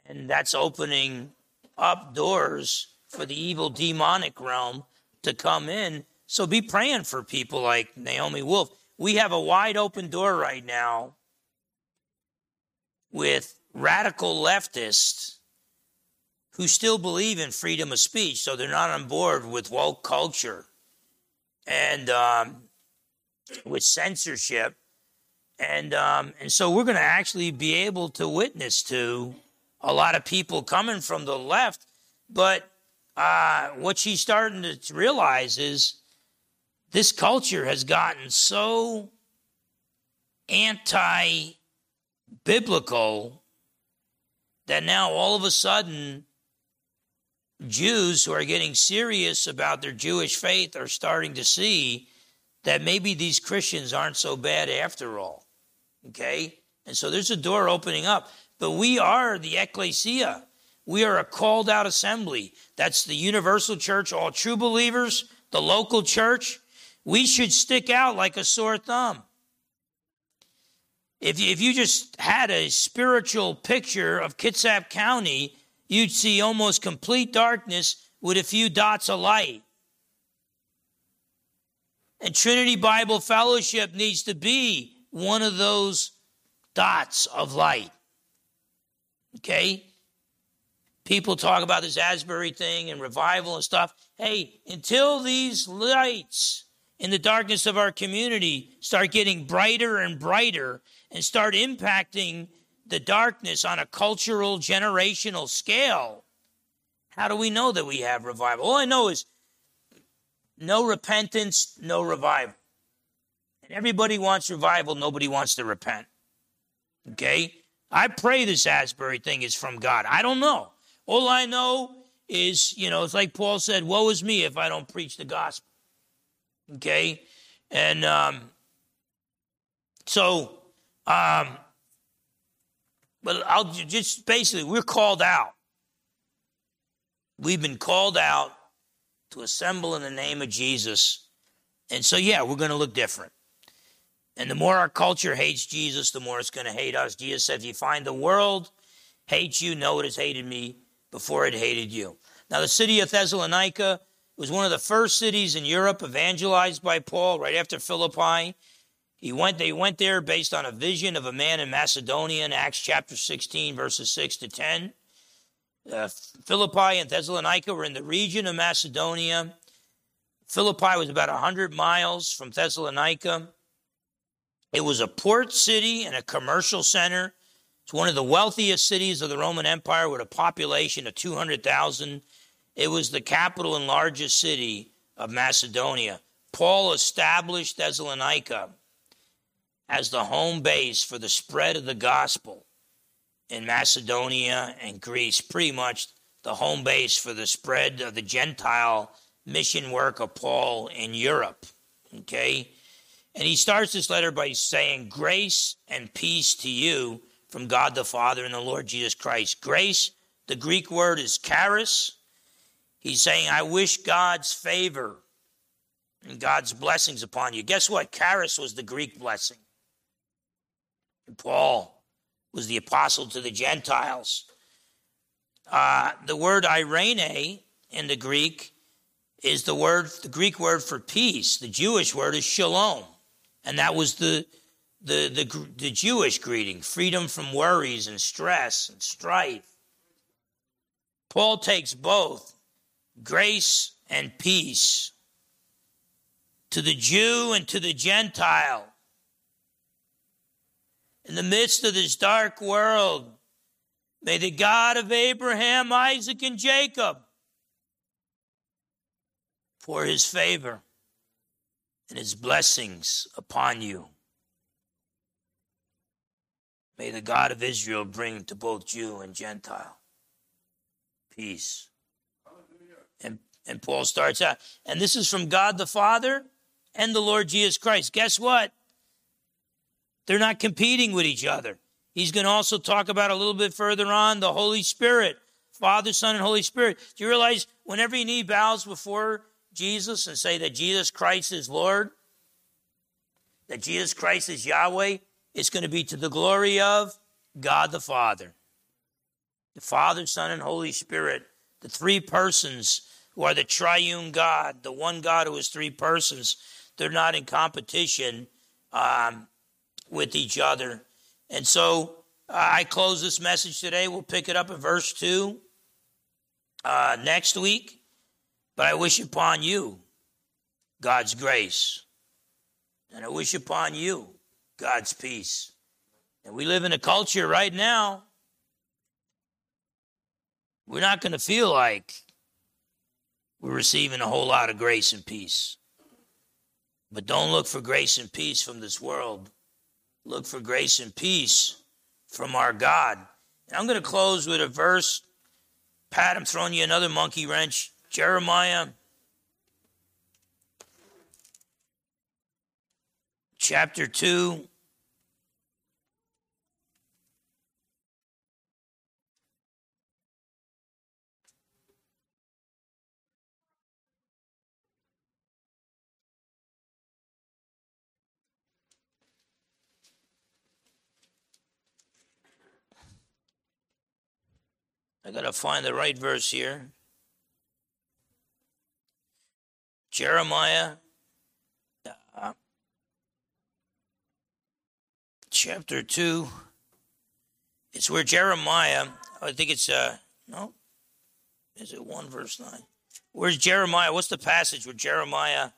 and 0.06 0.30
that's 0.30 0.54
opening 0.54 1.32
up 1.78 2.14
doors 2.14 2.96
for 3.10 3.26
the 3.26 3.40
evil 3.40 3.70
demonic 3.70 4.40
realm 4.42 4.84
to 5.22 5.34
come 5.34 5.70
in. 5.70 6.04
So 6.26 6.48
be 6.48 6.62
praying 6.62 7.04
for 7.04 7.24
people 7.24 7.62
like 7.62 7.96
Naomi 7.96 8.42
Wolf. 8.42 8.70
We 8.98 9.16
have 9.16 9.32
a 9.32 9.40
wide 9.40 9.78
open 9.78 10.10
door 10.10 10.36
right 10.36 10.66
now 10.66 11.16
with 13.12 13.60
radical 13.74 14.42
leftists 14.42 15.38
who 16.52 16.68
still 16.68 16.98
believe 16.98 17.40
in 17.40 17.52
freedom 17.52 17.92
of 17.92 18.00
speech, 18.00 18.42
so 18.42 18.56
they're 18.56 18.70
not 18.70 18.90
on 18.90 19.08
board 19.08 19.46
with 19.46 19.72
woke 19.72 20.04
culture 20.04 20.66
and 21.66 22.10
um, 22.10 22.64
with 23.66 23.84
censorship 23.84 24.76
and 25.60 25.94
um, 25.94 26.34
and 26.40 26.52
so 26.52 26.72
we're 26.72 26.84
going 26.84 26.98
to 26.98 27.02
actually 27.02 27.52
be 27.52 27.74
able 27.74 28.10
to 28.10 28.28
witness 28.28 28.84
to 28.84 29.34
a 29.82 29.94
lot 29.94 30.16
of 30.16 30.26
people 30.26 30.64
coming 30.64 31.00
from 31.02 31.26
the 31.26 31.38
left. 31.38 31.86
But 32.30 32.70
uh, 33.16 33.70
what 33.70 33.98
she's 33.98 34.20
starting 34.22 34.64
to 34.64 34.94
realize 34.94 35.60
is 35.60 35.96
this 36.92 37.12
culture 37.12 37.66
has 37.66 37.84
gotten 37.84 38.30
so 38.30 39.10
anti-biblical 40.50 43.43
that 44.68 44.84
now 44.84 45.12
all 45.12 45.36
of 45.36 45.44
a 45.44 45.52
sudden 45.52 46.26
Jews 47.68 48.26
who 48.26 48.34
are 48.34 48.44
getting 48.44 48.76
serious 48.76 49.48
about 49.48 49.82
their 49.82 49.92
Jewish 49.92 50.36
faith 50.36 50.76
are 50.76 50.88
starting 50.88 51.34
to 51.36 51.44
see 51.44 52.08
that 52.64 52.82
maybe 52.82 53.14
these 53.14 53.40
Christians 53.40 53.94
aren't 53.94 54.18
so 54.18 54.36
bad 54.36 54.70
after 54.70 55.20
all. 55.20 55.46
Okay? 56.08 56.60
And 56.86 56.96
so 56.96 57.10
there's 57.10 57.32
a 57.32 57.38
door 57.38 57.70
opening 57.70 58.06
up. 58.06 58.30
But 58.60 58.72
we 58.72 59.00
are 59.00 59.38
the 59.38 59.58
ecclesia. 59.58 60.46
We 60.86 61.04
are 61.04 61.20
a 61.20 61.24
called 61.24 61.70
out 61.70 61.86
assembly. 61.86 62.54
That's 62.76 63.04
the 63.04 63.16
universal 63.16 63.78
church, 63.78 64.12
all 64.12 64.32
true 64.32 64.58
believers, 64.58 65.26
the 65.52 65.62
local 65.62 66.04
church. 66.04 66.60
We 67.06 67.26
should 67.26 67.54
stick 67.54 67.90
out 67.90 68.16
like 68.16 68.38
a 68.38 68.44
sore 68.44 68.78
thumb. 68.78 69.24
If 71.24 71.40
you, 71.40 71.52
if 71.52 71.62
you 71.62 71.74
just 71.74 72.20
had 72.20 72.52
a 72.52 72.68
spiritual 72.68 73.56
picture 73.56 74.20
of 74.20 74.36
Kitsap 74.36 74.90
County, 74.90 75.56
you'd 75.88 76.12
see 76.12 76.42
almost 76.42 76.82
complete 76.82 77.32
darkness 77.32 78.10
with 78.20 78.36
a 78.36 78.44
few 78.44 78.70
dots 78.70 79.08
of 79.08 79.22
light. 79.22 79.64
And 82.20 82.36
Trinity 82.36 82.76
Bible 82.76 83.22
Fellowship 83.22 83.96
needs 83.96 84.24
to 84.24 84.36
be 84.36 84.98
one 85.12 85.42
of 85.42 85.56
those 85.56 86.12
dots 86.76 87.26
of 87.28 87.54
light. 87.54 87.92
Okay? 89.38 89.86
People 91.06 91.38
talk 91.38 91.64
about 91.64 91.84
this 91.84 91.96
Asbury 91.96 92.52
thing 92.52 92.90
and 92.90 93.00
revival 93.00 93.56
and 93.56 93.64
stuff. 93.64 93.94
Hey, 94.18 94.60
until 94.68 95.22
these 95.22 95.70
lights 95.70 96.66
in 97.00 97.12
the 97.12 97.20
darkness 97.20 97.66
of 97.66 97.78
our 97.78 97.94
community 97.94 98.78
start 98.82 99.12
getting 99.12 99.46
brighter 99.46 99.98
and 99.98 100.20
brighter 100.20 100.82
and 101.14 101.24
start 101.24 101.54
impacting 101.54 102.48
the 102.86 103.00
darkness 103.00 103.64
on 103.64 103.80
a 103.80 103.86
cultural, 103.86 104.58
generational 104.58 105.48
scale, 105.48 106.26
how 107.12 107.28
do 107.28 107.36
we 107.36 107.52
know 107.52 107.72
that 107.72 107.86
we 107.86 108.00
have 108.00 108.26
revival? 108.26 108.66
All 108.66 108.76
I 108.76 108.86
know 108.86 109.08
is 109.08 109.26
no 110.58 110.86
repentance, 110.86 111.78
no 111.80 112.02
revival. 112.02 112.56
And 113.62 113.72
everybody 113.72 114.18
wants 114.18 114.50
revival, 114.50 114.96
nobody 114.96 115.28
wants 115.28 115.56
to 115.56 115.64
repent. 115.64 116.08
Okay? 117.12 117.54
I 117.92 118.08
pray 118.08 118.46
this 118.46 118.66
Asbury 118.66 119.20
thing 119.20 119.44
is 119.44 119.54
from 119.54 119.78
God. 119.78 120.06
I 120.10 120.24
don't 120.24 120.40
know. 120.40 120.72
All 121.06 121.30
I 121.30 121.46
know 121.46 121.96
is, 122.28 122.76
you 122.76 122.90
know, 122.90 123.04
it's 123.04 123.14
like 123.14 123.34
Paul 123.34 123.60
said, 123.60 123.84
woe 123.84 124.10
is 124.10 124.24
me 124.24 124.44
if 124.44 124.58
I 124.58 124.68
don't 124.68 124.92
preach 124.92 125.18
the 125.18 125.26
gospel. 125.26 125.68
Okay? 126.76 127.22
And 127.70 128.04
um, 128.04 128.50
so 130.08 130.63
um, 131.08 131.58
But 133.24 133.44
I'll 133.48 133.72
just 133.72 134.26
basically, 134.26 134.66
we're 134.66 134.82
called 134.82 135.22
out. 135.22 135.54
We've 137.40 137.62
been 137.62 137.78
called 137.78 138.18
out 138.18 138.52
to 139.32 139.42
assemble 139.42 139.96
in 139.96 140.02
the 140.02 140.12
name 140.12 140.42
of 140.42 140.50
Jesus. 140.50 141.28
And 141.90 142.04
so, 142.06 142.18
yeah, 142.18 142.44
we're 142.44 142.58
going 142.58 142.70
to 142.70 142.76
look 142.76 142.94
different. 142.94 143.32
And 144.38 144.50
the 144.50 144.56
more 144.56 144.78
our 144.78 144.90
culture 144.90 145.36
hates 145.36 145.66
Jesus, 145.66 146.12
the 146.12 146.20
more 146.20 146.40
it's 146.40 146.50
going 146.50 146.68
to 146.68 146.74
hate 146.74 146.96
us. 146.96 147.16
Jesus 147.16 147.46
said, 147.46 147.60
if 147.60 147.66
you 147.66 147.74
find 147.74 148.06
the 148.06 148.14
world 148.14 148.72
hates 149.26 149.62
you, 149.62 149.76
know 149.76 150.00
it 150.00 150.06
has 150.06 150.16
hated 150.16 150.46
me 150.46 150.78
before 151.12 151.46
it 151.46 151.54
hated 151.54 151.92
you. 151.92 152.18
Now, 152.50 152.60
the 152.60 152.68
city 152.68 153.00
of 153.00 153.10
Thessalonica 153.10 154.00
was 154.36 154.52
one 154.52 154.66
of 154.66 154.72
the 154.72 154.80
first 154.80 155.18
cities 155.18 155.56
in 155.56 155.66
Europe 155.66 156.04
evangelized 156.04 156.84
by 156.84 157.00
Paul 157.00 157.40
right 157.40 157.56
after 157.56 157.80
Philippi. 157.80 158.56
He 159.24 159.32
went, 159.32 159.58
they 159.58 159.72
went 159.72 160.00
there 160.00 160.20
based 160.20 160.54
on 160.54 160.66
a 160.66 160.72
vision 160.74 161.16
of 161.16 161.26
a 161.26 161.32
man 161.32 161.62
in 161.62 161.70
Macedonia 161.70 162.44
in 162.44 162.52
Acts 162.52 162.82
chapter 162.82 163.16
16, 163.16 163.74
verses 163.74 164.12
6 164.12 164.36
to 164.36 164.50
10. 164.50 164.92
Uh, 165.90 166.10
Philippi 166.44 167.00
and 167.00 167.10
Thessalonica 167.10 167.74
were 167.74 167.86
in 167.86 167.94
the 167.94 168.04
region 168.04 168.46
of 168.48 168.58
Macedonia. 168.58 169.54
Philippi 170.50 170.98
was 170.98 171.08
about 171.08 171.30
100 171.30 171.74
miles 171.74 172.34
from 172.34 172.50
Thessalonica. 172.50 173.48
It 174.74 174.82
was 174.82 175.00
a 175.00 175.08
port 175.08 175.54
city 175.54 176.04
and 176.04 176.16
a 176.16 176.22
commercial 176.22 176.84
center. 176.84 177.34
It's 177.86 177.94
one 177.94 178.10
of 178.10 178.16
the 178.16 178.24
wealthiest 178.24 178.86
cities 178.86 179.22
of 179.22 179.30
the 179.30 179.38
Roman 179.38 179.66
Empire 179.66 180.10
with 180.10 180.20
a 180.20 180.26
population 180.26 181.08
of 181.08 181.16
200,000. 181.16 182.22
It 182.76 182.90
was 182.90 183.10
the 183.10 183.22
capital 183.22 183.78
and 183.78 183.88
largest 183.88 184.38
city 184.38 184.92
of 185.16 185.32
Macedonia. 185.32 186.20
Paul 186.52 186.92
established 186.92 187.78
Thessalonica 187.78 188.72
as 189.94 190.10
the 190.10 190.24
home 190.24 190.62
base 190.62 191.04
for 191.04 191.20
the 191.20 191.30
spread 191.30 191.78
of 191.78 191.86
the 191.86 191.94
gospel 191.94 192.66
in 193.50 193.64
Macedonia 193.64 194.76
and 194.82 195.00
Greece, 195.00 195.40
pretty 195.40 195.72
much 195.72 196.08
the 196.42 196.56
home 196.56 196.84
base 196.84 197.16
for 197.16 197.32
the 197.32 197.46
spread 197.46 198.02
of 198.02 198.16
the 198.16 198.22
Gentile 198.24 199.12
mission 199.46 199.92
work 199.92 200.20
of 200.20 200.34
Paul 200.34 200.88
in 200.88 201.14
Europe. 201.14 201.68
Okay? 202.22 202.72
And 203.36 203.44
he 203.44 203.56
starts 203.56 203.94
this 203.94 204.10
letter 204.10 204.32
by 204.32 204.54
saying, 204.54 205.10
Grace 205.10 205.76
and 205.88 206.12
peace 206.12 206.56
to 206.56 206.70
you 206.70 207.22
from 207.48 207.68
God 207.68 207.94
the 207.94 208.04
Father 208.04 208.46
and 208.46 208.54
the 208.54 208.60
Lord 208.60 208.88
Jesus 208.88 209.14
Christ. 209.14 209.62
Grace, 209.62 210.10
the 210.48 210.56
Greek 210.56 210.90
word 210.90 211.20
is 211.20 211.38
charis. 211.38 212.18
He's 212.98 213.22
saying, 213.22 213.48
I 213.48 213.62
wish 213.62 213.98
God's 213.98 214.54
favor 214.54 215.20
and 216.28 216.40
God's 216.40 216.74
blessings 216.74 217.22
upon 217.22 217.54
you. 217.54 217.62
Guess 217.62 217.92
what? 217.92 218.12
Charis 218.12 218.58
was 218.58 218.74
the 218.74 218.82
Greek 218.82 219.20
blessing. 219.20 219.58
And 221.28 221.38
Paul 221.38 222.04
was 222.54 222.68
the 222.68 222.78
apostle 222.78 223.28
to 223.28 223.42
the 223.42 223.52
Gentiles. 223.52 224.46
Uh, 225.72 226.12
the 226.26 226.36
word 226.36 226.66
irene 226.66 227.60
in 227.90 228.08
the 228.08 228.16
Greek 228.16 228.74
is 229.44 229.64
the 229.64 229.76
word, 229.76 230.10
the 230.22 230.30
Greek 230.30 230.60
word 230.60 230.84
for 230.84 231.00
peace. 231.00 231.58
The 231.58 231.68
Jewish 231.68 232.14
word 232.14 232.36
is 232.36 232.44
shalom. 232.44 233.04
And 233.64 233.80
that 233.80 233.96
was 233.96 234.16
the, 234.16 234.46
the, 235.02 235.30
the, 235.30 235.68
the 235.78 235.92
Jewish 235.92 236.40
greeting 236.40 236.82
freedom 236.82 237.28
from 237.28 237.54
worries 237.54 238.08
and 238.08 238.20
stress 238.20 238.90
and 238.90 239.02
strife. 239.02 239.66
Paul 241.30 241.58
takes 241.58 241.94
both 241.94 242.54
grace 243.24 243.92
and 244.10 244.38
peace 244.38 245.12
to 246.72 246.82
the 246.82 246.94
Jew 246.94 247.54
and 247.54 247.68
to 247.70 247.80
the 247.80 247.94
Gentile. 247.94 248.93
In 251.26 251.36
the 251.36 251.44
midst 251.44 251.84
of 251.84 251.94
this 251.94 252.16
dark 252.16 252.60
world, 252.62 253.32
may 254.22 254.38
the 254.38 254.52
God 254.52 254.98
of 254.98 255.12
Abraham, 255.12 255.94
Isaac, 255.94 256.42
and 256.44 256.58
Jacob 256.58 257.18
pour 259.84 260.06
his 260.06 260.26
favor 260.26 260.82
and 262.10 262.20
his 262.20 262.36
blessings 262.36 263.28
upon 263.38 263.82
you. 263.82 264.08
May 266.98 267.12
the 267.12 267.22
God 267.22 267.52
of 267.52 267.64
Israel 267.64 268.06
bring 268.06 268.44
to 268.46 268.56
both 268.56 268.86
Jew 268.86 269.22
and 269.22 269.34
Gentile 269.34 269.98
peace. 271.36 271.90
And, 273.22 273.40
and 273.66 273.82
Paul 273.82 274.06
starts 274.06 274.42
out, 274.42 274.58
and 274.86 275.00
this 275.00 275.16
is 275.16 275.30
from 275.30 275.50
God 275.50 275.78
the 275.78 275.88
Father 275.88 276.46
and 276.94 277.16
the 277.16 277.22
Lord 277.22 277.48
Jesus 277.48 277.78
Christ. 277.78 278.14
Guess 278.14 278.40
what? 278.40 278.72
They're 280.26 280.40
not 280.40 280.60
competing 280.60 281.12
with 281.12 281.26
each 281.26 281.46
other. 281.46 281.78
He's 282.14 282.32
going 282.32 282.46
to 282.46 282.50
also 282.50 282.78
talk 282.78 283.10
about 283.10 283.32
a 283.32 283.36
little 283.36 283.54
bit 283.54 283.74
further 283.74 284.06
on 284.06 284.40
the 284.40 284.54
Holy 284.54 284.84
Spirit, 284.84 285.38
Father, 285.72 286.14
Son, 286.14 286.36
and 286.36 286.44
Holy 286.44 286.62
Spirit. 286.62 287.00
Do 287.16 287.24
you 287.24 287.30
realize 287.30 287.68
whenever 287.84 288.16
your 288.16 288.26
knee 288.26 288.44
bows 288.44 288.86
before 288.86 289.46
Jesus 289.74 290.28
and 290.28 290.38
say 290.38 290.58
that 290.60 290.76
Jesus 290.76 291.10
Christ 291.10 291.52
is 291.52 291.70
Lord, 291.70 292.12
that 293.68 293.82
Jesus 293.82 294.14
Christ 294.14 294.50
is 294.50 294.66
Yahweh, 294.66 295.18
it's 295.56 295.70
going 295.70 295.84
to 295.84 295.90
be 295.90 296.04
to 296.06 296.18
the 296.18 296.30
glory 296.30 296.80
of 296.80 297.18
God 297.60 297.92
the 297.92 298.00
Father. 298.00 298.54
The 299.76 299.82
Father, 299.82 300.28
Son, 300.28 300.52
and 300.52 300.62
Holy 300.62 300.92
Spirit, 300.92 301.44
the 301.82 301.90
three 301.90 302.20
persons 302.20 303.08
who 303.32 303.44
are 303.44 303.56
the 303.56 303.64
triune 303.64 304.32
God, 304.32 304.84
the 304.84 304.92
one 304.92 305.22
God 305.22 305.48
who 305.48 305.56
is 305.56 305.70
three 305.70 305.90
persons, 305.90 306.58
they're 306.98 307.10
not 307.10 307.36
in 307.36 307.46
competition 307.46 308.48
um, 308.92 309.48
with 310.10 310.36
each 310.36 310.60
other. 310.60 311.04
And 311.50 311.66
so 311.66 312.16
uh, 312.50 312.70
I 312.72 312.84
close 312.84 313.22
this 313.22 313.40
message 313.40 313.80
today. 313.80 314.08
We'll 314.08 314.22
pick 314.22 314.50
it 314.50 314.56
up 314.56 314.70
at 314.70 314.80
verse 314.80 315.14
2 315.14 315.60
uh, 316.84 317.18
next 317.24 317.58
week. 317.58 318.00
But 318.76 318.88
I 318.88 318.96
wish 318.96 319.20
upon 319.20 319.62
you 319.62 320.00
God's 321.02 321.36
grace. 321.36 322.06
And 323.14 323.24
I 323.24 323.30
wish 323.30 323.54
upon 323.54 323.94
you 323.94 324.30
God's 324.78 325.14
peace. 325.14 325.72
And 326.46 326.56
we 326.56 326.66
live 326.66 326.84
in 326.84 326.92
a 326.92 327.00
culture 327.00 327.48
right 327.48 327.74
now, 327.74 328.24
we're 330.86 331.00
not 331.00 331.22
going 331.22 331.32
to 331.32 331.40
feel 331.40 331.72
like 331.72 332.14
we're 333.62 333.74
receiving 333.74 334.20
a 334.20 334.28
whole 334.28 334.48
lot 334.48 334.70
of 334.70 334.78
grace 334.78 335.14
and 335.14 335.26
peace. 335.26 335.78
But 337.12 337.26
don't 337.26 337.52
look 337.52 337.68
for 337.68 337.80
grace 337.80 338.18
and 338.18 338.32
peace 338.32 338.62
from 338.62 338.82
this 338.82 339.00
world. 339.00 339.52
Look 340.26 340.46
for 340.46 340.60
grace 340.60 341.00
and 341.00 341.16
peace 341.16 341.82
from 342.28 342.56
our 342.56 342.74
God. 342.74 343.18
And 343.68 343.78
I'm 343.78 343.88
going 343.88 344.02
to 344.02 344.08
close 344.08 344.48
with 344.48 344.62
a 344.62 344.68
verse. 344.68 345.22
Pat, 346.12 346.38
I'm 346.38 346.46
throwing 346.46 346.74
you 346.74 346.84
another 346.84 347.10
monkey 347.10 347.46
wrench. 347.46 347.92
Jeremiah 348.10 348.88
chapter 353.58 354.08
2. 354.08 354.68
I 375.26 375.32
got 375.32 375.42
to 375.42 375.54
find 375.54 375.86
the 375.86 375.94
right 375.94 376.18
verse 376.18 376.52
here. 376.52 376.92
Jeremiah 380.12 380.98
uh, 382.36 382.54
chapter 385.50 386.04
2. 386.04 386.48
It's 387.94 388.10
where 388.10 388.24
Jeremiah, 388.24 389.08
I 389.42 389.52
think 389.54 389.70
it's, 389.70 389.88
uh, 389.88 390.18
no, 390.48 390.74
is 391.76 391.94
it 391.94 392.06
1 392.06 392.30
verse 392.30 392.60
9? 392.60 392.70
Where's 393.32 393.58
Jeremiah? 393.58 394.14
What's 394.14 394.28
the 394.28 394.38
passage 394.38 394.86
where 394.86 394.94
Jeremiah 394.94 395.70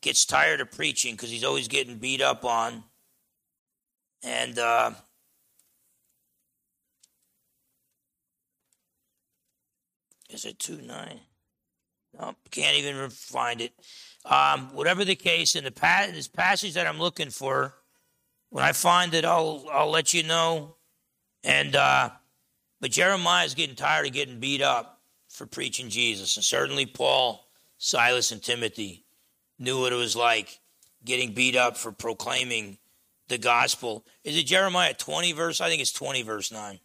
gets 0.00 0.24
tired 0.24 0.60
of 0.60 0.70
preaching 0.70 1.14
because 1.14 1.30
he's 1.30 1.44
always 1.44 1.68
getting 1.68 1.98
beat 1.98 2.22
up 2.22 2.44
on? 2.44 2.84
And, 4.22 4.58
uh, 4.58 4.92
is 10.32 10.44
it 10.44 10.58
2 10.58 10.82
9? 10.82 11.20
Nope, 12.18 12.36
can't 12.50 12.76
even 12.76 13.08
find 13.10 13.60
it. 13.60 13.72
Um, 14.24 14.74
whatever 14.74 15.04
the 15.04 15.14
case, 15.14 15.54
in 15.54 15.64
the 15.64 15.70
pa- 15.70 16.08
this 16.12 16.28
passage 16.28 16.74
that 16.74 16.86
I'm 16.86 16.98
looking 16.98 17.30
for, 17.30 17.74
when 18.50 18.64
I 18.64 18.72
find 18.72 19.14
it, 19.14 19.24
I'll 19.24 19.64
I'll 19.72 19.90
let 19.90 20.12
you 20.12 20.22
know. 20.22 20.76
And 21.44 21.76
uh, 21.76 22.10
but 22.80 22.90
Jeremiah 22.90 23.46
is 23.46 23.54
getting 23.54 23.76
tired 23.76 24.06
of 24.06 24.12
getting 24.12 24.40
beat 24.40 24.60
up 24.60 25.00
for 25.28 25.46
preaching 25.46 25.88
Jesus, 25.88 26.36
and 26.36 26.44
certainly 26.44 26.84
Paul, 26.84 27.46
Silas, 27.78 28.32
and 28.32 28.42
Timothy 28.42 29.04
knew 29.58 29.80
what 29.80 29.92
it 29.92 29.96
was 29.96 30.16
like 30.16 30.58
getting 31.04 31.32
beat 31.32 31.56
up 31.56 31.76
for 31.76 31.92
proclaiming 31.92 32.78
the 33.28 33.38
gospel. 33.38 34.04
Is 34.24 34.36
it 34.36 34.46
Jeremiah 34.46 34.92
20 34.92 35.32
verse? 35.32 35.60
I 35.60 35.68
think 35.68 35.80
it's 35.80 35.92
20 35.92 36.22
verse 36.22 36.50
9. 36.50 36.80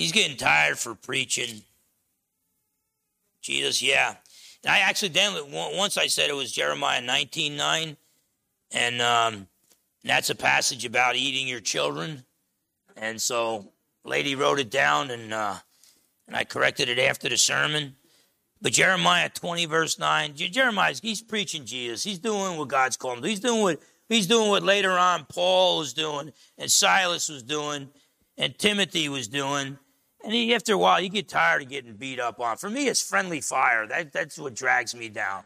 He's 0.00 0.12
getting 0.12 0.38
tired 0.38 0.78
for 0.78 0.94
preaching. 0.94 1.60
Jesus, 3.42 3.82
yeah. 3.82 4.14
I 4.66 4.80
accidentally, 4.80 5.42
once 5.52 5.98
I 5.98 6.06
said 6.06 6.30
it 6.30 6.36
was 6.36 6.50
Jeremiah 6.50 7.02
19 7.02 7.54
9, 7.54 7.96
and 8.72 9.02
um, 9.02 9.46
that's 10.02 10.30
a 10.30 10.34
passage 10.34 10.86
about 10.86 11.16
eating 11.16 11.46
your 11.46 11.60
children. 11.60 12.24
And 12.96 13.20
so, 13.20 13.72
lady 14.02 14.34
wrote 14.34 14.58
it 14.58 14.70
down, 14.70 15.10
and 15.10 15.34
uh, 15.34 15.56
and 16.26 16.34
I 16.34 16.44
corrected 16.44 16.88
it 16.88 16.98
after 16.98 17.28
the 17.28 17.36
sermon. 17.36 17.96
But 18.62 18.72
Jeremiah 18.72 19.28
20 19.28 19.66
verse 19.66 19.98
9, 19.98 20.32
Jeremiah, 20.34 20.94
he's 21.02 21.20
preaching 21.20 21.66
Jesus. 21.66 22.02
He's 22.02 22.18
doing 22.18 22.56
what 22.56 22.68
God's 22.68 22.96
called 22.96 23.18
him. 23.18 23.24
He's 23.24 23.40
doing 23.40 23.60
what 23.60 23.80
he's 24.08 24.26
doing 24.26 24.48
what 24.48 24.62
later 24.62 24.92
on 24.92 25.26
Paul 25.26 25.80
was 25.80 25.92
doing, 25.92 26.32
and 26.56 26.70
Silas 26.70 27.28
was 27.28 27.42
doing, 27.42 27.90
and 28.38 28.58
Timothy 28.58 29.10
was 29.10 29.28
doing. 29.28 29.78
And 30.22 30.52
after 30.52 30.74
a 30.74 30.78
while, 30.78 31.00
you 31.00 31.08
get 31.08 31.28
tired 31.28 31.62
of 31.62 31.68
getting 31.68 31.94
beat 31.94 32.20
up 32.20 32.40
on. 32.40 32.56
For 32.56 32.68
me, 32.68 32.88
it's 32.88 33.00
friendly 33.00 33.40
fire. 33.40 33.86
That, 33.86 34.12
that's 34.12 34.38
what 34.38 34.54
drags 34.54 34.94
me 34.94 35.08
down. 35.08 35.44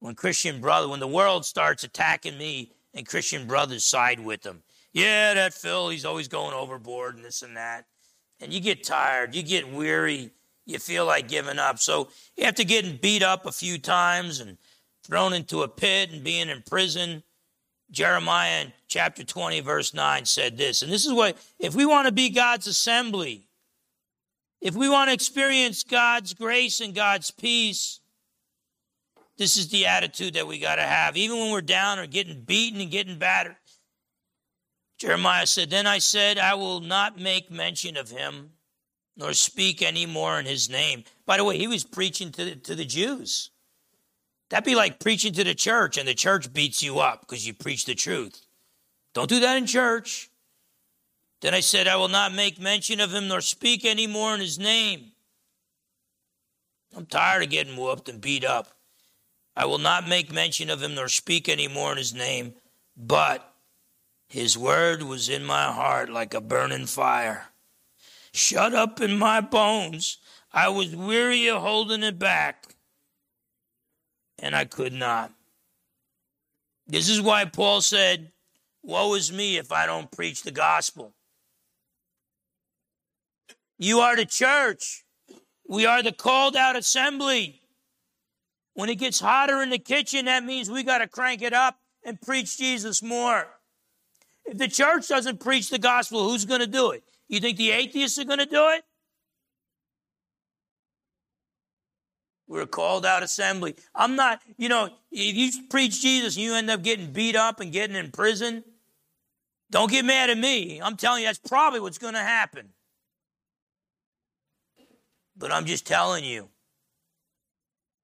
When 0.00 0.14
Christian 0.14 0.60
brother, 0.60 0.88
when 0.88 1.00
the 1.00 1.08
world 1.08 1.44
starts 1.44 1.84
attacking 1.84 2.38
me, 2.38 2.72
and 2.94 3.06
Christian 3.06 3.46
brothers 3.46 3.84
side 3.84 4.20
with 4.20 4.42
them. 4.42 4.62
Yeah, 4.92 5.34
that 5.34 5.54
Phil, 5.54 5.90
he's 5.90 6.04
always 6.04 6.28
going 6.28 6.54
overboard 6.54 7.16
and 7.16 7.24
this 7.24 7.42
and 7.42 7.56
that. 7.56 7.86
And 8.40 8.52
you 8.52 8.60
get 8.60 8.84
tired, 8.84 9.34
you 9.34 9.42
get 9.42 9.72
weary, 9.72 10.30
you 10.66 10.78
feel 10.78 11.06
like 11.06 11.28
giving 11.28 11.58
up. 11.58 11.78
So 11.78 12.08
after 12.42 12.64
getting 12.64 12.96
beat 12.96 13.22
up 13.22 13.46
a 13.46 13.52
few 13.52 13.78
times 13.78 14.40
and 14.40 14.58
thrown 15.04 15.32
into 15.32 15.62
a 15.62 15.68
pit 15.68 16.10
and 16.10 16.24
being 16.24 16.48
in 16.48 16.62
prison, 16.62 17.22
Jeremiah 17.90 18.66
chapter 18.86 19.24
20, 19.24 19.60
verse 19.60 19.94
9 19.94 20.24
said 20.24 20.56
this. 20.58 20.82
And 20.82 20.92
this 20.92 21.06
is 21.06 21.12
what, 21.12 21.38
if 21.58 21.74
we 21.74 21.86
want 21.86 22.06
to 22.06 22.12
be 22.12 22.30
God's 22.30 22.66
assembly, 22.66 23.47
if 24.60 24.74
we 24.74 24.88
want 24.88 25.08
to 25.08 25.14
experience 25.14 25.84
God's 25.84 26.34
grace 26.34 26.80
and 26.80 26.94
God's 26.94 27.30
peace, 27.30 28.00
this 29.36 29.56
is 29.56 29.68
the 29.68 29.86
attitude 29.86 30.34
that 30.34 30.48
we 30.48 30.58
got 30.58 30.76
to 30.76 30.82
have, 30.82 31.16
even 31.16 31.38
when 31.38 31.52
we're 31.52 31.60
down 31.60 31.98
or 31.98 32.06
getting 32.06 32.42
beaten 32.42 32.80
and 32.80 32.90
getting 32.90 33.18
battered. 33.18 33.56
Jeremiah 34.98 35.46
said, 35.46 35.70
Then 35.70 35.86
I 35.86 35.98
said, 35.98 36.38
I 36.38 36.54
will 36.54 36.80
not 36.80 37.20
make 37.20 37.50
mention 37.50 37.96
of 37.96 38.10
him, 38.10 38.50
nor 39.16 39.32
speak 39.32 39.80
any 39.80 40.06
more 40.06 40.40
in 40.40 40.46
his 40.46 40.68
name. 40.68 41.04
By 41.24 41.36
the 41.36 41.44
way, 41.44 41.56
he 41.56 41.68
was 41.68 41.84
preaching 41.84 42.32
to 42.32 42.44
the, 42.44 42.56
to 42.56 42.74
the 42.74 42.84
Jews. 42.84 43.50
That'd 44.50 44.64
be 44.64 44.74
like 44.74 44.98
preaching 44.98 45.32
to 45.34 45.44
the 45.44 45.54
church, 45.54 45.98
and 45.98 46.08
the 46.08 46.14
church 46.14 46.52
beats 46.52 46.82
you 46.82 46.98
up 46.98 47.20
because 47.20 47.46
you 47.46 47.54
preach 47.54 47.84
the 47.84 47.94
truth. 47.94 48.44
Don't 49.14 49.28
do 49.28 49.40
that 49.40 49.56
in 49.56 49.66
church. 49.66 50.30
Then 51.40 51.54
I 51.54 51.60
said, 51.60 51.86
I 51.86 51.96
will 51.96 52.08
not 52.08 52.34
make 52.34 52.60
mention 52.60 53.00
of 53.00 53.14
him 53.14 53.28
nor 53.28 53.40
speak 53.40 53.84
any 53.84 54.06
more 54.06 54.34
in 54.34 54.40
his 54.40 54.58
name. 54.58 55.12
I'm 56.96 57.06
tired 57.06 57.44
of 57.44 57.50
getting 57.50 57.76
whooped 57.76 58.08
and 58.08 58.20
beat 58.20 58.44
up. 58.44 58.68
I 59.54 59.66
will 59.66 59.78
not 59.78 60.08
make 60.08 60.32
mention 60.32 60.70
of 60.70 60.82
him 60.82 60.94
nor 60.94 61.08
speak 61.08 61.48
any 61.48 61.68
more 61.68 61.92
in 61.92 61.98
his 61.98 62.14
name, 62.14 62.54
but 62.96 63.52
his 64.28 64.58
word 64.58 65.02
was 65.02 65.28
in 65.28 65.44
my 65.44 65.72
heart 65.72 66.10
like 66.10 66.34
a 66.34 66.40
burning 66.40 66.86
fire. 66.86 67.46
Shut 68.32 68.74
up 68.74 69.00
in 69.00 69.18
my 69.18 69.40
bones. 69.40 70.18
I 70.52 70.68
was 70.68 70.94
weary 70.94 71.48
of 71.48 71.62
holding 71.62 72.02
it 72.02 72.18
back, 72.18 72.74
and 74.38 74.54
I 74.56 74.64
could 74.64 74.92
not. 74.92 75.32
This 76.86 77.08
is 77.08 77.20
why 77.20 77.44
Paul 77.44 77.80
said, 77.80 78.32
Woe 78.82 79.14
is 79.14 79.30
me 79.32 79.56
if 79.56 79.72
I 79.72 79.86
don't 79.86 80.10
preach 80.10 80.42
the 80.42 80.50
gospel. 80.50 81.14
You 83.78 84.00
are 84.00 84.16
the 84.16 84.26
church. 84.26 85.04
We 85.68 85.86
are 85.86 86.02
the 86.02 86.12
called 86.12 86.56
out 86.56 86.76
assembly. 86.76 87.62
When 88.74 88.88
it 88.88 88.96
gets 88.96 89.20
hotter 89.20 89.62
in 89.62 89.70
the 89.70 89.78
kitchen, 89.78 90.26
that 90.26 90.44
means 90.44 90.70
we 90.70 90.82
got 90.82 90.98
to 90.98 91.08
crank 91.08 91.42
it 91.42 91.52
up 91.52 91.76
and 92.04 92.20
preach 92.20 92.58
Jesus 92.58 93.02
more. 93.02 93.48
If 94.44 94.58
the 94.58 94.68
church 94.68 95.08
doesn't 95.08 95.40
preach 95.40 95.68
the 95.68 95.78
gospel, 95.78 96.28
who's 96.28 96.44
going 96.44 96.60
to 96.60 96.66
do 96.66 96.92
it? 96.92 97.02
You 97.28 97.40
think 97.40 97.58
the 97.58 97.70
atheists 97.70 98.18
are 98.18 98.24
going 98.24 98.38
to 98.38 98.46
do 98.46 98.68
it? 98.70 98.82
We're 102.46 102.62
a 102.62 102.66
called 102.66 103.04
out 103.04 103.22
assembly. 103.22 103.76
I'm 103.94 104.16
not, 104.16 104.40
you 104.56 104.70
know, 104.70 104.88
if 105.12 105.34
you 105.36 105.50
preach 105.68 106.00
Jesus 106.00 106.36
and 106.36 106.44
you 106.44 106.54
end 106.54 106.70
up 106.70 106.82
getting 106.82 107.12
beat 107.12 107.36
up 107.36 107.60
and 107.60 107.70
getting 107.70 107.94
in 107.94 108.10
prison, 108.10 108.64
don't 109.70 109.90
get 109.90 110.06
mad 110.06 110.30
at 110.30 110.38
me. 110.38 110.80
I'm 110.80 110.96
telling 110.96 111.22
you, 111.22 111.28
that's 111.28 111.38
probably 111.38 111.80
what's 111.80 111.98
going 111.98 112.14
to 112.14 112.20
happen. 112.20 112.70
But 115.38 115.52
I'm 115.52 115.64
just 115.66 115.86
telling 115.86 116.24
you, 116.24 116.48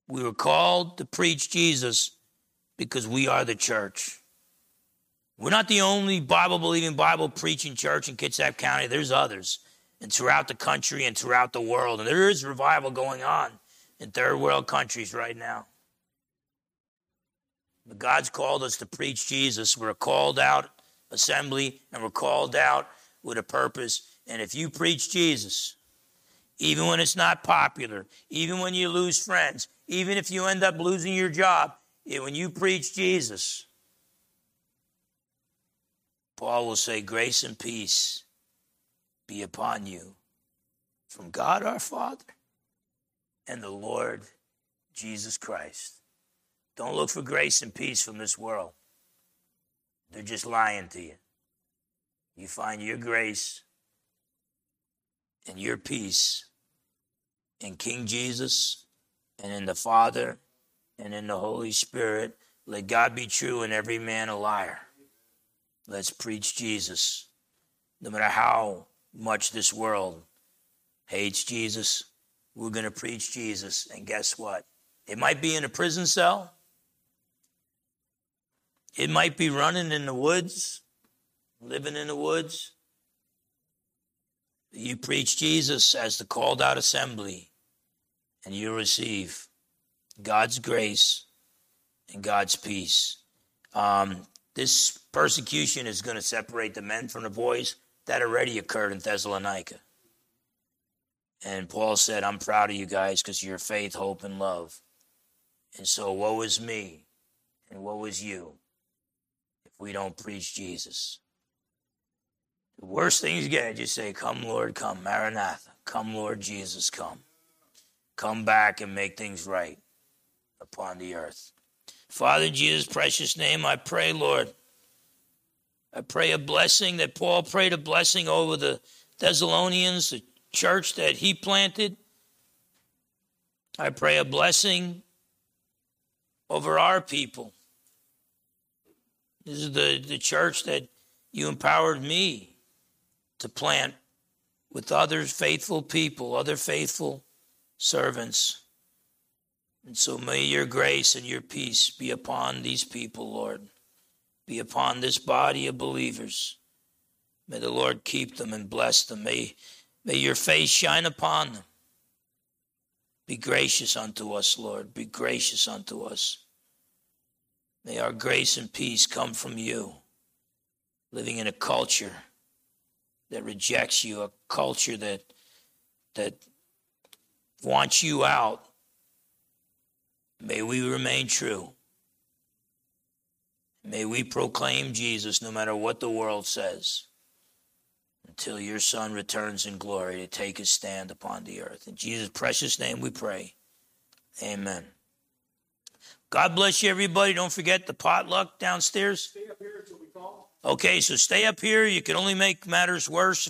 we 0.06 0.22
were 0.22 0.32
called 0.32 0.98
to 0.98 1.04
preach 1.04 1.50
Jesus 1.50 2.12
because 2.78 3.08
we 3.08 3.26
are 3.26 3.44
the 3.44 3.54
church. 3.54 4.20
We're 5.36 5.50
not 5.50 5.66
the 5.66 5.80
only 5.80 6.20
Bible 6.20 6.60
believing, 6.60 6.94
Bible 6.94 7.28
preaching 7.28 7.74
church 7.74 8.08
in 8.08 8.16
Kitsap 8.16 8.56
County. 8.56 8.86
There's 8.86 9.10
others, 9.10 9.58
and 10.00 10.12
throughout 10.12 10.46
the 10.46 10.54
country 10.54 11.04
and 11.04 11.18
throughout 11.18 11.52
the 11.52 11.60
world. 11.60 12.00
And 12.00 12.08
there 12.08 12.30
is 12.30 12.44
revival 12.44 12.92
going 12.92 13.22
on 13.24 13.50
in 13.98 14.10
third 14.10 14.36
world 14.36 14.68
countries 14.68 15.12
right 15.12 15.36
now. 15.36 15.66
But 17.86 17.98
God's 17.98 18.30
called 18.30 18.62
us 18.62 18.76
to 18.78 18.86
preach 18.86 19.26
Jesus. 19.26 19.76
We're 19.76 19.90
a 19.90 19.94
called 19.94 20.38
out 20.38 20.70
assembly, 21.10 21.80
and 21.92 22.02
we're 22.02 22.10
called 22.10 22.54
out 22.54 22.88
with 23.22 23.38
a 23.38 23.42
purpose. 23.42 24.18
And 24.26 24.40
if 24.40 24.54
you 24.54 24.70
preach 24.70 25.10
Jesus, 25.10 25.76
even 26.58 26.86
when 26.86 27.00
it's 27.00 27.16
not 27.16 27.42
popular, 27.42 28.06
even 28.30 28.60
when 28.60 28.74
you 28.74 28.88
lose 28.88 29.22
friends, 29.22 29.68
even 29.88 30.16
if 30.16 30.30
you 30.30 30.46
end 30.46 30.62
up 30.62 30.78
losing 30.78 31.14
your 31.14 31.28
job, 31.28 31.74
when 32.06 32.34
you 32.34 32.50
preach 32.50 32.94
Jesus, 32.94 33.66
Paul 36.36 36.66
will 36.66 36.76
say, 36.76 37.00
Grace 37.00 37.42
and 37.42 37.58
peace 37.58 38.24
be 39.26 39.42
upon 39.42 39.86
you 39.86 40.14
from 41.08 41.30
God 41.30 41.62
our 41.62 41.78
Father 41.78 42.24
and 43.46 43.62
the 43.62 43.70
Lord 43.70 44.22
Jesus 44.94 45.38
Christ. 45.38 46.00
Don't 46.76 46.94
look 46.94 47.10
for 47.10 47.22
grace 47.22 47.62
and 47.62 47.74
peace 47.74 48.02
from 48.02 48.18
this 48.18 48.36
world. 48.36 48.72
They're 50.10 50.22
just 50.22 50.46
lying 50.46 50.88
to 50.88 51.00
you. 51.02 51.14
You 52.36 52.48
find 52.48 52.82
your 52.82 52.96
grace 52.96 53.63
and 55.46 55.58
your 55.58 55.76
peace 55.76 56.46
in 57.60 57.76
King 57.76 58.06
Jesus 58.06 58.86
and 59.42 59.52
in 59.52 59.66
the 59.66 59.74
Father 59.74 60.38
and 60.98 61.14
in 61.14 61.26
the 61.26 61.38
Holy 61.38 61.72
Spirit. 61.72 62.36
Let 62.66 62.86
God 62.86 63.14
be 63.14 63.26
true 63.26 63.62
and 63.62 63.72
every 63.72 63.98
man 63.98 64.28
a 64.28 64.38
liar. 64.38 64.78
Let's 65.86 66.10
preach 66.10 66.56
Jesus. 66.56 67.28
No 68.00 68.10
matter 68.10 68.24
how 68.24 68.86
much 69.14 69.50
this 69.50 69.72
world 69.72 70.22
hates 71.06 71.44
Jesus, 71.44 72.04
we're 72.54 72.70
going 72.70 72.84
to 72.84 72.90
preach 72.90 73.32
Jesus. 73.32 73.88
And 73.94 74.06
guess 74.06 74.38
what? 74.38 74.64
It 75.06 75.18
might 75.18 75.42
be 75.42 75.56
in 75.56 75.64
a 75.64 75.68
prison 75.68 76.06
cell. 76.06 76.52
It 78.96 79.10
might 79.10 79.36
be 79.36 79.50
running 79.50 79.92
in 79.92 80.06
the 80.06 80.14
woods, 80.14 80.82
living 81.60 81.96
in 81.96 82.06
the 82.06 82.16
woods. 82.16 82.72
You 84.76 84.96
preach 84.96 85.36
Jesus 85.36 85.94
as 85.94 86.18
the 86.18 86.24
called 86.24 86.60
out 86.60 86.76
assembly, 86.76 87.52
and 88.44 88.52
you 88.52 88.74
receive 88.74 89.46
God's 90.20 90.58
grace 90.58 91.26
and 92.12 92.22
God's 92.22 92.56
peace. 92.56 93.18
Um, 93.72 94.26
this 94.54 94.98
persecution 95.12 95.86
is 95.86 96.02
going 96.02 96.16
to 96.16 96.22
separate 96.22 96.74
the 96.74 96.82
men 96.82 97.08
from 97.08 97.22
the 97.22 97.30
boys. 97.30 97.76
That 98.06 98.20
already 98.20 98.58
occurred 98.58 98.92
in 98.92 98.98
Thessalonica. 98.98 99.76
And 101.44 101.68
Paul 101.68 101.96
said, 101.96 102.22
I'm 102.22 102.38
proud 102.38 102.70
of 102.70 102.76
you 102.76 102.84
guys 102.84 103.22
because 103.22 103.42
your 103.42 103.58
faith, 103.58 103.94
hope, 103.94 104.24
and 104.24 104.38
love. 104.38 104.80
And 105.78 105.86
so, 105.86 106.12
woe 106.12 106.42
is 106.42 106.60
me 106.60 107.06
and 107.70 107.82
woe 107.82 108.04
is 108.04 108.22
you 108.22 108.54
if 109.64 109.72
we 109.78 109.92
don't 109.92 110.16
preach 110.16 110.54
Jesus. 110.54 111.20
The 112.78 112.86
worst 112.86 113.20
thing 113.20 113.36
you 113.36 113.48
get, 113.48 113.76
just 113.76 113.94
say, 113.94 114.12
Come, 114.12 114.42
Lord, 114.42 114.74
come. 114.74 115.02
Maranatha. 115.02 115.70
Come, 115.84 116.14
Lord 116.14 116.40
Jesus, 116.40 116.90
come. 116.90 117.20
Come 118.16 118.44
back 118.44 118.80
and 118.80 118.94
make 118.94 119.16
things 119.16 119.46
right 119.46 119.78
upon 120.60 120.98
the 120.98 121.14
earth. 121.14 121.52
Father, 122.08 122.48
Jesus' 122.48 122.86
precious 122.86 123.36
name, 123.36 123.66
I 123.66 123.76
pray, 123.76 124.12
Lord. 124.12 124.52
I 125.92 126.00
pray 126.00 126.32
a 126.32 126.38
blessing 126.38 126.96
that 126.98 127.14
Paul 127.14 127.42
prayed 127.42 127.72
a 127.72 127.78
blessing 127.78 128.28
over 128.28 128.56
the 128.56 128.80
Thessalonians, 129.18 130.10
the 130.10 130.22
church 130.52 130.94
that 130.94 131.16
he 131.16 131.34
planted. 131.34 131.96
I 133.78 133.90
pray 133.90 134.18
a 134.18 134.24
blessing 134.24 135.02
over 136.48 136.78
our 136.78 137.00
people. 137.00 137.52
This 139.44 139.58
is 139.58 139.72
the, 139.72 140.02
the 140.04 140.18
church 140.18 140.64
that 140.64 140.88
you 141.32 141.48
empowered 141.48 142.00
me 142.00 142.53
to 143.38 143.48
plant 143.48 143.94
with 144.70 144.90
other 144.90 145.24
faithful 145.24 145.82
people, 145.82 146.34
other 146.34 146.56
faithful 146.56 147.24
servants. 147.76 148.64
And 149.86 149.96
so 149.96 150.18
may 150.18 150.42
your 150.42 150.66
grace 150.66 151.14
and 151.14 151.24
your 151.24 151.40
peace 151.40 151.90
be 151.90 152.10
upon 152.10 152.62
these 152.62 152.84
people, 152.84 153.32
Lord. 153.32 153.68
Be 154.46 154.58
upon 154.58 155.00
this 155.00 155.18
body 155.18 155.66
of 155.66 155.78
believers. 155.78 156.58
May 157.48 157.58
the 157.58 157.70
Lord 157.70 158.04
keep 158.04 158.36
them 158.36 158.52
and 158.52 158.68
bless 158.68 159.04
them. 159.04 159.24
May, 159.24 159.54
may 160.04 160.16
your 160.16 160.34
face 160.34 160.70
shine 160.70 161.06
upon 161.06 161.52
them. 161.52 161.64
Be 163.26 163.36
gracious 163.36 163.96
unto 163.96 164.32
us, 164.32 164.58
Lord. 164.58 164.92
Be 164.92 165.06
gracious 165.06 165.66
unto 165.68 166.02
us. 166.02 166.44
May 167.84 167.98
our 167.98 168.12
grace 168.12 168.56
and 168.56 168.72
peace 168.72 169.06
come 169.06 169.34
from 169.34 169.56
you. 169.56 169.94
Living 171.12 171.38
in 171.38 171.46
a 171.46 171.52
culture 171.52 172.12
that 173.34 173.44
rejects 173.44 174.04
you, 174.04 174.22
a 174.22 174.30
culture 174.48 174.96
that 174.96 175.22
that 176.14 176.34
wants 177.64 178.02
you 178.02 178.24
out. 178.24 178.64
May 180.40 180.62
we 180.62 180.88
remain 180.88 181.26
true. 181.26 181.72
May 183.82 184.04
we 184.04 184.22
proclaim 184.22 184.92
Jesus 184.92 185.42
no 185.42 185.50
matter 185.50 185.74
what 185.74 185.98
the 185.98 186.08
world 186.08 186.46
says 186.46 187.08
until 188.28 188.60
your 188.60 188.78
Son 188.78 189.12
returns 189.12 189.66
in 189.66 189.78
glory 189.78 190.16
to 190.18 190.26
take 190.28 190.58
his 190.58 190.70
stand 190.70 191.10
upon 191.10 191.42
the 191.42 191.60
earth. 191.60 191.88
In 191.88 191.96
Jesus' 191.96 192.28
precious 192.28 192.78
name 192.78 193.00
we 193.00 193.10
pray. 193.10 193.54
Amen. 194.42 194.84
God 196.30 196.54
bless 196.54 196.82
you, 196.82 196.90
everybody. 196.90 197.32
Don't 197.32 197.52
forget 197.52 197.86
the 197.86 197.94
potluck 197.94 198.58
downstairs. 198.60 199.36
Okay, 200.64 201.02
so 201.02 201.16
stay 201.16 201.44
up 201.44 201.60
here. 201.60 201.84
You 201.84 202.00
can 202.00 202.16
only 202.16 202.34
make 202.34 202.66
matters 202.66 203.08
worse. 203.10 203.38